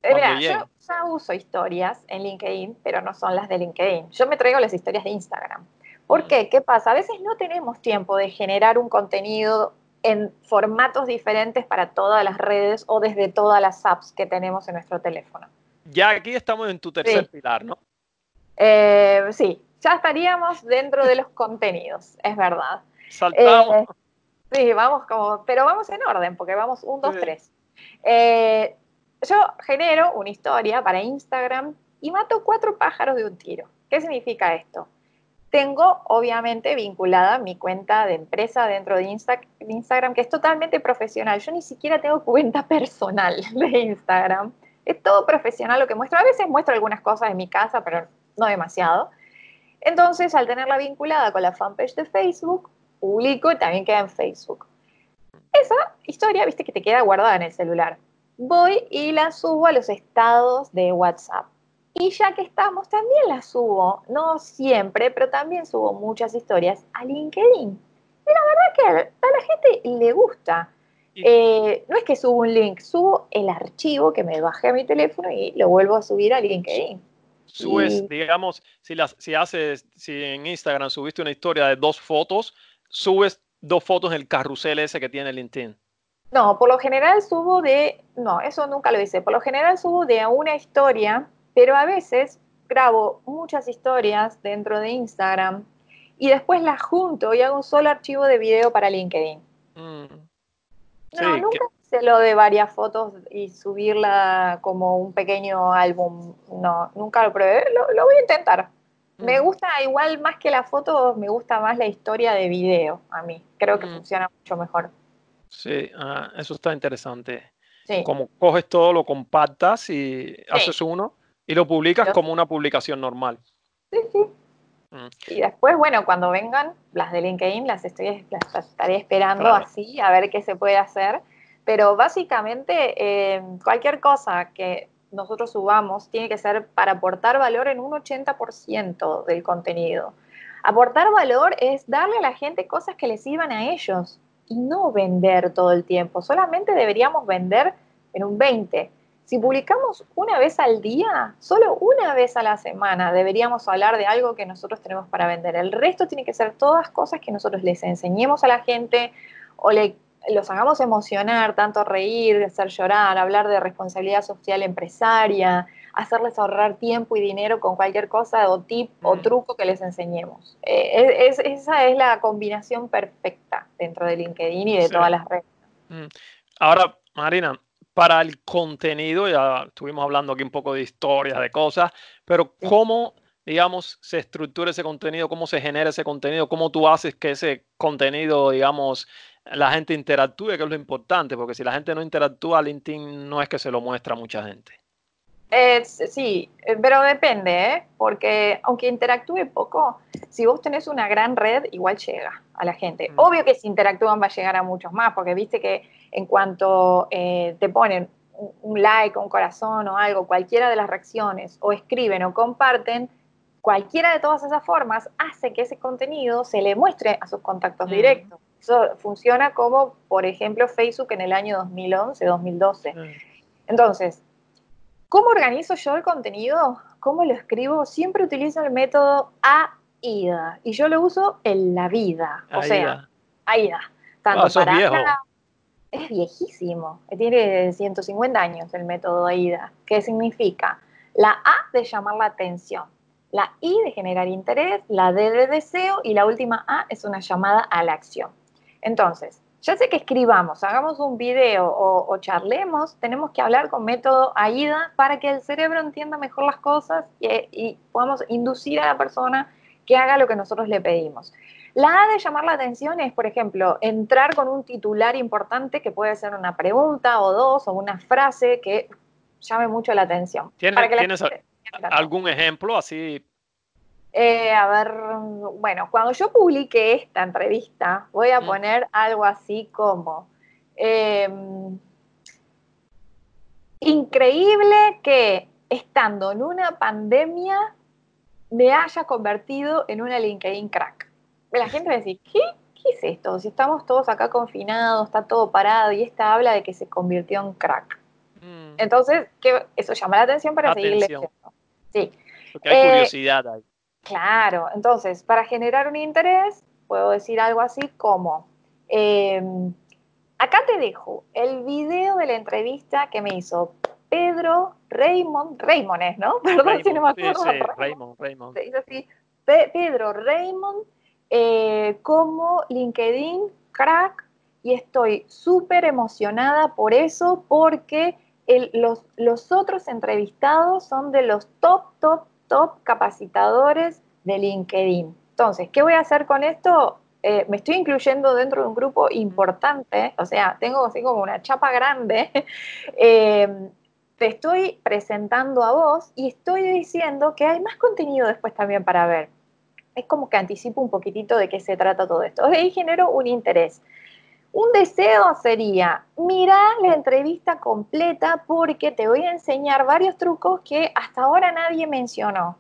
Mira, 0.04 0.40
yo 0.40 0.68
ya 0.80 1.04
uso 1.06 1.34
historias 1.34 2.04
en 2.08 2.24
LinkedIn, 2.24 2.78
pero 2.84 3.02
no 3.02 3.14
son 3.14 3.36
las 3.36 3.48
de 3.48 3.60
LinkedIn. 3.60 4.10
Yo 4.10 4.28
me 4.28 4.38
traigo 4.38 4.60
las 4.60 4.74
historias 4.74 5.04
de 5.04 5.12
Instagram. 5.12 5.66
¿Por 6.08 6.24
mm. 6.24 6.28
qué? 6.28 6.50
¿Qué 6.50 6.62
pasa? 6.62 6.92
A 6.92 6.94
veces 6.96 7.16
no 7.22 7.36
tenemos 7.38 7.80
tiempo 7.82 8.18
de 8.18 8.30
generar 8.30 8.78
un 8.78 8.90
contenido 8.90 9.74
en 10.04 10.34
formatos 10.44 11.06
diferentes 11.06 11.66
para 11.66 11.92
todas 11.92 12.24
las 12.24 12.38
redes 12.38 12.84
o 12.88 13.00
desde 13.00 13.28
todas 13.28 13.62
las 13.62 13.86
apps 13.86 14.14
que 14.14 14.26
tenemos 14.26 14.68
en 14.68 14.76
nuestro 14.76 15.00
teléfono. 15.00 15.48
Ya 15.86 16.10
aquí 16.10 16.34
estamos 16.36 16.70
en 16.70 16.80
tu 16.80 16.92
tercer 16.92 17.30
pilar, 17.30 17.66
¿no? 17.66 17.78
Eh, 18.58 19.28
sí, 19.32 19.62
ya 19.80 19.96
estaríamos 19.96 20.64
dentro 20.64 21.06
de 21.06 21.16
los 21.16 21.28
contenidos, 21.30 22.18
es 22.24 22.36
verdad. 22.36 22.82
Saltamos. 23.10 23.76
Eh, 23.76 23.86
Sí, 24.52 24.74
vamos 24.74 25.06
como, 25.06 25.46
pero 25.46 25.64
vamos 25.64 25.90
en 25.90 26.04
orden, 26.04 26.36
porque 26.36 26.56
vamos 26.56 26.84
un, 26.84 27.00
dos, 27.00 27.16
tres. 27.20 27.52
Eh, 28.04 28.76
yo 29.22 29.36
genero 29.66 30.12
una 30.14 30.30
historia 30.30 30.84
para 30.84 31.02
Instagram 31.02 31.74
y 32.02 32.12
mato 32.12 32.44
cuatro 32.44 32.78
pájaros 32.78 33.16
de 33.16 33.26
un 33.26 33.38
tiro. 33.38 33.70
¿Qué 33.90 34.02
significa 34.02 34.54
esto? 34.56 34.90
Tengo, 35.52 36.02
obviamente, 36.06 36.76
vinculada 36.76 37.38
mi 37.38 37.58
cuenta 37.58 38.06
de 38.06 38.16
empresa 38.16 38.68
dentro 38.68 38.96
de, 38.96 39.04
Instagram, 39.04 40.14
que 40.14 40.22
es 40.22 40.30
totalmente 40.30 40.80
profesional. 40.80 41.42
Yo 41.42 41.52
ni 41.52 41.62
siquiera 41.62 42.00
tengo 42.00 42.24
cuenta 42.26 42.68
personal 42.68 43.36
de 43.54 43.68
Instagram. 43.80 44.54
Es 44.86 45.04
todo 45.04 45.26
profesional 45.26 45.80
lo 45.80 45.88
que 45.88 45.96
muestro. 45.96 46.18
A 46.18 46.24
veces 46.24 46.48
muestro 46.48 46.74
algunas 46.74 47.02
cosas 47.02 47.30
de 47.30 47.36
mi 47.36 47.50
casa, 47.50 47.84
pero 47.84 48.08
no 48.38 48.46
demasiado. 48.46 49.12
Entonces, 49.82 50.34
al 50.36 50.48
tenerla 50.48 50.78
vinculada 50.78 51.34
con 51.34 51.42
la 51.42 51.52
fanpage 51.52 51.96
de 51.96 52.06
Facebook, 52.06 52.70
publico 53.02 53.52
y 53.52 53.58
también 53.58 53.84
queda 53.84 54.00
en 54.00 54.10
Facebook. 54.10 54.68
Esa 55.52 55.76
historia, 56.04 56.46
viste 56.46 56.64
que 56.64 56.72
te 56.72 56.82
queda 56.82 57.02
guardada 57.02 57.36
en 57.36 57.42
el 57.42 57.52
celular. 57.52 57.98
Voy 58.38 58.88
y 58.90 59.12
la 59.12 59.32
subo 59.32 59.68
a 59.68 59.74
los 59.74 59.90
estados 59.90 60.72
de 60.72 60.94
WhatsApp. 60.94 61.46
Y 61.94 62.10
ya 62.12 62.34
que 62.34 62.42
estamos, 62.42 62.88
también 62.90 63.24
la 63.28 63.42
subo, 63.42 64.04
no 64.08 64.40
siempre, 64.40 65.12
pero 65.12 65.30
también 65.30 65.66
subo 65.66 65.94
muchas 65.94 66.34
historias 66.34 66.86
a 66.94 67.06
LinkedIn. 67.06 67.70
Y 67.70 68.32
la 68.32 68.42
verdad 68.46 68.74
que 68.76 69.12
a 69.22 69.32
la 69.32 69.42
gente 69.42 69.82
le 69.84 70.12
gusta. 70.14 70.72
Eh, 71.14 71.84
no 71.90 71.98
es 71.98 72.04
que 72.06 72.16
subo 72.16 72.38
un 72.38 72.54
link, 72.54 72.80
subo 72.80 73.28
el 73.32 73.50
archivo 73.50 74.14
que 74.14 74.24
me 74.24 74.40
bajé 74.40 74.70
a 74.70 74.74
mi 74.74 74.86
teléfono 74.86 75.30
y 75.30 75.52
lo 75.58 75.68
vuelvo 75.68 75.98
a 75.98 76.02
subir 76.02 76.34
a 76.34 76.40
LinkedIn. 76.40 77.02
Subes, 77.46 78.08
digamos, 78.08 78.64
si, 78.82 78.96
las, 78.96 79.14
si 79.20 79.36
haces, 79.36 79.86
si 79.96 80.24
en 80.24 80.48
Instagram 80.48 80.90
subiste 80.90 81.22
una 81.22 81.32
historia 81.32 81.68
de 81.68 81.76
dos 81.76 82.00
fotos, 82.00 82.56
subes 82.88 83.42
dos 83.60 83.84
fotos 83.84 84.12
en 84.12 84.22
el 84.22 84.28
carrusel 84.28 84.80
ese 84.80 85.00
que 85.00 85.10
tiene 85.10 85.32
LinkedIn? 85.34 85.78
No, 86.32 86.58
por 86.58 86.70
lo 86.70 86.80
general 86.80 87.22
subo 87.22 87.62
de, 87.62 88.04
no, 88.16 88.40
eso 88.40 88.66
nunca 88.68 88.92
lo 88.92 89.02
hice, 89.02 89.22
por 89.22 89.34
lo 89.34 89.42
general 89.42 89.78
subo 89.78 90.06
de 90.06 90.26
una 90.26 90.56
historia, 90.56 91.30
pero 91.54 91.76
a 91.76 91.86
veces 91.86 92.40
grabo 92.68 93.22
muchas 93.26 93.68
historias 93.68 94.42
dentro 94.42 94.80
de 94.80 94.90
Instagram 94.90 95.66
y 96.18 96.30
después 96.30 96.62
las 96.62 96.82
junto 96.82 97.34
y 97.34 97.42
hago 97.42 97.58
un 97.58 97.64
solo 97.64 97.90
archivo 97.90 98.26
de 98.26 98.38
video 98.38 98.72
para 98.72 98.90
LinkedIn. 98.90 99.40
Mm. 99.76 100.06
No, 101.20 101.38
nunca 101.38 101.60
hice 101.82 102.02
lo 102.02 102.20
de 102.20 102.36
varias 102.36 102.72
fotos 102.72 103.14
y 103.30 103.50
subirla 103.50 104.60
como 104.62 104.98
un 105.00 105.14
pequeño 105.14 105.74
álbum. 105.74 106.34
No, 106.52 106.92
nunca 106.96 107.24
lo 107.24 107.34
probé. 107.34 107.66
lo 107.74 108.06
voy 108.06 108.16
a 108.16 108.22
intentar. 108.22 108.70
Me 109.18 109.40
mm. 109.40 109.44
gusta 109.44 109.68
igual 109.84 110.20
más 110.20 110.38
que 110.38 110.50
la 110.50 110.64
foto, 110.64 111.16
me 111.16 111.28
gusta 111.30 111.60
más 111.60 111.78
la 111.78 111.86
historia 111.86 112.34
de 112.34 112.50
video 112.50 113.02
a 113.10 113.22
mí. 113.24 113.44
Creo 113.58 113.80
que 113.80 113.86
mm. 113.86 113.94
funciona 113.96 114.30
mucho 114.30 114.56
mejor. 114.58 114.92
Sí, 115.50 115.92
ah, 115.98 116.32
eso 116.38 116.54
está 116.54 116.74
interesante. 116.74 117.52
Como 118.06 118.30
coges 118.40 118.70
todo, 118.70 118.94
lo 118.94 119.04
compactas 119.04 119.90
y 119.90 120.34
haces 120.50 120.80
uno 120.82 121.16
y 121.52 121.56
lo 121.56 121.68
publicas 121.68 122.10
como 122.14 122.32
una 122.32 122.46
publicación 122.46 123.02
normal. 123.02 123.38
Sí, 123.92 124.00
sí. 124.14 124.20
Mm. 124.92 125.08
Y 125.28 125.42
después, 125.42 125.76
bueno, 125.76 126.06
cuando 126.06 126.32
vengan 126.32 126.72
las 126.94 127.12
de 127.12 127.22
LinkedIn, 127.22 127.68
las, 127.68 127.84
estoy, 127.84 128.26
las 128.30 128.56
estaré 128.56 128.96
esperando 128.96 129.50
así, 129.50 130.00
a 130.00 130.12
ver 130.12 130.30
qué 130.30 130.42
se 130.42 130.56
puede 130.56 130.78
hacer. 130.78 131.20
Pero 131.66 131.98
básicamente, 131.98 132.94
eh, 132.96 133.44
cualquier 133.66 134.00
cosa 134.00 134.52
que 134.54 134.88
nosotros 135.12 135.52
subamos 135.52 136.08
tiene 136.10 136.30
que 136.30 136.38
ser 136.38 136.68
para 136.68 136.94
aportar 136.94 137.38
valor 137.38 137.68
en 137.68 137.82
un 137.82 137.92
80% 137.92 139.26
del 139.26 139.44
contenido. 139.44 140.14
Aportar 140.64 141.12
valor 141.12 141.58
es 141.60 141.84
darle 141.86 142.18
a 142.20 142.22
la 142.22 142.34
gente 142.34 142.66
cosas 142.66 142.96
que 142.96 143.08
les 143.08 143.24
sirvan 143.24 143.52
a 143.52 143.72
ellos 143.72 144.22
y 144.48 144.56
no 144.56 144.94
vender 144.94 145.54
todo 145.54 145.74
el 145.74 145.84
tiempo. 145.84 146.22
Solamente 146.22 146.72
deberíamos 146.74 147.26
vender 147.26 147.74
en 148.14 148.24
un 148.24 148.40
20%. 148.40 148.90
Si 149.32 149.40
publicamos 149.40 150.04
una 150.16 150.40
vez 150.40 150.60
al 150.60 150.82
día, 150.82 151.36
solo 151.40 151.76
una 151.76 152.14
vez 152.14 152.36
a 152.36 152.44
la 152.44 152.58
semana, 152.58 153.14
deberíamos 153.14 153.66
hablar 153.70 153.98
de 153.98 154.06
algo 154.06 154.36
que 154.36 154.46
nosotros 154.46 154.82
tenemos 154.82 155.08
para 155.08 155.26
vender. 155.26 155.56
El 155.56 155.72
resto 155.72 156.06
tiene 156.06 156.26
que 156.26 156.34
ser 156.34 156.52
todas 156.52 156.90
cosas 156.90 157.22
que 157.22 157.32
nosotros 157.32 157.64
les 157.64 157.82
enseñemos 157.82 158.44
a 158.44 158.50
la 158.50 158.60
gente 158.60 159.14
o 159.56 159.72
le 159.72 159.96
los 160.28 160.50
hagamos 160.52 160.82
emocionar, 160.82 161.56
tanto 161.56 161.86
reír, 161.86 162.44
hacer 162.44 162.68
llorar, 162.68 163.18
hablar 163.18 163.48
de 163.48 163.62
responsabilidad 163.62 164.22
social 164.22 164.64
empresaria, 164.64 165.66
hacerles 165.94 166.38
ahorrar 166.38 166.76
tiempo 166.76 167.16
y 167.16 167.22
dinero 167.22 167.62
con 167.62 167.78
cualquier 167.78 168.10
cosa 168.10 168.50
o 168.50 168.60
tip 168.60 168.92
o 169.02 169.16
mm. 169.16 169.22
truco 169.22 169.56
que 169.56 169.64
les 169.64 169.80
enseñemos. 169.82 170.58
Eh, 170.62 171.30
esa 171.46 171.86
es 171.86 171.96
la 171.96 172.20
combinación 172.20 172.90
perfecta 172.90 173.66
dentro 173.80 174.06
de 174.06 174.18
LinkedIn 174.18 174.68
y 174.68 174.78
de 174.78 174.90
todas 174.90 175.10
las 175.10 175.24
redes. 175.24 175.46
Mm. 175.88 176.08
Ahora, 176.60 176.98
Marina, 177.16 177.58
para 177.94 178.22
el 178.22 178.42
contenido, 178.44 179.28
ya 179.28 179.66
estuvimos 179.68 180.04
hablando 180.04 180.34
aquí 180.34 180.44
un 180.44 180.52
poco 180.52 180.74
de 180.74 180.82
historias, 180.82 181.40
de 181.40 181.52
cosas, 181.52 181.92
pero 182.26 182.56
¿cómo, 182.58 183.16
digamos, 183.46 183.98
se 184.02 184.20
estructura 184.20 184.72
ese 184.72 184.84
contenido? 184.84 185.30
¿Cómo 185.30 185.48
se 185.48 185.62
genera 185.62 185.90
ese 185.90 186.04
contenido? 186.04 186.48
¿Cómo 186.50 186.72
tú 186.72 186.88
haces 186.88 187.16
que 187.16 187.32
ese 187.32 187.68
contenido, 187.78 188.52
digamos, 188.52 189.08
la 189.46 189.72
gente 189.72 189.94
interactúe, 189.94 190.58
que 190.58 190.64
es 190.64 190.70
lo 190.70 190.76
importante, 190.76 191.36
porque 191.36 191.56
si 191.56 191.64
la 191.64 191.74
gente 191.74 191.96
no 191.96 192.02
interactúa, 192.02 192.62
LinkedIn 192.62 193.28
no 193.30 193.42
es 193.42 193.50
que 193.50 193.60
se 193.60 193.72
lo 193.72 193.82
muestra 193.82 194.14
a 194.14 194.18
mucha 194.18 194.44
gente. 194.44 194.81
Sí, 195.84 196.50
eh, 196.66 196.78
pero 196.82 197.02
depende, 197.02 197.66
¿eh? 197.66 197.84
porque 197.98 198.60
aunque 198.64 198.88
interactúe 198.88 199.50
poco, 199.54 200.00
si 200.30 200.46
vos 200.46 200.62
tenés 200.62 200.88
una 200.88 201.08
gran 201.08 201.36
red, 201.36 201.66
igual 201.72 201.98
llega 201.98 202.42
a 202.54 202.66
la 202.66 202.74
gente. 202.74 203.10
Mm. 203.10 203.20
Obvio 203.20 203.44
que 203.44 203.56
si 203.56 203.68
interactúan 203.68 204.22
va 204.22 204.28
a 204.28 204.30
llegar 204.30 204.56
a 204.56 204.64
muchos 204.64 204.94
más, 204.94 205.14
porque 205.14 205.34
viste 205.34 205.60
que 205.60 205.90
en 206.12 206.26
cuanto 206.26 207.08
eh, 207.12 207.56
te 207.60 207.70
ponen 207.70 208.10
un 208.62 208.82
like, 208.82 209.18
un 209.20 209.30
corazón 209.30 209.88
o 209.88 209.98
algo, 209.98 210.26
cualquiera 210.26 210.70
de 210.70 210.76
las 210.76 210.88
reacciones, 210.88 211.58
o 211.60 211.74
escriben 211.74 212.24
o 212.24 212.34
comparten, 212.34 213.10
cualquiera 213.60 214.14
de 214.14 214.20
todas 214.20 214.44
esas 214.44 214.66
formas 214.66 215.10
hace 215.18 215.54
que 215.54 215.64
ese 215.64 215.78
contenido 215.78 216.44
se 216.44 216.62
le 216.62 216.76
muestre 216.76 217.18
a 217.20 217.28
sus 217.28 217.42
contactos 217.42 217.88
mm. 217.88 217.92
directos. 217.92 218.40
Eso 218.60 218.96
funciona 218.98 219.54
como, 219.54 219.96
por 220.08 220.26
ejemplo, 220.26 220.68
Facebook 220.68 221.12
en 221.12 221.22
el 221.22 221.34
año 221.34 221.58
2011, 221.58 222.26
2012. 222.26 222.94
Mm. 222.94 222.98
Entonces, 223.68 224.22
¿cómo 225.12 225.28
organizo 225.28 225.76
yo 225.76 225.98
el 225.98 226.04
contenido? 226.04 226.80
¿Cómo 227.02 227.26
lo 227.26 227.34
escribo? 227.34 227.86
Siempre 227.86 228.24
utilizo 228.24 228.64
el 228.64 228.72
método 228.72 229.34
AIDA 229.42 230.60
y 230.64 230.72
yo 230.72 230.88
lo 230.88 231.02
uso 231.02 231.42
en 231.44 231.76
la 231.76 231.90
vida. 231.90 232.46
O 232.56 232.64
sea, 232.64 233.10
AIDA. 233.46 233.82
Tanto 234.22 234.46
ah, 234.46 234.50
para 234.54 234.78
viejo. 234.78 234.96
es 235.92 236.08
viejísimo. 236.08 237.02
Tiene 237.18 237.74
150 237.74 238.40
años 238.40 238.74
el 238.74 238.86
método 238.86 239.26
AIDA. 239.26 239.74
¿Qué 239.86 240.02
significa? 240.02 240.80
La 241.16 241.32
A 241.32 241.70
de 241.74 241.84
llamar 241.84 242.16
la 242.16 242.26
atención 242.28 242.86
la 243.32 243.54
I 243.62 243.78
de 243.86 243.92
generar 243.92 244.28
interés, 244.28 244.82
la 244.88 245.14
D 245.14 245.32
de 245.32 245.48
deseo 245.48 246.02
y 246.04 246.14
la 246.14 246.26
última 246.26 246.64
A 246.68 246.86
es 246.90 247.06
una 247.06 247.20
llamada 247.20 247.62
a 247.62 247.84
la 247.84 247.94
acción. 247.94 248.30
Entonces, 248.82 249.42
ya 249.62 249.78
sé 249.78 249.90
que 249.90 249.98
escribamos, 249.98 250.64
hagamos 250.64 251.00
un 251.00 251.18
video 251.18 251.66
o, 251.66 252.18
charlemos, 252.18 252.96
tenemos 253.00 253.32
que 253.32 253.42
hablar 253.42 253.70
con 253.70 253.86
método 253.86 254.34
AIDA 254.36 254.92
para 254.96 255.20
que 255.20 255.30
el 255.30 255.42
cerebro 255.42 255.80
entienda 255.80 256.18
mejor 256.18 256.46
las 256.46 256.58
cosas 256.58 257.06
y, 257.20 257.28
y 257.52 257.78
podamos 257.92 258.24
inducir 258.28 258.80
a 258.80 258.88
la 258.88 258.98
persona 258.98 259.54
que 259.86 259.96
haga 259.96 260.18
lo 260.18 260.28
que 260.28 260.36
nosotros 260.36 260.68
le 260.68 260.82
pedimos. 260.82 261.34
La 261.74 262.04
A 262.04 262.08
de 262.08 262.20
llamar 262.20 262.44
la 262.44 262.54
atención 262.54 263.00
es, 263.00 263.14
por 263.14 263.26
ejemplo, 263.26 263.78
entrar 263.82 264.36
con 264.36 264.48
un 264.48 264.64
titular 264.64 265.16
importante 265.16 265.82
que 265.82 265.92
puede 265.92 266.16
ser 266.16 266.34
una 266.36 266.58
pregunta 266.58 267.22
o 267.22 267.32
dos 267.32 267.68
o 267.68 267.74
una 267.74 267.98
frase 268.00 268.60
que 268.62 268.90
llame 269.40 269.68
mucho 269.68 269.94
la 269.94 270.04
atención. 270.04 270.52
¿Tienes, 270.58 271.24
¿Algún 271.92 272.28
ejemplo 272.28 272.78
así? 272.78 273.26
Eh, 274.14 274.52
a 274.52 274.68
ver, 274.68 274.92
bueno, 275.60 275.88
cuando 275.90 276.12
yo 276.12 276.32
publique 276.32 276.94
esta 276.94 277.24
entrevista, 277.24 278.08
voy 278.12 278.32
a 278.32 278.42
mm. 278.42 278.46
poner 278.46 278.88
algo 278.92 279.24
así 279.24 279.70
como, 279.72 280.28
em, 280.76 281.80
increíble 283.80 285.00
que 285.02 285.48
estando 285.70 286.32
en 286.32 286.44
una 286.44 286.78
pandemia 286.78 287.74
me 288.50 288.74
haya 288.74 289.06
convertido 289.06 289.86
en 289.88 290.02
una 290.02 290.20
LinkedIn 290.20 290.68
crack. 290.68 291.10
La 291.52 291.70
gente 291.70 291.90
va 291.90 291.96
a 291.96 291.98
decir, 292.00 292.20
¿qué? 292.32 292.42
¿Qué 292.76 292.90
es 292.90 293.04
esto? 293.04 293.40
Si 293.40 293.48
estamos 293.48 293.86
todos 293.86 294.10
acá 294.10 294.30
confinados, 294.30 295.08
está 295.08 295.26
todo 295.26 295.52
parado 295.52 295.92
y 295.94 296.04
esta 296.04 296.34
habla 296.34 296.52
de 296.54 296.64
que 296.64 296.74
se 296.74 296.90
convirtió 296.90 297.42
en 297.42 297.54
crack. 297.54 297.98
Mm. 298.42 298.74
Entonces, 298.78 299.28
eso 299.78 299.94
llama 299.94 300.18
la 300.18 300.24
atención 300.24 300.54
para 300.54 300.74
seguir 300.74 300.98
leyendo. 300.98 301.32
Sí. 301.94 302.12
Porque 302.52 302.70
hay 302.70 302.76
eh, 302.76 302.90
curiosidad 302.90 303.48
ahí. 303.48 303.64
Claro, 304.04 304.68
entonces, 304.76 305.24
para 305.24 305.46
generar 305.46 305.88
un 305.88 305.96
interés, 305.96 306.64
puedo 306.88 307.12
decir 307.12 307.40
algo 307.40 307.62
así 307.62 307.88
como, 307.98 308.48
em, 308.88 309.74
acá 310.38 310.60
te 310.66 310.80
dejo 310.80 311.24
el 311.34 311.64
video 311.64 312.18
de 312.18 312.26
la 312.26 312.34
entrevista 312.34 313.10
que 313.10 313.22
me 313.22 313.36
hizo 313.36 313.74
Pedro 314.10 314.76
Raymond, 314.90 315.62
Raymond 315.62 316.02
es, 316.04 316.18
¿no? 316.18 316.42
Perdón 316.44 316.84
si 316.84 316.94
no 316.94 317.02
me 317.02 317.10
acuerdo. 317.10 317.44
Sí, 317.44 317.60
Raymond, 317.78 318.16
Raymond. 318.20 318.54
Se 318.58 318.64
dice 318.64 318.78
así, 318.78 319.08
Pedro 319.46 320.14
Raymond 320.14 320.86
eh, 321.30 321.98
como 322.02 322.64
LinkedIn 322.68 323.44
crack 323.72 324.26
y 324.64 324.74
estoy 324.74 325.26
súper 325.28 325.86
emocionada 325.86 326.76
por 326.76 326.94
eso 326.94 327.46
porque 327.48 328.18
los, 328.74 329.06
los 329.16 329.52
otros 329.52 329.88
entrevistados 329.88 330.84
son 330.84 331.12
de 331.12 331.22
los 331.22 331.48
top, 331.62 331.84
top, 332.00 332.26
top 332.52 332.84
capacitadores 332.84 334.02
de 334.26 334.38
LinkedIn. 334.38 335.16
Entonces, 335.30 335.70
¿qué 335.72 335.82
voy 335.82 335.94
a 335.94 336.02
hacer 336.02 336.26
con 336.26 336.44
esto? 336.44 337.00
Eh, 337.24 337.46
me 337.48 337.58
estoy 337.58 337.76
incluyendo 337.76 338.36
dentro 338.36 338.62
de 338.62 338.68
un 338.68 338.76
grupo 338.76 339.08
importante, 339.10 340.14
o 340.18 340.26
sea, 340.26 340.58
tengo 340.60 340.86
así 340.86 341.02
como 341.02 341.22
una 341.22 341.42
chapa 341.42 341.72
grande. 341.72 342.30
Eh, 342.98 343.48
te 344.18 344.28
estoy 344.28 344.80
presentando 344.84 345.64
a 345.64 345.72
vos 345.72 346.12
y 346.16 346.28
estoy 346.28 346.62
diciendo 346.62 347.34
que 347.36 347.46
hay 347.46 347.60
más 347.62 347.78
contenido 347.78 348.28
después 348.28 348.54
también 348.54 348.84
para 348.84 349.08
ver. 349.08 349.30
Es 349.96 350.06
como 350.06 350.30
que 350.30 350.38
anticipo 350.38 350.82
un 350.82 350.90
poquitito 350.90 351.38
de 351.38 351.50
qué 351.50 351.60
se 351.60 351.78
trata 351.78 352.08
todo 352.08 352.22
esto. 352.22 352.48
De 352.48 352.58
ahí 352.58 352.70
genero 352.70 353.10
un 353.10 353.28
interés. 353.28 353.82
Un 354.54 354.72
deseo 354.74 355.36
sería, 355.42 356.04
mira 356.18 356.58
la 356.82 356.94
entrevista 356.94 357.60
completa 357.60 358.44
porque 358.46 358.92
te 358.92 359.08
voy 359.08 359.24
a 359.24 359.32
enseñar 359.32 359.86
varios 359.86 360.18
trucos 360.18 360.62
que 360.62 360.92
hasta 360.94 361.24
ahora 361.24 361.52
nadie 361.52 361.88
mencionó. 361.88 362.58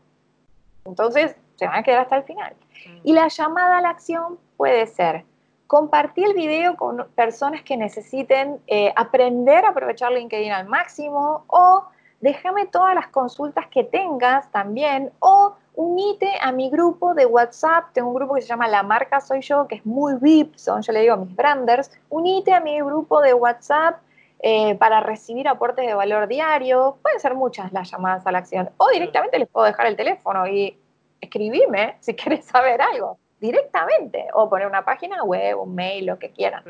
Entonces, 0.85 1.35
se 1.55 1.67
van 1.67 1.79
a 1.79 1.83
quedar 1.83 2.01
hasta 2.01 2.17
el 2.17 2.23
final. 2.23 2.55
Y 3.03 3.13
la 3.13 3.27
llamada 3.27 3.77
a 3.77 3.81
la 3.81 3.89
acción 3.89 4.39
puede 4.57 4.87
ser 4.87 5.25
compartir 5.67 6.27
el 6.27 6.33
video 6.33 6.75
con 6.75 7.07
personas 7.15 7.61
que 7.61 7.77
necesiten 7.77 8.59
eh, 8.67 8.91
aprender 8.95 9.63
a 9.63 9.69
aprovechar 9.69 10.11
LinkedIn 10.11 10.51
al 10.51 10.67
máximo 10.67 11.45
o 11.47 11.85
déjame 12.19 12.65
todas 12.65 12.93
las 12.93 13.07
consultas 13.07 13.67
que 13.67 13.83
tengas 13.83 14.51
también 14.51 15.11
o 15.19 15.55
unite 15.81 16.29
a 16.39 16.51
mi 16.51 16.69
grupo 16.69 17.13
de 17.13 17.25
WhatsApp, 17.25 17.91
tengo 17.93 18.09
un 18.09 18.15
grupo 18.15 18.35
que 18.35 18.41
se 18.41 18.47
llama 18.47 18.67
La 18.67 18.83
Marca 18.83 19.19
Soy 19.19 19.41
Yo, 19.41 19.67
que 19.67 19.75
es 19.75 19.85
muy 19.85 20.13
VIP, 20.21 20.55
son, 20.55 20.81
yo 20.81 20.93
le 20.93 21.01
digo 21.01 21.13
a 21.13 21.17
mis 21.17 21.35
branders, 21.35 21.91
unite 22.09 22.53
a 22.53 22.59
mi 22.59 22.79
grupo 22.79 23.21
de 23.21 23.33
WhatsApp 23.33 23.99
eh, 24.39 24.75
para 24.75 24.99
recibir 25.01 25.47
aportes 25.47 25.85
de 25.85 25.93
valor 25.93 26.27
diario, 26.27 26.97
pueden 27.01 27.19
ser 27.19 27.35
muchas 27.35 27.71
las 27.73 27.89
llamadas 27.89 28.25
a 28.25 28.31
la 28.31 28.39
acción, 28.39 28.69
o 28.77 28.89
directamente 28.89 29.39
les 29.39 29.47
puedo 29.47 29.65
dejar 29.65 29.87
el 29.87 29.95
teléfono 29.95 30.47
y 30.47 30.77
escribirme 31.19 31.97
si 31.99 32.13
quieres 32.15 32.45
saber 32.45 32.81
algo, 32.81 33.17
directamente, 33.39 34.27
o 34.33 34.49
poner 34.49 34.67
una 34.67 34.85
página 34.85 35.23
web, 35.23 35.59
un 35.59 35.73
mail, 35.73 36.05
lo 36.05 36.19
que 36.19 36.31
quieran. 36.31 36.63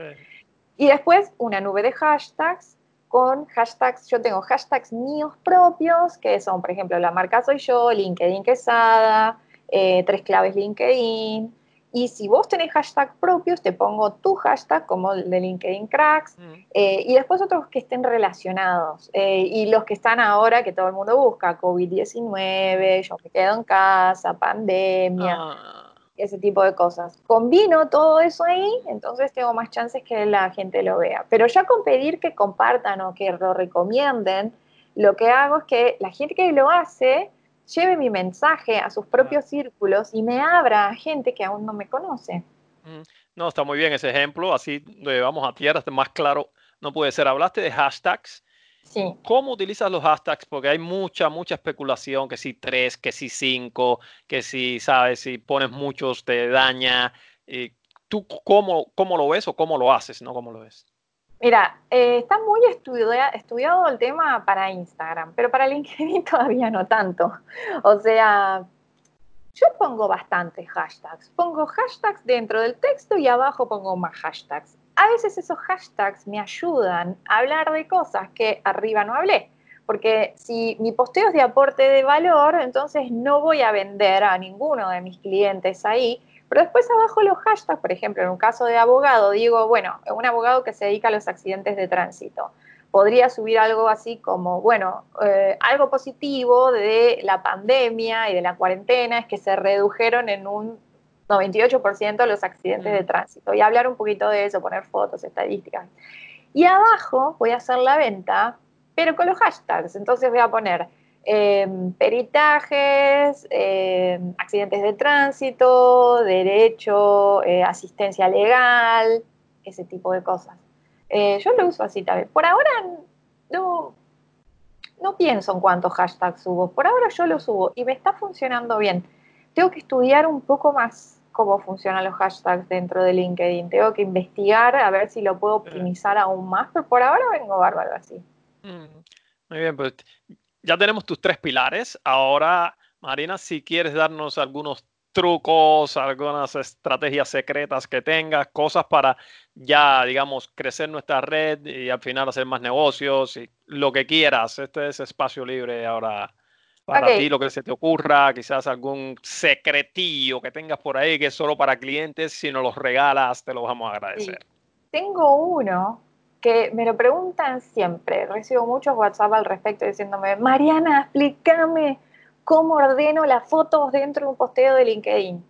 Y 0.78 0.88
después 0.88 1.32
una 1.38 1.60
nube 1.60 1.82
de 1.82 1.92
hashtags 1.92 2.78
con 3.12 3.46
hashtags, 3.48 4.08
yo 4.08 4.22
tengo 4.22 4.42
hashtags 4.42 4.94
míos 4.94 5.34
propios, 5.44 6.18
que 6.18 6.40
son, 6.40 6.62
por 6.62 6.72
ejemplo, 6.72 6.98
la 6.98 7.12
marca 7.12 7.44
soy 7.44 7.58
yo, 7.58 7.92
LinkedIn 7.92 8.42
Quesada, 8.42 9.38
eh, 9.68 10.04
tres 10.06 10.22
claves 10.22 10.56
LinkedIn. 10.56 11.54
Y 11.94 12.08
si 12.08 12.30
vos 12.30 12.48
tenés 12.48 12.72
hashtags 12.72 13.14
propios, 13.20 13.62
te 13.62 13.74
pongo 13.74 14.14
tu 14.14 14.36
hashtag 14.36 14.86
como 14.86 15.12
el 15.12 15.30
de 15.30 15.42
LinkedIn 15.42 15.88
Cracks 15.88 16.38
mm. 16.38 16.54
eh, 16.74 17.04
y 17.06 17.16
después 17.16 17.42
otros 17.42 17.68
que 17.68 17.80
estén 17.80 18.02
relacionados. 18.02 19.10
Eh, 19.12 19.42
y 19.42 19.66
los 19.66 19.84
que 19.84 19.94
están 19.94 20.22
ahora, 20.22 20.64
que 20.64 20.72
todo 20.72 20.88
el 20.88 20.94
mundo 20.94 21.18
busca, 21.18 21.60
COVID-19, 21.60 23.02
yo 23.02 23.18
me 23.22 23.30
quedo 23.30 23.56
en 23.56 23.64
casa, 23.64 24.34
pandemia. 24.36 25.36
Ah 25.38 25.91
ese 26.24 26.38
tipo 26.38 26.64
de 26.64 26.76
cosas. 26.76 27.18
Combino 27.28 27.90
todo 27.90 28.20
eso 28.20 28.44
ahí, 28.44 28.70
entonces 28.88 29.34
tengo 29.34 29.54
más 29.54 29.70
chances 29.70 30.04
que 30.04 30.26
la 30.26 30.52
gente 30.52 30.84
lo 30.84 30.98
vea. 30.98 31.26
Pero 31.30 31.48
ya 31.48 31.66
con 31.66 31.84
pedir 31.84 32.20
que 32.20 32.36
compartan 32.36 33.02
o 33.02 33.14
que 33.14 33.32
lo 33.32 33.54
recomienden, 33.54 34.54
lo 34.96 35.16
que 35.16 35.30
hago 35.30 35.58
es 35.58 35.64
que 35.66 35.98
la 36.00 36.12
gente 36.12 36.36
que 36.36 36.52
lo 36.52 36.70
hace 36.70 37.30
lleve 37.74 37.98
mi 37.98 38.10
mensaje 38.10 38.78
a 38.78 38.90
sus 38.90 39.06
propios 39.06 39.46
círculos 39.46 40.14
y 40.14 40.22
me 40.22 40.40
abra 40.40 40.88
a 40.88 40.96
gente 40.96 41.34
que 41.34 41.44
aún 41.44 41.66
no 41.66 41.74
me 41.74 41.88
conoce. 41.88 42.44
Mm, 42.84 43.02
no, 43.36 43.48
está 43.48 43.64
muy 43.64 43.78
bien 43.78 43.94
ese 43.94 44.10
ejemplo, 44.10 44.54
así 44.54 44.84
vamos 45.22 45.48
a 45.48 45.54
tierra, 45.54 45.84
más 45.92 46.10
claro 46.10 46.50
no 46.82 46.92
puede 46.92 47.12
ser. 47.12 47.28
Hablaste 47.28 47.62
de 47.62 47.72
hashtags 47.72 48.44
¿Cómo 49.24 49.54
utilizas 49.54 49.90
los 49.90 50.04
hashtags? 50.04 50.46
Porque 50.46 50.70
hay 50.70 50.80
mucha, 50.80 51.30
mucha 51.30 51.56
especulación, 51.56 52.28
que 52.28 52.38
si 52.38 52.54
tres, 52.54 52.98
que 52.98 53.12
si 53.12 53.30
cinco, 53.30 54.00
que 54.28 54.42
si, 54.42 54.80
sabes, 54.80 55.22
si 55.22 55.38
pones 55.38 55.72
muchos 55.72 56.26
te 56.26 56.50
daña. 56.50 57.14
¿Tú 58.08 58.28
cómo, 58.44 58.92
cómo 58.94 59.18
lo 59.18 59.30
ves 59.30 59.48
o 59.48 59.56
cómo 59.56 59.78
lo 59.78 59.94
haces? 59.94 60.22
¿No 60.22 60.34
cómo 60.34 60.52
lo 60.52 60.60
ves? 60.60 60.86
Mira, 61.42 61.82
eh, 61.90 62.20
está 62.20 62.38
muy 62.40 62.60
estudiado 62.66 63.88
el 63.88 63.98
tema 63.98 64.46
para 64.46 64.70
Instagram, 64.70 65.34
pero 65.34 65.50
para 65.50 65.68
LinkedIn 65.68 66.24
todavía 66.30 66.70
no 66.70 66.86
tanto. 66.86 67.32
O 67.84 68.00
sea, 68.00 68.64
yo 69.54 69.68
pongo 69.80 70.08
bastantes 70.08 70.70
hashtags. 70.70 71.30
Pongo 71.30 71.66
hashtags 71.66 72.24
dentro 72.26 72.62
del 72.62 72.76
texto 72.76 73.18
y 73.18 73.28
abajo 73.28 73.68
pongo 73.68 73.96
más 73.96 74.16
hashtags 74.18 74.78
a 75.02 75.08
veces 75.08 75.36
esos 75.36 75.58
hashtags 75.58 76.28
me 76.28 76.40
ayudan 76.40 77.18
a 77.28 77.40
hablar 77.40 77.72
de 77.72 77.88
cosas 77.88 78.30
que 78.36 78.62
arriba 78.64 79.04
no 79.04 79.16
hablé. 79.16 79.50
Porque 79.88 80.34
si 80.36 80.78
mi 80.80 80.92
posteo 80.92 81.30
es 81.30 81.34
de 81.34 81.42
aporte 81.42 81.82
de 81.82 82.04
valor, 82.04 82.54
entonces 82.62 83.10
no 83.10 83.42
voy 83.42 83.64
a 83.64 83.72
vender 83.72 84.24
a 84.24 84.38
ninguno 84.38 84.90
de 84.90 85.02
mis 85.02 85.18
clientes 85.18 85.86
ahí. 85.86 86.22
Pero 86.48 86.62
después 86.62 86.88
abajo 86.92 87.24
los 87.24 87.38
hashtags, 87.40 87.80
por 87.80 87.92
ejemplo, 87.92 88.22
en 88.22 88.30
un 88.30 88.38
caso 88.38 88.66
de 88.66 88.78
abogado, 88.78 89.32
digo, 89.32 89.68
bueno, 89.68 90.00
un 90.14 90.24
abogado 90.24 90.64
que 90.64 90.72
se 90.72 90.86
dedica 90.86 91.08
a 91.08 91.12
los 91.12 91.28
accidentes 91.28 91.76
de 91.76 91.88
tránsito. 91.88 92.52
Podría 92.92 93.30
subir 93.30 93.58
algo 93.58 93.90
así 93.90 94.18
como, 94.18 94.62
bueno, 94.62 95.06
eh, 95.24 95.58
algo 95.62 95.90
positivo 95.90 96.72
de 96.72 97.22
la 97.24 97.42
pandemia 97.42 98.30
y 98.30 98.36
de 98.36 98.42
la 98.42 98.56
cuarentena 98.56 99.18
es 99.18 99.26
que 99.26 99.40
se 99.40 99.56
redujeron 99.56 100.30
en 100.30 100.46
un 100.46 100.78
98% 101.32 102.18
de 102.18 102.28
los 102.28 102.44
accidentes 102.44 102.92
de 102.92 103.04
tránsito. 103.04 103.54
Y 103.54 103.62
hablar 103.62 103.88
un 103.88 103.96
poquito 103.96 104.30
de 104.30 104.46
eso, 104.46 104.62
poner 104.62 104.84
fotos, 104.84 105.24
estadísticas. 105.24 105.88
Y 106.54 106.66
abajo 106.66 107.36
voy 107.40 107.52
a 107.52 107.58
hacer 107.58 107.78
la 107.78 107.98
venta, 107.98 108.58
pero 108.96 109.16
con 109.16 109.28
los 109.28 109.38
hashtags. 109.38 109.96
Entonces 109.96 110.30
voy 110.30 110.40
a 110.40 110.50
poner 110.50 110.88
em, 111.24 111.94
peritajes, 111.94 113.48
em, 113.52 114.34
accidentes 114.38 114.82
de 114.82 114.94
tránsito, 114.94 116.24
derecho, 116.24 117.44
eh, 117.44 117.64
asistencia 117.64 118.28
legal, 118.28 119.24
ese 119.64 119.86
tipo 119.86 120.12
de 120.14 120.24
cosas. 120.24 120.56
Eh, 121.10 121.40
yo 121.40 121.52
lo 121.54 121.68
uso 121.68 121.84
así 121.84 122.04
también. 122.04 122.28
Por 122.30 122.46
ahora 122.46 122.70
no, 123.52 123.94
no 125.02 125.18
pienso 125.18 125.54
en 125.54 125.60
cuántos 125.60 125.94
hashtags 125.94 126.42
subo. 126.42 126.72
Por 126.72 126.88
ahora 126.88 127.10
yo 127.10 127.26
lo 127.28 127.40
subo 127.40 127.72
y 127.76 127.86
me 127.86 127.94
está 127.94 128.14
funcionando 128.14 128.78
bien. 128.78 129.04
Tengo 129.54 129.70
que 129.70 129.80
estudiar 129.80 130.26
un 130.28 130.42
poco 130.42 130.72
más 130.74 131.21
cómo 131.32 131.60
funcionan 131.60 132.04
los 132.04 132.16
hashtags 132.16 132.68
dentro 132.70 133.04
de 133.04 133.14
LinkedIn. 133.14 133.70
Tengo 133.70 133.94
que 133.94 134.02
investigar 134.02 134.76
a 134.76 134.90
ver 134.90 135.10
si 135.10 135.22
lo 135.22 135.40
puedo 135.40 135.56
optimizar 135.56 136.18
aún 136.18 136.50
más, 136.50 136.70
pero 136.74 136.88
por 136.88 137.02
ahora 137.02 137.24
vengo 137.32 137.58
bárbaro 137.58 137.96
así. 137.96 138.16
Mm, 138.64 138.86
muy 139.50 139.60
bien, 139.60 139.76
pues 139.76 139.96
ya 140.62 140.78
tenemos 140.78 141.06
tus 141.06 141.20
tres 141.20 141.38
pilares. 141.38 142.00
Ahora, 142.04 142.76
Marina, 143.00 143.38
si 143.38 143.64
quieres 143.64 143.94
darnos 143.94 144.38
algunos 144.38 144.86
trucos, 145.12 145.98
algunas 145.98 146.56
estrategias 146.56 147.30
secretas 147.30 147.88
que 147.88 148.02
tengas, 148.02 148.48
cosas 148.48 148.86
para 148.86 149.18
ya, 149.54 150.06
digamos, 150.06 150.50
crecer 150.56 150.90
nuestra 150.90 151.22
red 151.22 151.66
y 151.66 151.90
al 151.90 152.00
final 152.00 152.30
hacer 152.30 152.46
más 152.46 152.62
negocios 152.62 153.38
y 153.38 153.50
lo 153.66 153.92
que 153.92 154.06
quieras. 154.06 154.60
Este 154.60 154.88
es 154.88 155.00
espacio 155.00 155.46
libre 155.46 155.86
ahora 155.86 156.34
para 156.86 157.16
ti, 157.16 157.30
lo 157.30 157.40
que 157.40 157.50
se 157.50 157.64
te 157.64 157.72
ocurra, 157.72 158.34
quizás 158.34 158.68
algún 158.68 159.16
secretillo 159.22 160.42
que 160.42 160.52
tengas 160.52 160.80
por 160.80 160.98
ahí 160.98 161.18
que 161.20 161.28
es 161.28 161.34
solo 161.34 161.56
para 161.58 161.78
clientes, 161.78 162.34
si 162.34 162.52
nos 162.52 162.64
los 162.64 162.76
regalas, 162.76 163.44
te 163.44 163.54
lo 163.54 163.64
vamos 163.64 163.92
a 163.92 163.96
agradecer. 163.96 164.46
Tengo 164.92 165.36
uno 165.36 166.02
que 166.42 166.72
me 166.74 166.86
lo 166.86 166.98
preguntan 166.98 167.62
siempre, 167.62 168.26
recibo 168.26 168.66
muchos 168.66 168.98
WhatsApp 168.98 169.32
al 169.34 169.46
respecto 169.46 169.86
diciéndome, 169.86 170.36
Mariana, 170.36 171.04
explícame 171.04 172.00
cómo 172.44 172.74
ordeno 172.76 173.26
las 173.26 173.48
fotos 173.48 173.92
dentro 173.92 174.26
de 174.26 174.32
un 174.32 174.36
posteo 174.36 174.76
de 174.76 174.86
LinkedIn. 174.86 175.46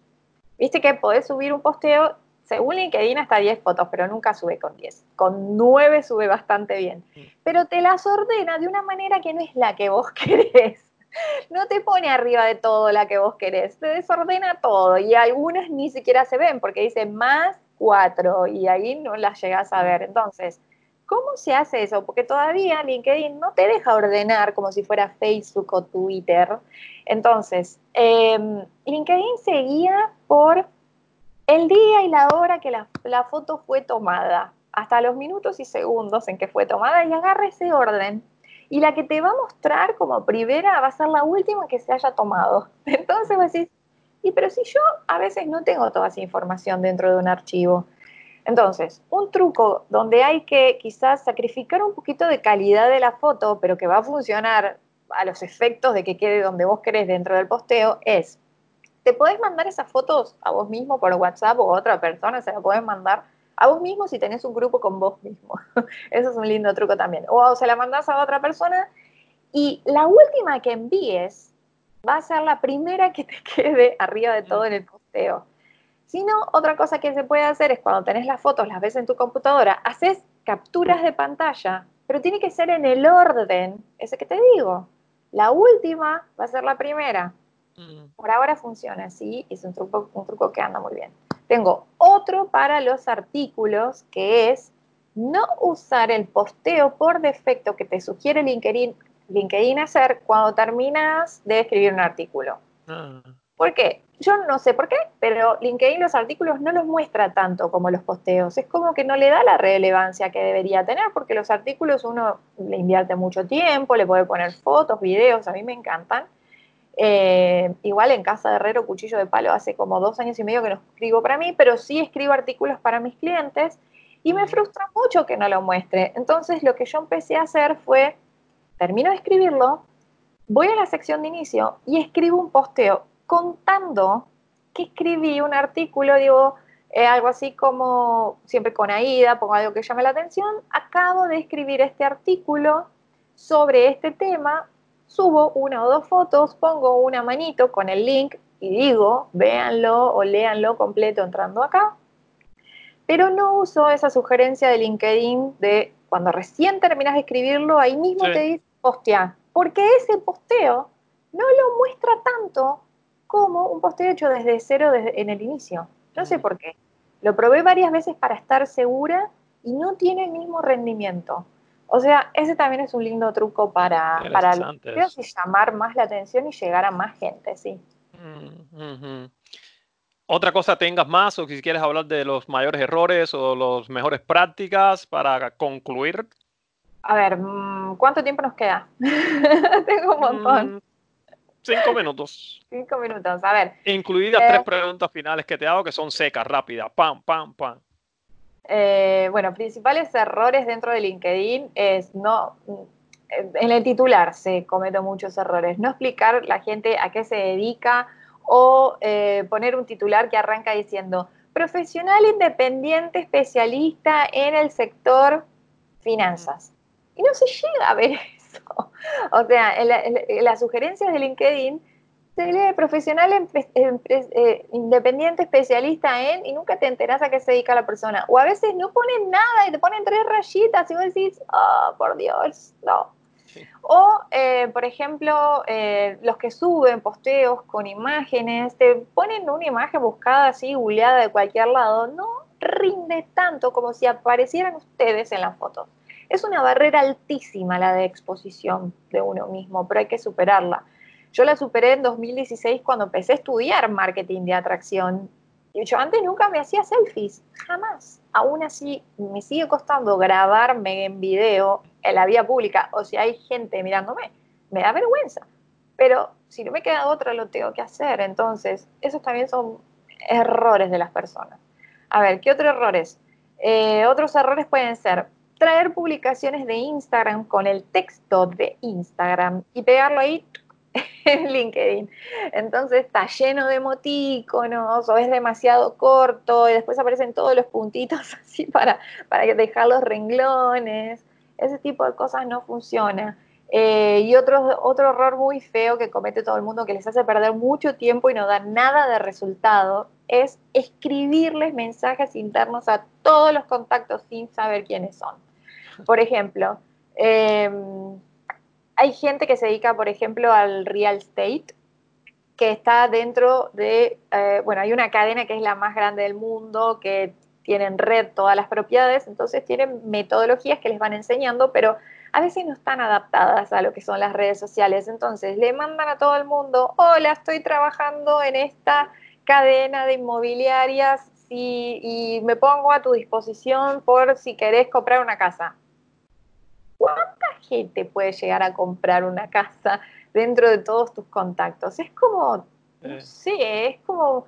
Viste 0.60 0.82
que 0.82 0.94
podés 0.94 1.26
subir 1.26 1.54
un 1.54 1.62
posteo, 1.62 2.18
según 2.44 2.76
LinkedIn 2.76 3.18
hasta 3.18 3.38
10 3.38 3.62
fotos, 3.62 3.88
pero 3.90 4.08
nunca 4.08 4.34
sube 4.34 4.60
con 4.60 4.76
10. 4.78 5.06
Con 5.16 5.58
9 5.58 6.04
sube 6.04 6.28
bastante 6.28 6.78
bien. 6.78 7.04
Pero 7.44 7.66
te 7.66 7.82
las 7.82 8.06
ordena 8.06 8.60
de 8.60 8.68
una 8.68 8.82
manera 8.82 9.22
que 9.22 9.34
no 9.34 9.42
es 9.42 9.56
la 9.56 9.76
que 9.76 9.90
vos 9.90 10.12
querés. 10.14 10.91
No 11.50 11.68
te 11.68 11.82
pone 11.82 12.10
arriba 12.10 12.46
de 12.46 12.56
todo 12.56 12.92
la 12.92 13.08
que 13.08 13.18
vos 13.18 13.36
querés, 13.36 13.78
te 13.78 13.88
desordena 13.88 14.60
todo 14.62 14.98
y 14.98 15.14
algunas 15.16 15.70
ni 15.70 15.90
siquiera 15.90 16.26
se 16.26 16.38
ven 16.38 16.60
porque 16.60 16.82
dice 16.82 17.06
más 17.06 17.58
4 17.78 18.48
y 18.48 18.68
ahí 18.68 18.96
no 18.96 19.16
las 19.16 19.42
llegas 19.42 19.74
a 19.74 19.84
ver. 19.84 20.04
Entonces, 20.04 20.60
¿Cómo 21.12 21.36
se 21.36 21.54
hace 21.54 21.84
eso? 21.84 22.06
Porque 22.06 22.24
todavía 22.24 22.84
LinkedIn 22.84 23.38
no 23.38 23.52
te 23.52 23.68
deja 23.68 23.94
ordenar 23.96 24.54
como 24.54 24.72
si 24.72 24.82
fuera 24.82 25.10
Facebook 25.20 25.68
o 25.74 25.84
Twitter. 25.84 26.58
Entonces, 27.06 27.82
em, 27.92 28.66
LinkedIn 28.86 29.38
se 29.44 29.52
guía 29.52 30.14
por 30.28 30.66
el 31.48 31.68
día 31.68 32.04
y 32.04 32.08
la 32.08 32.30
hora 32.30 32.62
que 32.62 32.72
la, 32.72 32.88
la, 33.04 33.26
foto 33.26 33.58
fue 33.68 33.82
tomada, 33.82 34.54
hasta 34.72 35.02
los 35.02 35.18
minutos 35.18 35.60
y 35.60 35.66
segundos 35.66 36.30
en 36.30 36.38
que 36.38 36.48
fue 36.48 36.66
tomada 36.66 37.04
y 37.04 37.12
agarra 37.12 37.46
ese 37.46 37.74
orden. 37.74 38.24
Y 38.72 38.80
la 38.80 38.96
que 38.96 39.04
te 39.04 39.20
va 39.20 39.30
a 39.30 39.36
mostrar 39.36 39.96
como 39.96 40.26
primera 40.26 40.80
va 40.80 40.88
a 40.88 40.92
ser 40.92 41.10
la 41.10 41.24
última 41.24 41.68
que 41.68 41.78
se 41.78 41.92
haya 41.92 42.12
tomado. 42.14 42.70
Entonces 42.86 43.38
vos 43.38 43.52
decís, 43.52 43.70
y 44.24 44.32
pero 44.32 44.50
si 44.50 44.64
yo 44.64 44.80
a 45.08 45.18
veces 45.20 45.46
no 45.46 45.64
tengo 45.64 45.92
toda 45.92 46.08
esa 46.08 46.22
información 46.22 46.82
dentro 46.82 47.12
de 47.12 47.18
un 47.18 47.28
archivo. 47.28 47.86
Entonces, 48.46 49.02
un 49.10 49.30
truco 49.30 49.86
donde 49.90 50.24
hay 50.24 50.46
que 50.46 50.80
quizás 50.82 51.26
sacrificar 51.26 51.84
un 51.84 51.94
poquito 51.94 52.26
de 52.28 52.42
calidad 52.42 52.90
de 52.90 53.02
la 53.02 53.12
foto, 53.12 53.60
pero 53.60 53.78
que 53.78 53.88
va 53.88 53.98
a 53.98 54.04
funcionar 54.04 54.78
a 55.10 55.26
los 55.26 55.44
efectos 55.44 55.94
de 55.94 56.06
que 56.06 56.16
quede 56.16 56.42
donde 56.42 56.64
vos 56.64 56.80
querés 56.80 57.08
dentro 57.08 57.36
del 57.36 57.48
posteo, 57.48 58.00
es, 58.06 58.40
te 59.04 59.14
podés 59.14 59.38
mandar 59.42 59.68
esas 59.68 59.92
fotos 59.92 60.36
a 60.42 60.52
vos 60.52 60.70
mismo 60.70 60.98
por 60.98 61.14
WhatsApp 61.14 61.60
o 61.60 61.76
a 61.76 61.80
otra 61.80 62.00
persona, 62.00 62.42
se 62.42 62.54
la 62.54 62.62
podés 62.62 62.82
mandar 62.82 63.24
a 63.62 63.68
vos 63.68 63.80
mismo 63.80 64.08
si 64.08 64.18
tenés 64.18 64.44
un 64.44 64.56
grupo 64.56 64.80
con 64.80 65.00
vos 65.00 65.22
mismo. 65.22 65.54
Eso 66.10 66.32
es 66.32 66.36
un 66.36 66.48
lindo 66.48 66.74
truco 66.74 66.98
también. 66.98 67.26
O 67.30 67.56
se 67.56 67.68
la 67.68 67.76
mandás 67.76 68.10
a 68.10 68.22
otra 68.22 68.42
persona 68.42 68.90
y 69.52 69.84
la 69.86 70.08
última 70.08 70.62
que 70.62 70.72
envíes 70.72 71.54
va 72.08 72.16
a 72.16 72.22
ser 72.24 72.42
la 72.42 72.60
primera 72.60 73.14
que 73.14 73.24
te 73.24 73.36
quede 73.56 73.96
arriba 74.00 74.34
de 74.34 74.42
todo 74.42 74.66
en 74.66 74.74
el 74.74 74.86
posteo. 74.86 75.46
Si 76.08 76.24
no, 76.24 76.34
otra 76.54 76.76
cosa 76.76 77.00
que 77.00 77.14
se 77.14 77.24
puede 77.24 77.44
hacer 77.44 77.72
es 77.72 77.80
cuando 77.80 78.04
tenés 78.04 78.26
las 78.26 78.42
fotos, 78.42 78.68
las 78.68 78.82
ves 78.82 78.96
en 78.96 79.06
tu 79.06 79.16
computadora, 79.16 79.74
haces 79.74 80.24
capturas 80.44 81.04
de 81.04 81.14
pantalla, 81.14 81.86
pero 82.08 82.20
tiene 82.20 82.40
que 82.40 82.50
ser 82.50 82.72
en 82.72 82.84
el 82.84 83.06
orden, 83.06 83.76
ese 84.00 84.18
que 84.18 84.26
te 84.26 84.40
digo. 84.56 84.88
La 85.32 85.52
última 85.52 86.28
va 86.38 86.46
a 86.46 86.48
ser 86.48 86.64
la 86.64 86.80
primera. 86.80 87.32
Mm. 87.78 88.08
Por 88.16 88.32
ahora 88.32 88.56
funciona 88.56 89.06
así, 89.06 89.46
es 89.52 89.64
un 89.64 89.74
truco, 89.74 90.10
un 90.14 90.26
truco 90.26 90.52
que 90.52 90.62
anda 90.62 90.80
muy 90.80 90.96
bien. 90.96 91.12
Tengo 91.52 91.86
otro 91.98 92.48
para 92.48 92.80
los 92.80 93.10
artículos 93.10 94.06
que 94.10 94.52
es 94.52 94.72
no 95.16 95.44
usar 95.60 96.10
el 96.10 96.26
posteo 96.26 96.96
por 96.96 97.20
defecto 97.20 97.76
que 97.76 97.84
te 97.84 98.00
sugiere 98.00 98.42
LinkedIn, 98.42 98.96
LinkedIn 99.28 99.80
hacer 99.80 100.22
cuando 100.26 100.54
terminas 100.54 101.42
de 101.44 101.60
escribir 101.60 101.92
un 101.92 102.00
artículo. 102.00 102.58
Ah. 102.88 103.22
¿Por 103.58 103.74
qué? 103.74 104.02
Yo 104.22 104.38
no 104.48 104.60
sé 104.60 104.74
por 104.74 104.88
qué, 104.88 104.96
pero 105.20 105.58
LinkedIn 105.60 106.00
los 106.00 106.16
artículos 106.16 106.62
no 106.62 106.72
los 106.72 106.86
muestra 106.86 107.34
tanto 107.34 107.70
como 107.70 107.92
los 107.92 108.02
posteos. 108.02 108.58
Es 108.58 108.68
como 108.68 108.94
que 108.94 109.04
no 109.04 109.18
le 109.18 109.30
da 109.30 109.44
la 109.44 109.58
relevancia 109.58 110.32
que 110.32 110.42
debería 110.42 110.86
tener, 110.86 111.08
porque 111.14 111.34
los 111.34 111.52
artículos 111.52 112.06
uno 112.06 112.40
le 112.60 112.78
invierte 112.78 113.18
mucho 113.18 113.46
tiempo, 113.46 113.98
le 113.98 114.08
puede 114.08 114.24
poner 114.24 114.54
fotos, 114.54 115.02
videos, 115.02 115.50
a 115.50 115.52
mí 115.52 115.64
me 115.64 115.74
encantan. 115.74 116.24
Eh, 116.98 117.74
igual 117.84 118.12
en 118.12 118.24
Casa 118.24 118.50
de 118.50 118.58
Herrero, 118.58 118.86
Cuchillo 118.86 119.18
de 119.18 119.26
Palo, 119.26 119.52
hace 119.52 119.76
como 119.76 120.00
dos 120.00 120.20
años 120.20 120.38
y 120.40 120.44
medio 120.44 120.62
que 120.62 120.70
no 120.70 120.82
escribo 120.94 121.22
para 121.22 121.38
mí, 121.38 121.54
pero 121.54 121.78
sí 121.78 122.00
escribo 122.00 122.34
artículos 122.34 122.80
para 122.80 123.00
mis 123.00 123.16
clientes 123.16 123.80
y 124.24 124.34
me 124.34 124.48
frustra 124.48 124.90
mucho 124.94 125.26
que 125.26 125.38
no 125.38 125.48
lo 125.48 125.62
muestre. 125.62 126.14
Entonces 126.16 126.64
lo 126.64 126.76
que 126.76 126.86
yo 126.86 127.00
empecé 127.00 127.36
a 127.36 127.44
hacer 127.44 127.78
fue, 127.78 128.16
termino 128.78 129.10
de 129.10 129.18
escribirlo, 129.18 129.84
voy 130.48 130.68
a 130.68 130.76
la 130.76 130.86
sección 130.86 131.22
de 131.22 131.30
inicio 131.30 131.78
y 131.86 132.00
escribo 132.00 132.38
un 132.38 132.52
posteo 132.52 133.04
contando 133.26 134.28
que 134.74 134.84
escribí 134.84 135.42
un 135.42 135.54
artículo, 135.54 136.16
digo, 136.16 136.56
eh, 136.92 137.06
algo 137.06 137.30
así 137.30 137.54
como, 137.54 138.40
siempre 138.46 138.74
con 138.74 138.92
AIDA, 138.92 139.40
pongo 139.40 139.54
algo 139.54 139.74
que 139.74 139.82
llame 139.82 140.04
la 140.04 140.10
atención, 140.10 140.54
acabo 140.70 141.28
de 141.28 141.38
escribir 141.38 141.82
este 141.82 142.04
artículo 142.04 142.88
sobre 143.36 143.88
este 143.88 144.12
tema, 144.12 144.68
subo 145.12 145.52
una 145.56 145.84
o 145.84 145.90
dos 145.90 146.08
fotos, 146.08 146.56
pongo 146.56 146.98
una 147.00 147.22
manito 147.22 147.70
con 147.72 147.90
el 147.90 148.06
link 148.06 148.36
y 148.62 148.70
digo, 148.70 149.28
véanlo 149.34 150.16
o 150.16 150.24
léanlo 150.24 150.78
completo 150.78 151.22
entrando 151.22 151.64
acá, 151.64 151.98
pero 153.06 153.30
no 153.30 153.58
uso 153.58 153.90
esa 153.90 154.10
sugerencia 154.10 154.70
de 154.70 154.78
LinkedIn 154.78 155.56
de 155.60 155.94
cuando 156.08 156.32
recién 156.32 156.80
terminas 156.80 157.16
de 157.16 157.22
escribirlo, 157.22 157.78
ahí 157.78 157.98
mismo 157.98 158.24
te 158.32 158.40
dice 158.40 158.64
postea, 158.80 159.36
porque 159.52 159.86
ese 159.98 160.18
posteo 160.18 160.88
no 161.34 161.44
lo 161.44 161.78
muestra 161.78 162.14
tanto 162.24 162.80
como 163.28 163.68
un 163.68 163.82
posteo 163.82 164.12
hecho 164.12 164.30
desde 164.30 164.62
cero 164.62 164.92
desde, 164.92 165.20
en 165.20 165.30
el 165.30 165.42
inicio. 165.42 165.88
No 166.16 166.26
sé 166.26 166.40
por 166.40 166.58
qué. 166.58 166.76
Lo 167.22 167.36
probé 167.36 167.64
varias 167.64 167.92
veces 167.92 168.16
para 168.16 168.36
estar 168.36 168.66
segura 168.66 169.30
y 169.64 169.74
no 169.74 169.96
tiene 169.96 170.26
el 170.26 170.32
mismo 170.32 170.62
rendimiento. 170.62 171.46
O 171.94 172.00
sea, 172.00 172.32
ese 172.34 172.56
también 172.56 172.82
es 172.84 172.94
un 172.94 173.04
lindo 173.04 173.34
truco 173.34 173.74
para, 173.74 174.24
para 174.32 174.56
los 174.56 175.18
y 175.18 175.24
llamar 175.24 175.74
más 175.74 175.94
la 175.94 176.04
atención 176.04 176.48
y 176.48 176.52
llegar 176.54 176.86
a 176.86 176.92
más 176.92 177.20
gente, 177.20 177.58
sí. 177.58 177.82
Mm, 178.14 179.26
Otra 180.26 180.54
cosa 180.54 180.78
tengas 180.78 181.06
más 181.06 181.38
o 181.38 181.46
si 181.46 181.62
quieres 181.62 181.82
hablar 181.82 182.06
de 182.06 182.24
los 182.24 182.48
mayores 182.48 182.80
errores 182.80 183.34
o 183.34 183.58
las 183.58 183.90
mejores 183.90 184.22
prácticas 184.22 185.06
para 185.06 185.52
concluir. 185.52 186.26
A 187.02 187.14
ver, 187.14 187.36
mm, 187.36 187.98
¿cuánto 187.98 188.24
tiempo 188.24 188.42
nos 188.42 188.54
queda? 188.54 188.88
Tengo 189.86 190.16
un 190.16 190.22
montón. 190.22 190.76
Mm, 190.76 190.82
Cinco 191.62 191.94
minutos. 191.94 192.66
Cinco 192.70 193.00
minutos, 193.00 193.44
a 193.44 193.54
ver. 193.54 193.74
Incluidas 193.84 194.42
tres 194.48 194.62
eh, 194.62 194.64
preguntas 194.64 195.12
finales 195.12 195.46
que 195.46 195.58
te 195.58 195.68
hago 195.68 195.84
que 195.84 195.92
son 195.92 196.10
secas, 196.10 196.48
rápidas. 196.48 196.90
Pam, 196.96 197.22
pam, 197.22 197.54
pam. 197.54 197.80
Eh, 198.66 199.30
bueno, 199.32 199.54
principales 199.54 200.14
errores 200.14 200.66
dentro 200.66 200.92
de 200.92 201.02
LinkedIn 201.02 201.72
es 201.76 202.14
no. 202.16 202.56
En 203.30 203.72
el 203.72 203.84
titular 203.84 204.34
se 204.34 204.66
cometen 204.66 205.04
muchos 205.04 205.38
errores. 205.38 205.80
No 205.80 205.90
explicar 205.90 206.46
la 206.46 206.60
gente 206.60 206.98
a 207.00 207.12
qué 207.12 207.24
se 207.24 207.36
dedica 207.36 208.08
o 208.44 208.98
eh, 209.02 209.46
poner 209.50 209.76
un 209.76 209.86
titular 209.86 210.30
que 210.30 210.38
arranca 210.38 210.74
diciendo 210.74 211.30
profesional 211.54 212.24
independiente 212.26 213.20
especialista 213.20 214.26
en 214.32 214.56
el 214.56 214.72
sector 214.72 215.46
finanzas. 216.02 216.74
Y 217.16 217.24
no 217.24 217.34
se 217.34 217.46
llega 217.46 217.90
a 217.90 217.94
ver 217.94 218.20
O 219.32 219.46
sea, 219.46 219.82
en, 219.82 220.44
las 220.44 220.60
sugerencias 220.60 221.12
de 221.14 221.20
LinkedIn 221.20 221.82
profesional 222.76 223.48
eh, 223.54 224.66
independiente 224.72 225.44
especialista 225.44 226.22
en 226.34 226.46
y 226.46 226.54
nunca 226.54 226.80
te 226.80 226.88
enteras 226.88 227.22
a 227.22 227.30
qué 227.30 227.40
se 227.40 227.52
dedica 227.52 227.76
la 227.76 227.86
persona. 227.86 228.26
O 228.28 228.38
a 228.38 228.46
veces 228.46 228.74
no 228.76 228.92
ponen 228.92 229.30
nada 229.30 229.68
y 229.68 229.72
te 229.72 229.80
ponen 229.80 230.04
tres 230.06 230.20
rayitas 230.26 230.90
y 230.90 230.94
vos 230.94 231.04
decís, 231.04 231.42
oh, 231.52 231.96
por 231.98 232.18
Dios, 232.18 232.74
no. 232.84 233.14
O, 233.82 234.20
eh, 234.32 234.70
por 234.70 234.86
ejemplo, 234.86 235.64
eh, 235.68 236.18
los 236.22 236.38
que 236.38 236.52
suben 236.52 237.02
posteos 237.02 237.64
con 237.64 237.88
imágenes, 237.88 238.78
te 238.78 238.96
ponen 239.14 239.50
una 239.50 239.66
imagen 239.66 240.02
buscada 240.02 240.48
así, 240.48 240.74
googleada 240.74 241.20
de 241.20 241.30
cualquier 241.30 241.68
lado, 241.68 242.08
no 242.08 242.28
rinde 242.60 243.28
tanto 243.34 243.74
como 243.74 243.94
si 243.94 244.06
aparecieran 244.06 244.76
ustedes 244.76 245.32
en 245.32 245.42
la 245.42 245.54
foto. 245.54 245.88
Es 246.30 246.44
una 246.46 246.62
barrera 246.62 247.02
altísima 247.02 247.78
la 247.78 247.94
de 247.94 248.06
exposición 248.06 248.94
de 249.10 249.22
uno 249.22 249.48
mismo, 249.48 249.88
pero 249.88 250.00
hay 250.00 250.06
que 250.06 250.20
superarla. 250.20 250.86
Yo 251.32 251.46
la 251.46 251.56
superé 251.56 251.94
en 251.94 252.04
2016 252.04 252.82
cuando 252.82 253.06
empecé 253.06 253.32
a 253.32 253.36
estudiar 253.36 253.90
marketing 253.90 254.44
de 254.44 254.54
atracción. 254.54 255.30
Yo 255.74 255.98
antes 255.98 256.22
nunca 256.24 256.50
me 256.50 256.60
hacía 256.60 256.84
selfies, 256.84 257.42
jamás. 257.54 258.22
Aún 258.34 258.64
así, 258.64 259.02
me 259.18 259.42
sigue 259.42 259.68
costando 259.68 260.18
grabarme 260.18 261.06
en 261.06 261.22
video 261.22 261.84
en 262.04 262.16
la 262.16 262.26
vía 262.26 262.46
pública 262.46 262.90
o 262.92 263.06
si 263.06 263.16
hay 263.16 263.36
gente 263.36 263.82
mirándome, 263.82 264.32
me 264.70 264.82
da 264.82 264.92
vergüenza. 264.92 265.48
Pero 265.96 266.32
si 266.50 266.66
no 266.66 266.72
me 266.72 266.82
queda 266.82 267.08
otra, 267.08 267.34
lo 267.34 267.48
tengo 267.48 267.72
que 267.72 267.82
hacer. 267.82 268.20
Entonces, 268.20 268.88
esos 269.00 269.22
también 269.22 269.48
son 269.48 269.78
errores 270.28 270.92
de 270.92 270.98
las 270.98 271.12
personas. 271.12 271.60
A 272.10 272.22
ver, 272.22 272.42
¿qué 272.42 272.52
otros 272.52 272.68
errores? 272.68 273.18
Eh, 273.60 274.06
otros 274.06 274.36
errores 274.36 274.66
pueden 274.66 274.98
ser 274.98 275.28
traer 275.62 275.94
publicaciones 275.94 276.66
de 276.66 276.74
Instagram 276.74 277.46
con 277.46 277.68
el 277.68 277.84
texto 277.84 278.48
de 278.48 278.78
Instagram 278.82 279.64
y 279.76 279.84
pegarlo 279.84 280.20
ahí 280.20 280.44
en 281.26 281.52
LinkedIn. 281.52 282.10
Entonces 282.54 283.06
está 283.06 283.28
lleno 283.28 283.68
de 283.68 283.76
emoticonos 283.76 285.10
o 285.10 285.18
es 285.18 285.30
demasiado 285.30 285.96
corto 285.96 286.70
y 286.70 286.74
después 286.74 287.00
aparecen 287.00 287.34
todos 287.34 287.56
los 287.56 287.66
puntitos 287.66 288.34
así 288.42 288.66
para, 288.66 289.00
para 289.30 289.54
dejar 289.54 289.88
los 289.88 290.02
renglones. 290.02 291.24
Ese 291.58 291.78
tipo 291.78 292.06
de 292.06 292.16
cosas 292.16 292.48
no 292.48 292.62
funciona. 292.62 293.38
Eh, 293.74 294.22
y 294.26 294.36
otro, 294.36 294.80
otro 294.82 295.12
error 295.12 295.38
muy 295.38 295.62
feo 295.62 295.98
que 295.98 296.10
comete 296.10 296.44
todo 296.44 296.58
el 296.58 296.62
mundo 296.62 296.86
que 296.86 296.94
les 296.94 297.08
hace 297.08 297.24
perder 297.24 297.54
mucho 297.54 297.96
tiempo 297.96 298.30
y 298.30 298.34
no 298.34 298.46
da 298.46 298.60
nada 298.60 299.08
de 299.08 299.18
resultado 299.18 300.10
es 300.28 300.60
escribirles 300.74 301.74
mensajes 301.74 302.36
internos 302.36 302.90
a 302.90 303.06
todos 303.22 303.54
los 303.54 303.64
contactos 303.66 304.24
sin 304.30 304.50
saber 304.50 304.84
quiénes 304.84 305.16
son. 305.16 305.36
Por 306.06 306.20
ejemplo, 306.20 306.80
eh, 307.16 307.70
hay 309.02 309.14
gente 309.14 309.48
que 309.48 309.58
se 309.58 309.66
dedica, 309.66 309.96
por 309.96 310.10
ejemplo, 310.10 310.54
al 310.54 310.86
real 310.86 311.18
estate, 311.18 311.74
que 312.56 312.70
está 312.70 313.08
dentro 313.08 313.72
de, 313.74 314.20
eh, 314.30 314.62
bueno, 314.64 314.84
hay 314.84 314.94
una 314.94 315.10
cadena 315.10 315.48
que 315.48 315.56
es 315.56 315.62
la 315.64 315.74
más 315.74 315.96
grande 315.96 316.22
del 316.22 316.36
mundo, 316.36 317.00
que 317.00 317.34
tienen 317.64 317.98
red 317.98 318.28
todas 318.36 318.56
las 318.56 318.68
propiedades, 318.68 319.26
entonces 319.26 319.66
tienen 319.66 320.08
metodologías 320.08 320.78
que 320.78 320.90
les 320.90 321.00
van 321.00 321.14
enseñando, 321.14 321.72
pero 321.72 321.98
a 322.32 322.42
veces 322.42 322.64
no 322.64 322.74
están 322.74 323.02
adaptadas 323.02 323.74
a 323.74 323.82
lo 323.82 323.92
que 323.92 324.02
son 324.02 324.20
las 324.20 324.34
redes 324.34 324.60
sociales. 324.60 325.08
Entonces 325.08 325.58
le 325.58 325.74
mandan 325.74 326.08
a 326.08 326.20
todo 326.20 326.36
el 326.36 326.46
mundo, 326.46 326.94
hola, 326.98 327.32
estoy 327.32 327.64
trabajando 327.64 328.44
en 328.44 328.56
esta 328.56 329.12
cadena 329.46 330.06
de 330.06 330.14
inmobiliarias 330.14 331.28
y 331.50 332.40
me 332.44 332.56
pongo 332.56 332.92
a 332.92 333.02
tu 333.02 333.14
disposición 333.14 334.02
por 334.04 334.38
si 334.38 334.56
querés 334.56 334.90
comprar 334.90 335.22
una 335.22 335.40
casa. 335.40 335.76
¿cuánta 337.02 337.41
gente 337.62 338.06
puede 338.06 338.32
llegar 338.32 338.64
a 338.64 338.74
comprar 338.74 339.24
una 339.24 339.50
casa 339.50 340.02
dentro 340.34 340.70
de 340.70 340.80
todos 340.80 341.14
tus 341.14 341.26
contactos? 341.26 342.00
Es 342.00 342.12
como, 342.12 342.66
no 343.02 343.22
sé, 343.22 343.88
es 343.88 344.00
como 344.02 344.46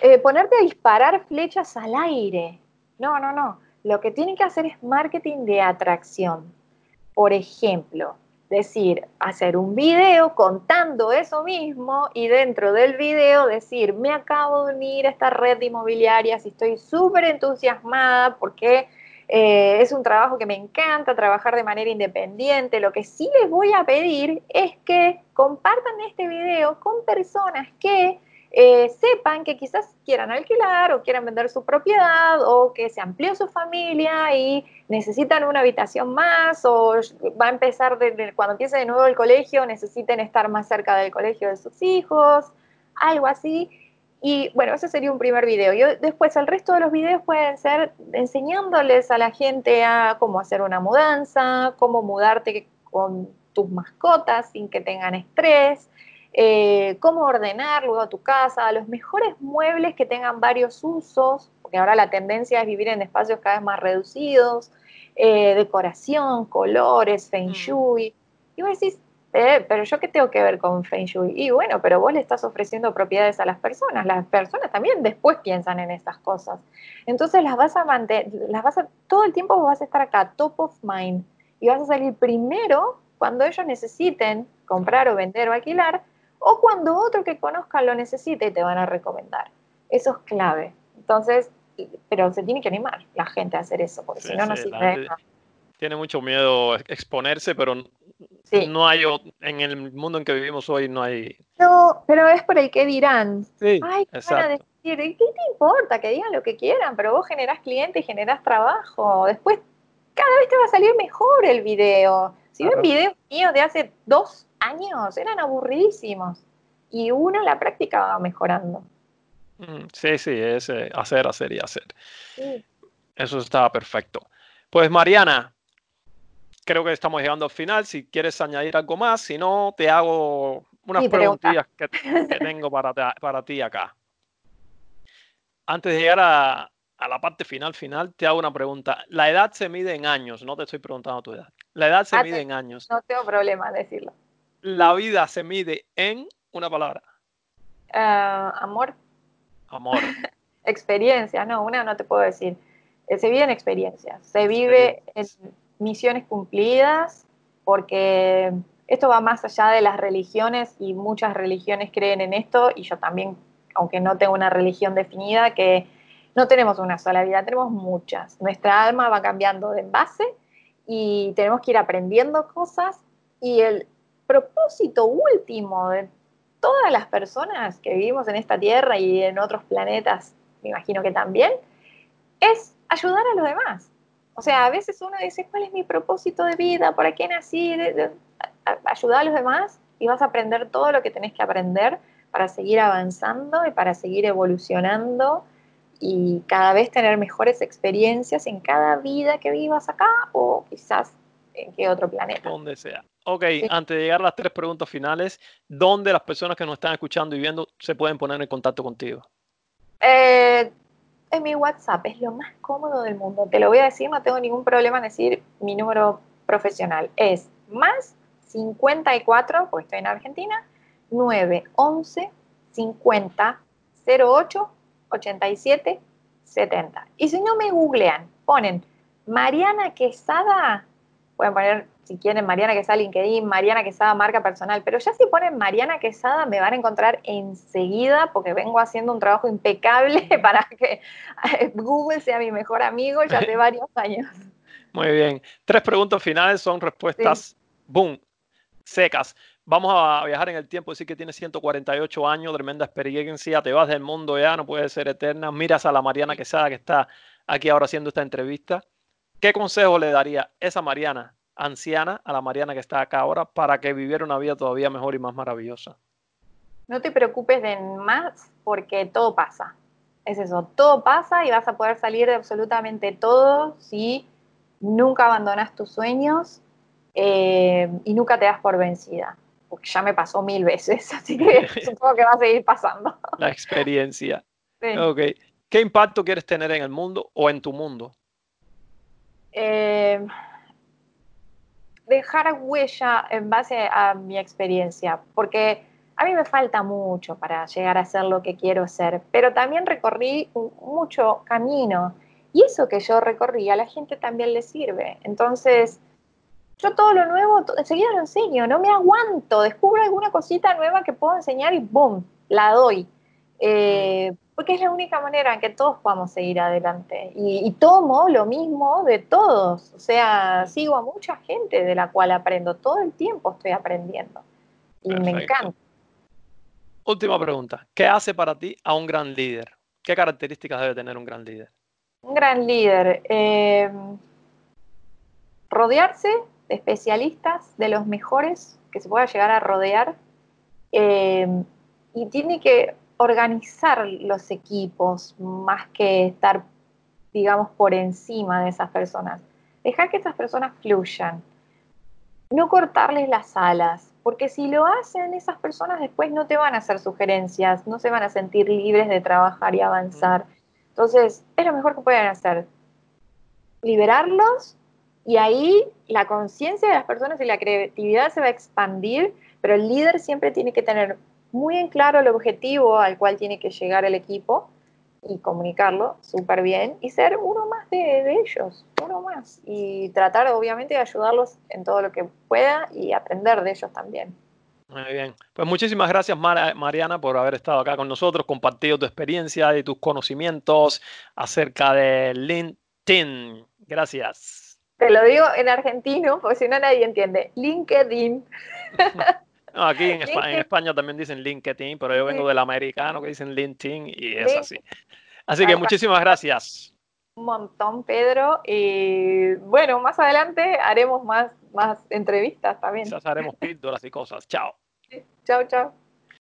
eh, 0.00 0.18
ponerte 0.18 0.56
a 0.56 0.62
disparar 0.62 1.24
flechas 1.26 1.76
al 1.76 1.94
aire. 1.94 2.60
No, 2.98 3.18
no, 3.18 3.32
no. 3.32 3.60
Lo 3.84 4.00
que 4.00 4.10
tiene 4.10 4.34
que 4.34 4.44
hacer 4.44 4.66
es 4.66 4.82
marketing 4.82 5.44
de 5.44 5.60
atracción. 5.60 6.52
Por 7.14 7.32
ejemplo, 7.32 8.16
decir, 8.48 9.06
hacer 9.18 9.56
un 9.56 9.74
video 9.74 10.34
contando 10.34 11.12
eso 11.12 11.44
mismo 11.44 12.08
y 12.14 12.28
dentro 12.28 12.72
del 12.72 12.96
video 12.96 13.46
decir, 13.46 13.92
me 13.92 14.10
acabo 14.10 14.66
de 14.66 14.74
unir 14.74 15.06
a 15.06 15.10
esta 15.10 15.30
red 15.30 15.58
de 15.58 15.66
inmobiliarias 15.66 16.46
y 16.46 16.50
estoy 16.50 16.78
súper 16.78 17.24
entusiasmada 17.24 18.36
porque 18.36 18.88
eh, 19.28 19.82
es 19.82 19.92
un 19.92 20.02
trabajo 20.02 20.38
que 20.38 20.46
me 20.46 20.54
encanta, 20.54 21.14
trabajar 21.14 21.54
de 21.54 21.62
manera 21.62 21.90
independiente. 21.90 22.80
Lo 22.80 22.92
que 22.92 23.04
sí 23.04 23.30
les 23.40 23.50
voy 23.50 23.72
a 23.74 23.84
pedir 23.84 24.42
es 24.48 24.76
que 24.84 25.20
compartan 25.34 26.00
este 26.08 26.26
video 26.26 26.80
con 26.80 27.04
personas 27.04 27.68
que 27.78 28.18
eh, 28.50 28.88
sepan 28.88 29.44
que 29.44 29.58
quizás 29.58 29.94
quieran 30.06 30.30
alquilar 30.30 30.92
o 30.92 31.02
quieran 31.02 31.26
vender 31.26 31.50
su 31.50 31.66
propiedad 31.66 32.40
o 32.46 32.72
que 32.72 32.88
se 32.88 33.02
amplió 33.02 33.34
su 33.34 33.46
familia 33.48 34.34
y 34.34 34.64
necesitan 34.88 35.44
una 35.44 35.60
habitación 35.60 36.14
más 36.14 36.64
o 36.64 36.94
va 37.38 37.46
a 37.46 37.50
empezar 37.50 37.98
cuando 38.34 38.52
empiece 38.52 38.78
de 38.78 38.86
nuevo 38.86 39.04
el 39.04 39.14
colegio, 39.14 39.66
necesiten 39.66 40.20
estar 40.20 40.48
más 40.48 40.66
cerca 40.66 40.96
del 40.96 41.12
colegio 41.12 41.50
de 41.50 41.58
sus 41.58 41.82
hijos, 41.82 42.46
algo 42.94 43.26
así. 43.26 43.70
Y 44.20 44.50
bueno, 44.54 44.74
ese 44.74 44.88
sería 44.88 45.12
un 45.12 45.18
primer 45.18 45.46
video. 45.46 45.72
Yo, 45.72 45.96
después, 46.00 46.34
el 46.36 46.46
resto 46.46 46.72
de 46.72 46.80
los 46.80 46.90
videos 46.90 47.22
pueden 47.22 47.56
ser 47.56 47.92
enseñándoles 48.12 49.10
a 49.10 49.18
la 49.18 49.30
gente 49.30 49.84
a 49.84 50.16
cómo 50.18 50.40
hacer 50.40 50.60
una 50.60 50.80
mudanza, 50.80 51.74
cómo 51.78 52.02
mudarte 52.02 52.66
con 52.84 53.28
tus 53.52 53.70
mascotas 53.70 54.50
sin 54.50 54.68
que 54.68 54.80
tengan 54.80 55.14
estrés, 55.14 55.88
eh, 56.32 56.96
cómo 57.00 57.22
ordenar 57.22 57.84
luego 57.84 58.08
tu 58.08 58.22
casa, 58.22 58.70
los 58.72 58.88
mejores 58.88 59.34
muebles 59.40 59.94
que 59.94 60.04
tengan 60.04 60.40
varios 60.40 60.82
usos, 60.82 61.50
porque 61.62 61.78
ahora 61.78 61.94
la 61.94 62.10
tendencia 62.10 62.60
es 62.60 62.66
vivir 62.66 62.88
en 62.88 63.02
espacios 63.02 63.40
cada 63.40 63.56
vez 63.56 63.64
más 63.64 63.80
reducidos, 63.80 64.70
eh, 65.16 65.54
decoración, 65.54 66.44
colores, 66.44 67.28
feng 67.30 67.50
mm. 67.50 67.52
shui. 67.52 68.14
Y 68.56 68.62
vos 68.62 68.78
decís, 68.78 68.98
eh, 69.32 69.64
pero 69.68 69.84
yo 69.84 70.00
qué 70.00 70.08
tengo 70.08 70.30
que 70.30 70.42
ver 70.42 70.58
con 70.58 70.84
Feng 70.84 71.04
Shui. 71.04 71.32
Y 71.36 71.50
bueno, 71.50 71.82
pero 71.82 72.00
vos 72.00 72.12
le 72.12 72.20
estás 72.20 72.44
ofreciendo 72.44 72.94
propiedades 72.94 73.38
a 73.40 73.44
las 73.44 73.58
personas. 73.58 74.06
Las 74.06 74.24
personas 74.26 74.70
también 74.72 75.02
después 75.02 75.38
piensan 75.38 75.78
en 75.80 75.90
estas 75.90 76.18
cosas. 76.18 76.60
Entonces 77.06 77.42
las 77.42 77.56
vas 77.56 77.76
a 77.76 77.84
mantener, 77.84 78.32
las 78.48 78.62
vas 78.62 78.78
a, 78.78 78.88
todo 79.06 79.24
el 79.24 79.32
tiempo 79.32 79.62
vas 79.62 79.80
a 79.80 79.84
estar 79.84 80.00
acá, 80.00 80.32
top 80.36 80.58
of 80.58 80.74
mind. 80.82 81.24
Y 81.60 81.68
vas 81.68 81.82
a 81.82 81.86
salir 81.86 82.14
primero 82.14 83.00
cuando 83.18 83.44
ellos 83.44 83.66
necesiten 83.66 84.46
comprar 84.64 85.08
o 85.08 85.14
vender 85.14 85.48
o 85.48 85.52
alquilar, 85.52 86.02
o 86.38 86.60
cuando 86.60 86.96
otro 86.96 87.24
que 87.24 87.38
conozcan 87.38 87.84
lo 87.84 87.94
necesite 87.94 88.46
y 88.46 88.50
te 88.52 88.62
van 88.62 88.78
a 88.78 88.86
recomendar. 88.86 89.50
Eso 89.90 90.10
es 90.12 90.18
clave. 90.18 90.72
Entonces, 90.96 91.50
pero 92.08 92.32
se 92.32 92.42
tiene 92.42 92.60
que 92.60 92.68
animar 92.68 93.04
la 93.14 93.26
gente 93.26 93.56
a 93.56 93.60
hacer 93.60 93.80
eso, 93.80 94.04
porque 94.04 94.22
si 94.22 94.36
no, 94.36 94.46
no 94.46 94.56
sirve. 94.56 95.08
Tiene 95.78 95.96
mucho 95.96 96.20
miedo 96.20 96.74
exponerse, 96.74 97.54
pero 97.54 97.84
no 98.68 98.88
hay, 98.88 99.02
en 99.40 99.60
el 99.60 99.92
mundo 99.92 100.18
en 100.18 100.24
que 100.24 100.34
vivimos 100.34 100.68
hoy 100.68 100.88
no 100.88 101.02
hay... 101.02 101.36
No, 101.58 102.04
pero 102.06 102.28
es 102.28 102.42
por 102.42 102.58
el 102.58 102.70
que 102.70 102.86
dirán. 102.86 103.44
Sí, 103.58 103.80
Ay, 103.82 104.06
¿qué 104.06 104.20
van 104.30 104.44
a 104.44 104.48
decir? 104.48 104.66
¿Qué 104.82 105.16
te 105.16 105.52
importa? 105.52 106.00
Que 106.00 106.10
digan 106.10 106.32
lo 106.32 106.42
que 106.42 106.56
quieran, 106.56 106.96
pero 106.96 107.12
vos 107.12 107.26
generás 107.26 107.60
clientes 107.60 108.02
y 108.02 108.06
generás 108.06 108.42
trabajo. 108.42 109.26
Después, 109.26 109.58
cada 110.14 110.36
vez 110.38 110.48
te 110.48 110.56
va 110.56 110.64
a 110.64 110.68
salir 110.68 110.94
mejor 110.96 111.44
el 111.44 111.62
video. 111.62 112.34
Si 112.52 112.66
ven 112.66 112.82
videos 112.82 113.14
míos 113.30 113.52
de 113.52 113.60
hace 113.60 113.92
dos 114.06 114.46
años, 114.60 115.16
eran 115.16 115.38
aburridísimos. 115.38 116.42
Y 116.90 117.10
uno 117.10 117.42
la 117.42 117.58
práctica 117.58 118.00
va 118.00 118.18
mejorando. 118.18 118.82
Mm, 119.58 119.86
sí, 119.92 120.18
sí, 120.18 120.30
es 120.32 120.70
hacer, 120.94 121.26
hacer 121.26 121.52
y 121.52 121.58
hacer. 121.58 121.86
Eso 123.14 123.38
está 123.38 123.70
perfecto. 123.70 124.20
Pues 124.70 124.90
Mariana, 124.90 125.54
creo 126.68 126.84
que 126.84 126.92
estamos 126.92 127.22
llegando 127.22 127.46
al 127.46 127.50
final. 127.50 127.86
Si 127.86 128.04
quieres 128.04 128.38
añadir 128.42 128.76
algo 128.76 128.94
más, 128.94 129.22
si 129.22 129.38
no, 129.38 129.74
te 129.74 129.88
hago 129.88 130.66
unas 130.86 131.08
preguntillas 131.08 131.66
que, 131.74 131.88
tengo 132.38 132.70
para, 132.70 132.92
para 132.92 133.42
ti 133.42 133.62
acá. 133.62 133.96
Antes 135.64 135.94
de 135.94 136.00
llegar 136.00 136.18
a, 136.20 136.70
la 137.08 137.20
parte 137.22 137.46
final, 137.46 137.72
final, 137.72 138.12
te 138.12 138.26
hago 138.26 138.38
una 138.38 138.52
pregunta. 138.52 139.02
La 139.08 139.30
edad 139.30 139.52
se 139.52 139.70
mide 139.70 139.94
en 139.94 140.04
años, 140.04 140.44
no 140.44 140.56
te 140.56 140.64
estoy 140.64 140.78
preguntando 140.78 141.22
tu 141.22 141.32
edad. 141.32 141.48
La 141.72 141.88
edad 141.88 142.04
se 142.04 142.16
ah, 142.16 142.22
mide 142.22 142.40
en 142.40 142.52
años. 142.52 142.86
No 142.90 143.00
tengo 143.00 143.24
problema 143.24 143.68
en 143.68 143.74
decirlo. 143.74 144.12
La 144.60 144.92
vida 144.92 145.26
se 145.26 145.42
mide 145.42 145.86
en 145.96 146.28
una 146.52 146.68
palabra. 146.68 147.02
Ah, 147.94 148.52
amor. 148.60 148.92
Amor. 149.68 149.96
Experiencia, 150.64 151.46
no, 151.46 151.62
una 151.62 151.82
no 151.82 151.96
te 151.96 152.04
puedo 152.04 152.20
decir. 152.20 152.58
Eh, 153.06 153.16
se 153.16 153.30
vive 153.30 153.44
en 153.44 153.50
experiencias. 153.50 154.26
Se 154.26 154.46
vive 154.48 155.02
en 155.14 155.24
misiones 155.78 156.24
cumplidas, 156.24 157.26
porque 157.64 158.52
esto 158.86 159.08
va 159.08 159.20
más 159.20 159.44
allá 159.44 159.68
de 159.68 159.80
las 159.80 159.98
religiones 159.98 160.74
y 160.78 160.94
muchas 160.94 161.34
religiones 161.34 161.90
creen 161.92 162.20
en 162.20 162.32
esto 162.32 162.70
y 162.74 162.82
yo 162.82 162.96
también, 162.98 163.36
aunque 163.74 164.00
no 164.00 164.16
tengo 164.16 164.32
una 164.32 164.50
religión 164.50 164.94
definida, 164.94 165.54
que 165.54 165.86
no 166.34 166.48
tenemos 166.48 166.78
una 166.78 166.98
sola 166.98 167.24
vida, 167.24 167.44
tenemos 167.44 167.70
muchas. 167.70 168.40
Nuestra 168.40 168.84
alma 168.84 169.08
va 169.08 169.20
cambiando 169.20 169.72
de 169.72 169.82
base 169.82 170.24
y 170.86 171.32
tenemos 171.36 171.60
que 171.60 171.72
ir 171.72 171.76
aprendiendo 171.76 172.48
cosas 172.48 172.98
y 173.40 173.60
el 173.60 173.86
propósito 174.26 175.06
último 175.06 175.90
de 175.90 176.08
todas 176.60 176.90
las 176.90 177.06
personas 177.06 177.78
que 177.80 177.94
vivimos 177.94 178.28
en 178.28 178.36
esta 178.36 178.58
tierra 178.58 178.98
y 178.98 179.22
en 179.22 179.38
otros 179.38 179.62
planetas, 179.64 180.34
me 180.62 180.70
imagino 180.70 181.02
que 181.02 181.12
también, 181.12 181.52
es 182.40 182.74
ayudar 182.88 183.22
a 183.32 183.34
los 183.36 183.44
demás. 183.44 183.90
O 184.38 184.40
sea, 184.40 184.66
a 184.66 184.70
veces 184.70 185.02
uno 185.02 185.16
dice, 185.20 185.48
¿cuál 185.50 185.64
es 185.64 185.72
mi 185.72 185.82
propósito 185.82 186.44
de 186.44 186.54
vida? 186.54 186.94
¿Para 186.94 187.12
qué 187.12 187.26
nací? 187.26 187.76
Ayudar 188.84 189.20
a 189.22 189.24
los 189.24 189.34
demás 189.34 189.80
y 189.98 190.06
vas 190.06 190.22
a 190.22 190.26
aprender 190.26 190.70
todo 190.70 190.92
lo 190.92 191.02
que 191.02 191.10
tenés 191.10 191.32
que 191.32 191.42
aprender 191.42 191.98
para 192.30 192.46
seguir 192.46 192.78
avanzando 192.78 193.66
y 193.66 193.72
para 193.72 193.94
seguir 193.94 194.26
evolucionando 194.26 195.44
y 195.98 196.44
cada 196.46 196.72
vez 196.72 196.88
tener 196.92 197.18
mejores 197.18 197.60
experiencias 197.62 198.46
en 198.46 198.60
cada 198.60 198.94
vida 198.98 199.38
que 199.38 199.50
vivas 199.50 199.88
acá 199.88 200.06
o 200.30 200.64
quizás 200.70 201.12
en 201.54 201.72
qué 201.72 201.88
otro 201.88 202.08
planeta. 202.08 202.48
Donde 202.48 202.76
sea. 202.76 203.02
Ok, 203.24 203.42
antes 203.68 203.96
de 203.96 204.04
llegar 204.04 204.20
a 204.20 204.24
las 204.24 204.36
tres 204.36 204.52
preguntas 204.52 204.88
finales, 204.88 205.40
¿dónde 205.66 206.12
las 206.12 206.22
personas 206.22 206.56
que 206.56 206.64
nos 206.64 206.74
están 206.74 206.92
escuchando 206.92 207.34
y 207.34 207.40
viendo 207.40 207.66
se 207.80 207.96
pueden 207.96 208.16
poner 208.16 208.40
en 208.40 208.46
contacto 208.46 208.84
contigo? 208.84 209.20
Eh, 209.98 210.70
en 211.30 211.42
mi 211.42 211.54
WhatsApp, 211.54 212.06
es 212.06 212.20
lo 212.20 212.32
más 212.32 212.52
cómodo 212.60 213.02
del 213.02 213.14
mundo. 213.14 213.48
Te 213.50 213.58
lo 213.58 213.68
voy 213.68 213.78
a 213.78 213.84
decir, 213.84 214.08
no 214.10 214.22
tengo 214.22 214.40
ningún 214.40 214.64
problema 214.64 214.98
en 214.98 215.04
decir 215.04 215.42
mi 215.60 215.76
número 215.76 216.20
profesional. 216.46 217.10
Es 217.16 217.48
más 217.68 218.14
54, 218.46 219.68
pues 219.70 219.84
estoy 219.84 219.98
en 219.98 220.06
Argentina, 220.06 220.64
911 221.10 222.30
50 222.72 223.60
08 224.06 224.70
87 225.10 226.00
70. 226.44 227.06
Y 227.18 227.28
si 227.28 227.40
no 227.40 227.56
me 227.56 227.70
googlean, 227.70 228.26
ponen 228.44 228.84
Mariana 229.26 229.92
Quesada, 229.94 230.86
pueden 231.36 231.54
poner 231.54 231.86
si 232.08 232.16
quieren 232.16 232.46
Mariana 232.46 232.72
Quesada 232.72 232.96
LinkedIn, 232.96 233.44
Mariana 233.44 233.84
Quesada 233.84 234.14
marca 234.14 234.42
personal, 234.42 234.82
pero 234.82 234.98
ya 234.98 235.12
si 235.12 235.26
ponen 235.26 235.58
Mariana 235.58 236.00
Quesada 236.00 236.46
me 236.46 236.58
van 236.58 236.72
a 236.72 236.76
encontrar 236.76 237.20
enseguida 237.22 238.30
porque 238.32 238.54
vengo 238.54 238.80
haciendo 238.80 239.12
un 239.12 239.20
trabajo 239.20 239.46
impecable 239.46 240.26
para 240.42 240.66
que 240.70 241.02
Google 241.74 242.20
sea 242.20 242.38
mi 242.38 242.50
mejor 242.50 242.82
amigo 242.82 243.22
ya 243.24 243.38
hace 243.38 243.56
varios 243.56 243.90
años. 243.94 244.26
Muy 244.94 245.10
bien. 245.10 245.42
Tres 245.66 245.82
preguntas 245.82 246.22
finales 246.22 246.62
son 246.62 246.80
respuestas, 246.80 247.54
boom, 247.86 248.18
secas. 248.84 249.36
Vamos 249.66 249.92
a 249.94 250.24
viajar 250.24 250.48
en 250.48 250.56
el 250.56 250.66
tiempo, 250.66 250.92
decir 250.92 251.06
que 251.06 251.14
tienes 251.14 251.36
148 251.36 252.26
años, 252.26 252.54
tremenda 252.54 252.86
experiencia, 252.86 253.60
te 253.60 253.70
vas 253.70 253.86
del 253.86 254.00
mundo 254.00 254.38
ya, 254.38 254.56
no 254.56 254.64
puedes 254.64 254.94
ser 254.94 255.08
eterna. 255.08 255.52
Miras 255.52 255.84
a 255.84 255.92
la 255.92 256.00
Mariana 256.00 256.34
Quesada 256.34 256.70
que 256.70 256.76
está 256.76 257.06
aquí 257.46 257.68
ahora 257.68 257.84
haciendo 257.84 258.08
esta 258.08 258.22
entrevista. 258.22 258.82
¿Qué 259.40 259.52
consejo 259.52 259.98
le 259.98 260.10
daría 260.10 260.50
esa 260.58 260.80
Mariana 260.80 261.37
anciana 261.58 262.20
a 262.24 262.32
la 262.32 262.40
Mariana 262.40 262.72
que 262.72 262.80
está 262.80 263.00
acá 263.00 263.20
ahora 263.20 263.44
para 263.44 263.80
que 263.80 263.92
viviera 263.92 264.24
una 264.24 264.38
vida 264.38 264.56
todavía 264.56 264.88
mejor 264.88 265.14
y 265.14 265.18
más 265.18 265.34
maravillosa? 265.34 265.96
No 266.86 267.02
te 267.02 267.10
preocupes 267.10 267.62
de 267.62 267.76
más 267.76 268.50
porque 268.64 269.04
todo 269.06 269.34
pasa. 269.34 269.74
Es 270.24 270.38
eso, 270.38 270.70
todo 270.74 271.02
pasa 271.04 271.44
y 271.44 271.50
vas 271.50 271.66
a 271.68 271.76
poder 271.76 271.98
salir 271.98 272.26
de 272.26 272.34
absolutamente 272.34 273.12
todo 273.12 273.76
si 273.78 274.26
nunca 274.80 275.26
abandonas 275.26 275.74
tus 275.74 275.90
sueños 275.90 276.60
eh, 277.14 277.90
y 278.04 278.14
nunca 278.14 278.38
te 278.38 278.44
das 278.44 278.60
por 278.60 278.78
vencida. 278.78 279.36
Porque 279.68 279.88
ya 279.90 280.02
me 280.02 280.14
pasó 280.14 280.42
mil 280.42 280.64
veces, 280.64 281.12
así 281.14 281.36
que 281.36 281.68
supongo 281.84 282.14
que 282.14 282.24
va 282.24 282.32
a 282.32 282.38
seguir 282.38 282.64
pasando. 282.64 283.16
La 283.38 283.50
experiencia. 283.50 284.44
¿Qué 284.80 285.80
impacto 285.80 286.24
quieres 286.24 286.46
tener 286.46 286.70
en 286.70 286.82
el 286.82 286.88
mundo 286.88 287.30
o 287.34 287.50
en 287.50 287.60
tu 287.60 287.72
mundo? 287.72 288.12
Eh, 289.52 290.26
dejar 292.08 292.58
huella 292.60 293.26
en 293.30 293.50
base 293.50 293.88
a 293.90 294.14
mi 294.14 294.38
experiencia, 294.38 295.20
porque 295.34 295.84
a 296.16 296.24
mí 296.24 296.34
me 296.34 296.44
falta 296.44 296.82
mucho 296.82 297.36
para 297.36 297.66
llegar 297.66 297.96
a 297.98 298.04
ser 298.04 298.24
lo 298.24 298.42
que 298.42 298.56
quiero 298.56 298.88
ser, 298.88 299.20
pero 299.30 299.52
también 299.52 299.86
recorrí 299.86 300.50
mucho 300.80 301.42
camino 301.44 302.14
y 302.52 302.64
eso 302.64 302.88
que 302.88 303.00
yo 303.00 303.20
recorrí 303.20 303.70
a 303.70 303.76
la 303.76 303.86
gente 303.86 304.16
también 304.16 304.52
le 304.52 304.62
sirve. 304.62 305.18
Entonces, 305.22 306.00
yo 306.78 306.94
todo 306.94 307.12
lo 307.12 307.26
nuevo 307.26 307.64
enseguida 307.76 308.10
lo 308.12 308.20
enseño, 308.20 308.66
no 308.66 308.78
me 308.78 308.88
aguanto, 308.88 309.62
descubro 309.62 310.02
alguna 310.02 310.30
cosita 310.30 310.74
nueva 310.74 311.02
que 311.02 311.12
puedo 311.12 311.36
enseñar 311.36 311.74
y 311.74 311.80
¡boom! 311.80 312.24
La 312.48 312.72
doy. 312.72 313.06
Eh, 313.60 314.32
porque 314.58 314.74
es 314.74 314.80
la 314.80 314.90
única 314.90 315.20
manera 315.20 315.54
en 315.54 315.60
que 315.60 315.70
todos 315.70 315.98
podamos 315.98 316.32
seguir 316.32 316.58
adelante. 316.58 317.30
Y, 317.36 317.70
tomo 317.78 318.28
lo 318.28 318.44
mismo 318.44 319.04
de 319.04 319.20
todos, 319.20 319.92
o 319.94 320.00
sea, 320.00 320.66
sigo 320.66 320.96
a 320.96 321.02
mucha 321.02 321.36
gente 321.36 321.84
de 321.84 321.94
la 321.94 322.10
cual 322.10 322.32
aprendo, 322.32 322.74
todo 322.74 323.00
el 323.00 323.12
tiempo 323.12 323.52
estoy 323.52 323.70
aprendiendo. 323.70 324.40
Y 325.04 325.14
me 325.14 325.30
encanta. 325.30 325.78
Última 327.04 327.38
pregunta, 327.38 327.86
¿qué 327.94 328.08
hace 328.08 328.34
para 328.34 328.58
ti 328.58 328.76
a 328.82 328.96
un 328.96 329.06
gran 329.06 329.32
líder? 329.32 329.70
¿Qué 330.02 330.16
características 330.16 330.80
debe 330.80 330.94
tener 330.96 331.16
un 331.16 331.24
gran 331.24 331.44
líder? 331.44 331.70
Un 332.22 332.34
gran 332.34 332.66
líder, 332.66 333.22
eh, 333.28 333.88
rodearse 335.70 336.30
de 336.68 336.74
especialistas, 336.74 337.78
de 337.78 337.90
los 337.90 338.08
mejores 338.08 338.76
que 338.90 338.98
se 338.98 339.08
pueda 339.08 339.26
llegar 339.26 339.52
a 339.52 339.60
rodear, 339.60 340.16
eh, 340.90 341.46
y 342.12 342.26
tiene 342.26 342.58
que 342.58 342.96
organizar 343.18 344.06
los 344.06 344.50
equipos 344.50 345.34
más 345.38 345.88
que 345.88 346.26
estar, 346.28 346.62
digamos, 347.32 347.68
por 347.70 347.92
encima 347.92 348.62
de 348.62 348.70
esas 348.70 348.90
personas. 348.90 349.40
Dejar 349.84 350.08
que 350.08 350.16
esas 350.16 350.34
personas 350.34 350.72
fluyan. 350.80 351.42
No 352.50 352.68
cortarles 352.68 353.28
las 353.28 353.56
alas, 353.56 354.10
porque 354.22 354.48
si 354.48 354.68
lo 354.68 354.86
hacen, 354.86 355.34
esas 355.34 355.58
personas 355.58 356.00
después 356.00 356.32
no 356.32 356.46
te 356.46 356.56
van 356.56 356.74
a 356.74 356.78
hacer 356.78 356.98
sugerencias, 356.98 357.86
no 357.86 357.98
se 357.98 358.08
van 358.08 358.22
a 358.22 358.30
sentir 358.30 358.68
libres 358.68 359.08
de 359.08 359.20
trabajar 359.20 359.74
y 359.74 359.80
avanzar. 359.80 360.46
Entonces, 360.90 361.44
es 361.56 361.66
lo 361.66 361.72
mejor 361.72 361.94
que 361.94 362.02
pueden 362.02 362.26
hacer. 362.26 362.66
Liberarlos 363.82 364.76
y 365.24 365.36
ahí 365.36 365.84
la 366.06 366.26
conciencia 366.26 366.88
de 366.88 366.94
las 366.94 367.04
personas 367.04 367.40
y 367.40 367.44
la 367.44 367.58
creatividad 367.58 368.32
se 368.32 368.40
va 368.40 368.46
a 368.46 368.50
expandir, 368.50 369.34
pero 369.60 369.74
el 369.74 369.88
líder 369.88 370.20
siempre 370.20 370.52
tiene 370.52 370.72
que 370.72 370.82
tener 370.82 371.18
muy 371.52 371.76
en 371.76 371.88
claro 371.88 372.20
el 372.20 372.28
objetivo 372.28 372.98
al 372.98 373.18
cual 373.18 373.36
tiene 373.36 373.58
que 373.58 373.70
llegar 373.70 374.04
el 374.04 374.14
equipo 374.14 374.68
y 375.22 375.38
comunicarlo 375.38 376.16
súper 376.20 376.62
bien 376.62 376.96
y 377.00 377.10
ser 377.10 377.36
uno 377.36 377.66
más 377.66 377.88
de, 377.90 378.32
ellos, 378.32 378.84
uno 379.02 379.22
más. 379.22 379.60
Y 379.64 380.10
tratar 380.10 380.46
obviamente 380.48 380.94
de 380.94 381.00
ayudarlos 381.00 381.58
en 381.68 381.84
todo 381.84 382.02
lo 382.02 382.12
que 382.12 382.24
pueda 382.48 382.88
y 382.92 383.12
aprender 383.12 383.62
de 383.62 383.70
ellos 383.70 383.92
también. 383.92 384.34
Muy 384.88 385.12
bien. 385.12 385.34
Pues 385.52 385.68
muchísimas 385.68 386.08
gracias, 386.08 386.38
Mariana, 386.38 387.20
por 387.20 387.36
haber 387.36 387.54
estado 387.54 387.80
acá 387.80 387.96
con 387.96 388.08
nosotros, 388.08 388.46
compartido 388.46 388.98
tu 388.98 389.04
experiencia 389.04 389.76
y 389.76 389.82
tus 389.82 389.98
conocimientos 389.98 391.02
acerca 391.34 391.92
de 391.92 392.32
LinkedIn. 392.34 393.66
Gracias. 393.86 394.78
Te 394.96 395.10
lo 395.10 395.22
digo 395.24 395.44
en 395.56 395.68
argentino, 395.68 396.40
porque 396.40 396.56
si 396.56 396.68
no 396.68 396.78
nadie 396.78 397.04
entiende. 397.04 397.52
LinkedIn. 397.54 398.44
aquí 399.74 400.10
en 400.10 400.22
España, 400.22 400.94
también 400.94 401.16
dicen 401.16 401.42
LinkedIn, 401.42 401.98
pero 401.98 402.16
yo 402.16 402.24
vengo 402.24 402.46
del 402.48 402.58
americano 402.58 403.20
que 403.20 403.28
dicen 403.28 403.54
LinkedIn 403.54 404.08
y 404.08 404.36
es 404.36 404.56
así. 404.56 404.76
Así 405.46 405.66
que 405.66 405.76
muchísimas 405.76 406.20
gracias. 406.20 406.94
Un 407.36 407.44
montón, 407.44 408.02
Pedro. 408.02 408.60
Y 408.64 409.54
bueno, 409.54 410.00
más 410.00 410.18
adelante 410.18 410.78
haremos 410.82 411.24
más, 411.24 411.52
más 411.72 412.04
entrevistas 412.10 412.80
también. 412.80 413.04
Quizás 413.04 413.24
haremos 413.26 413.54
píldoras 413.56 414.02
y 414.04 414.10
cosas. 414.10 414.46
Chao. 414.48 414.74
Chao, 415.44 415.64
chao. 415.68 416.07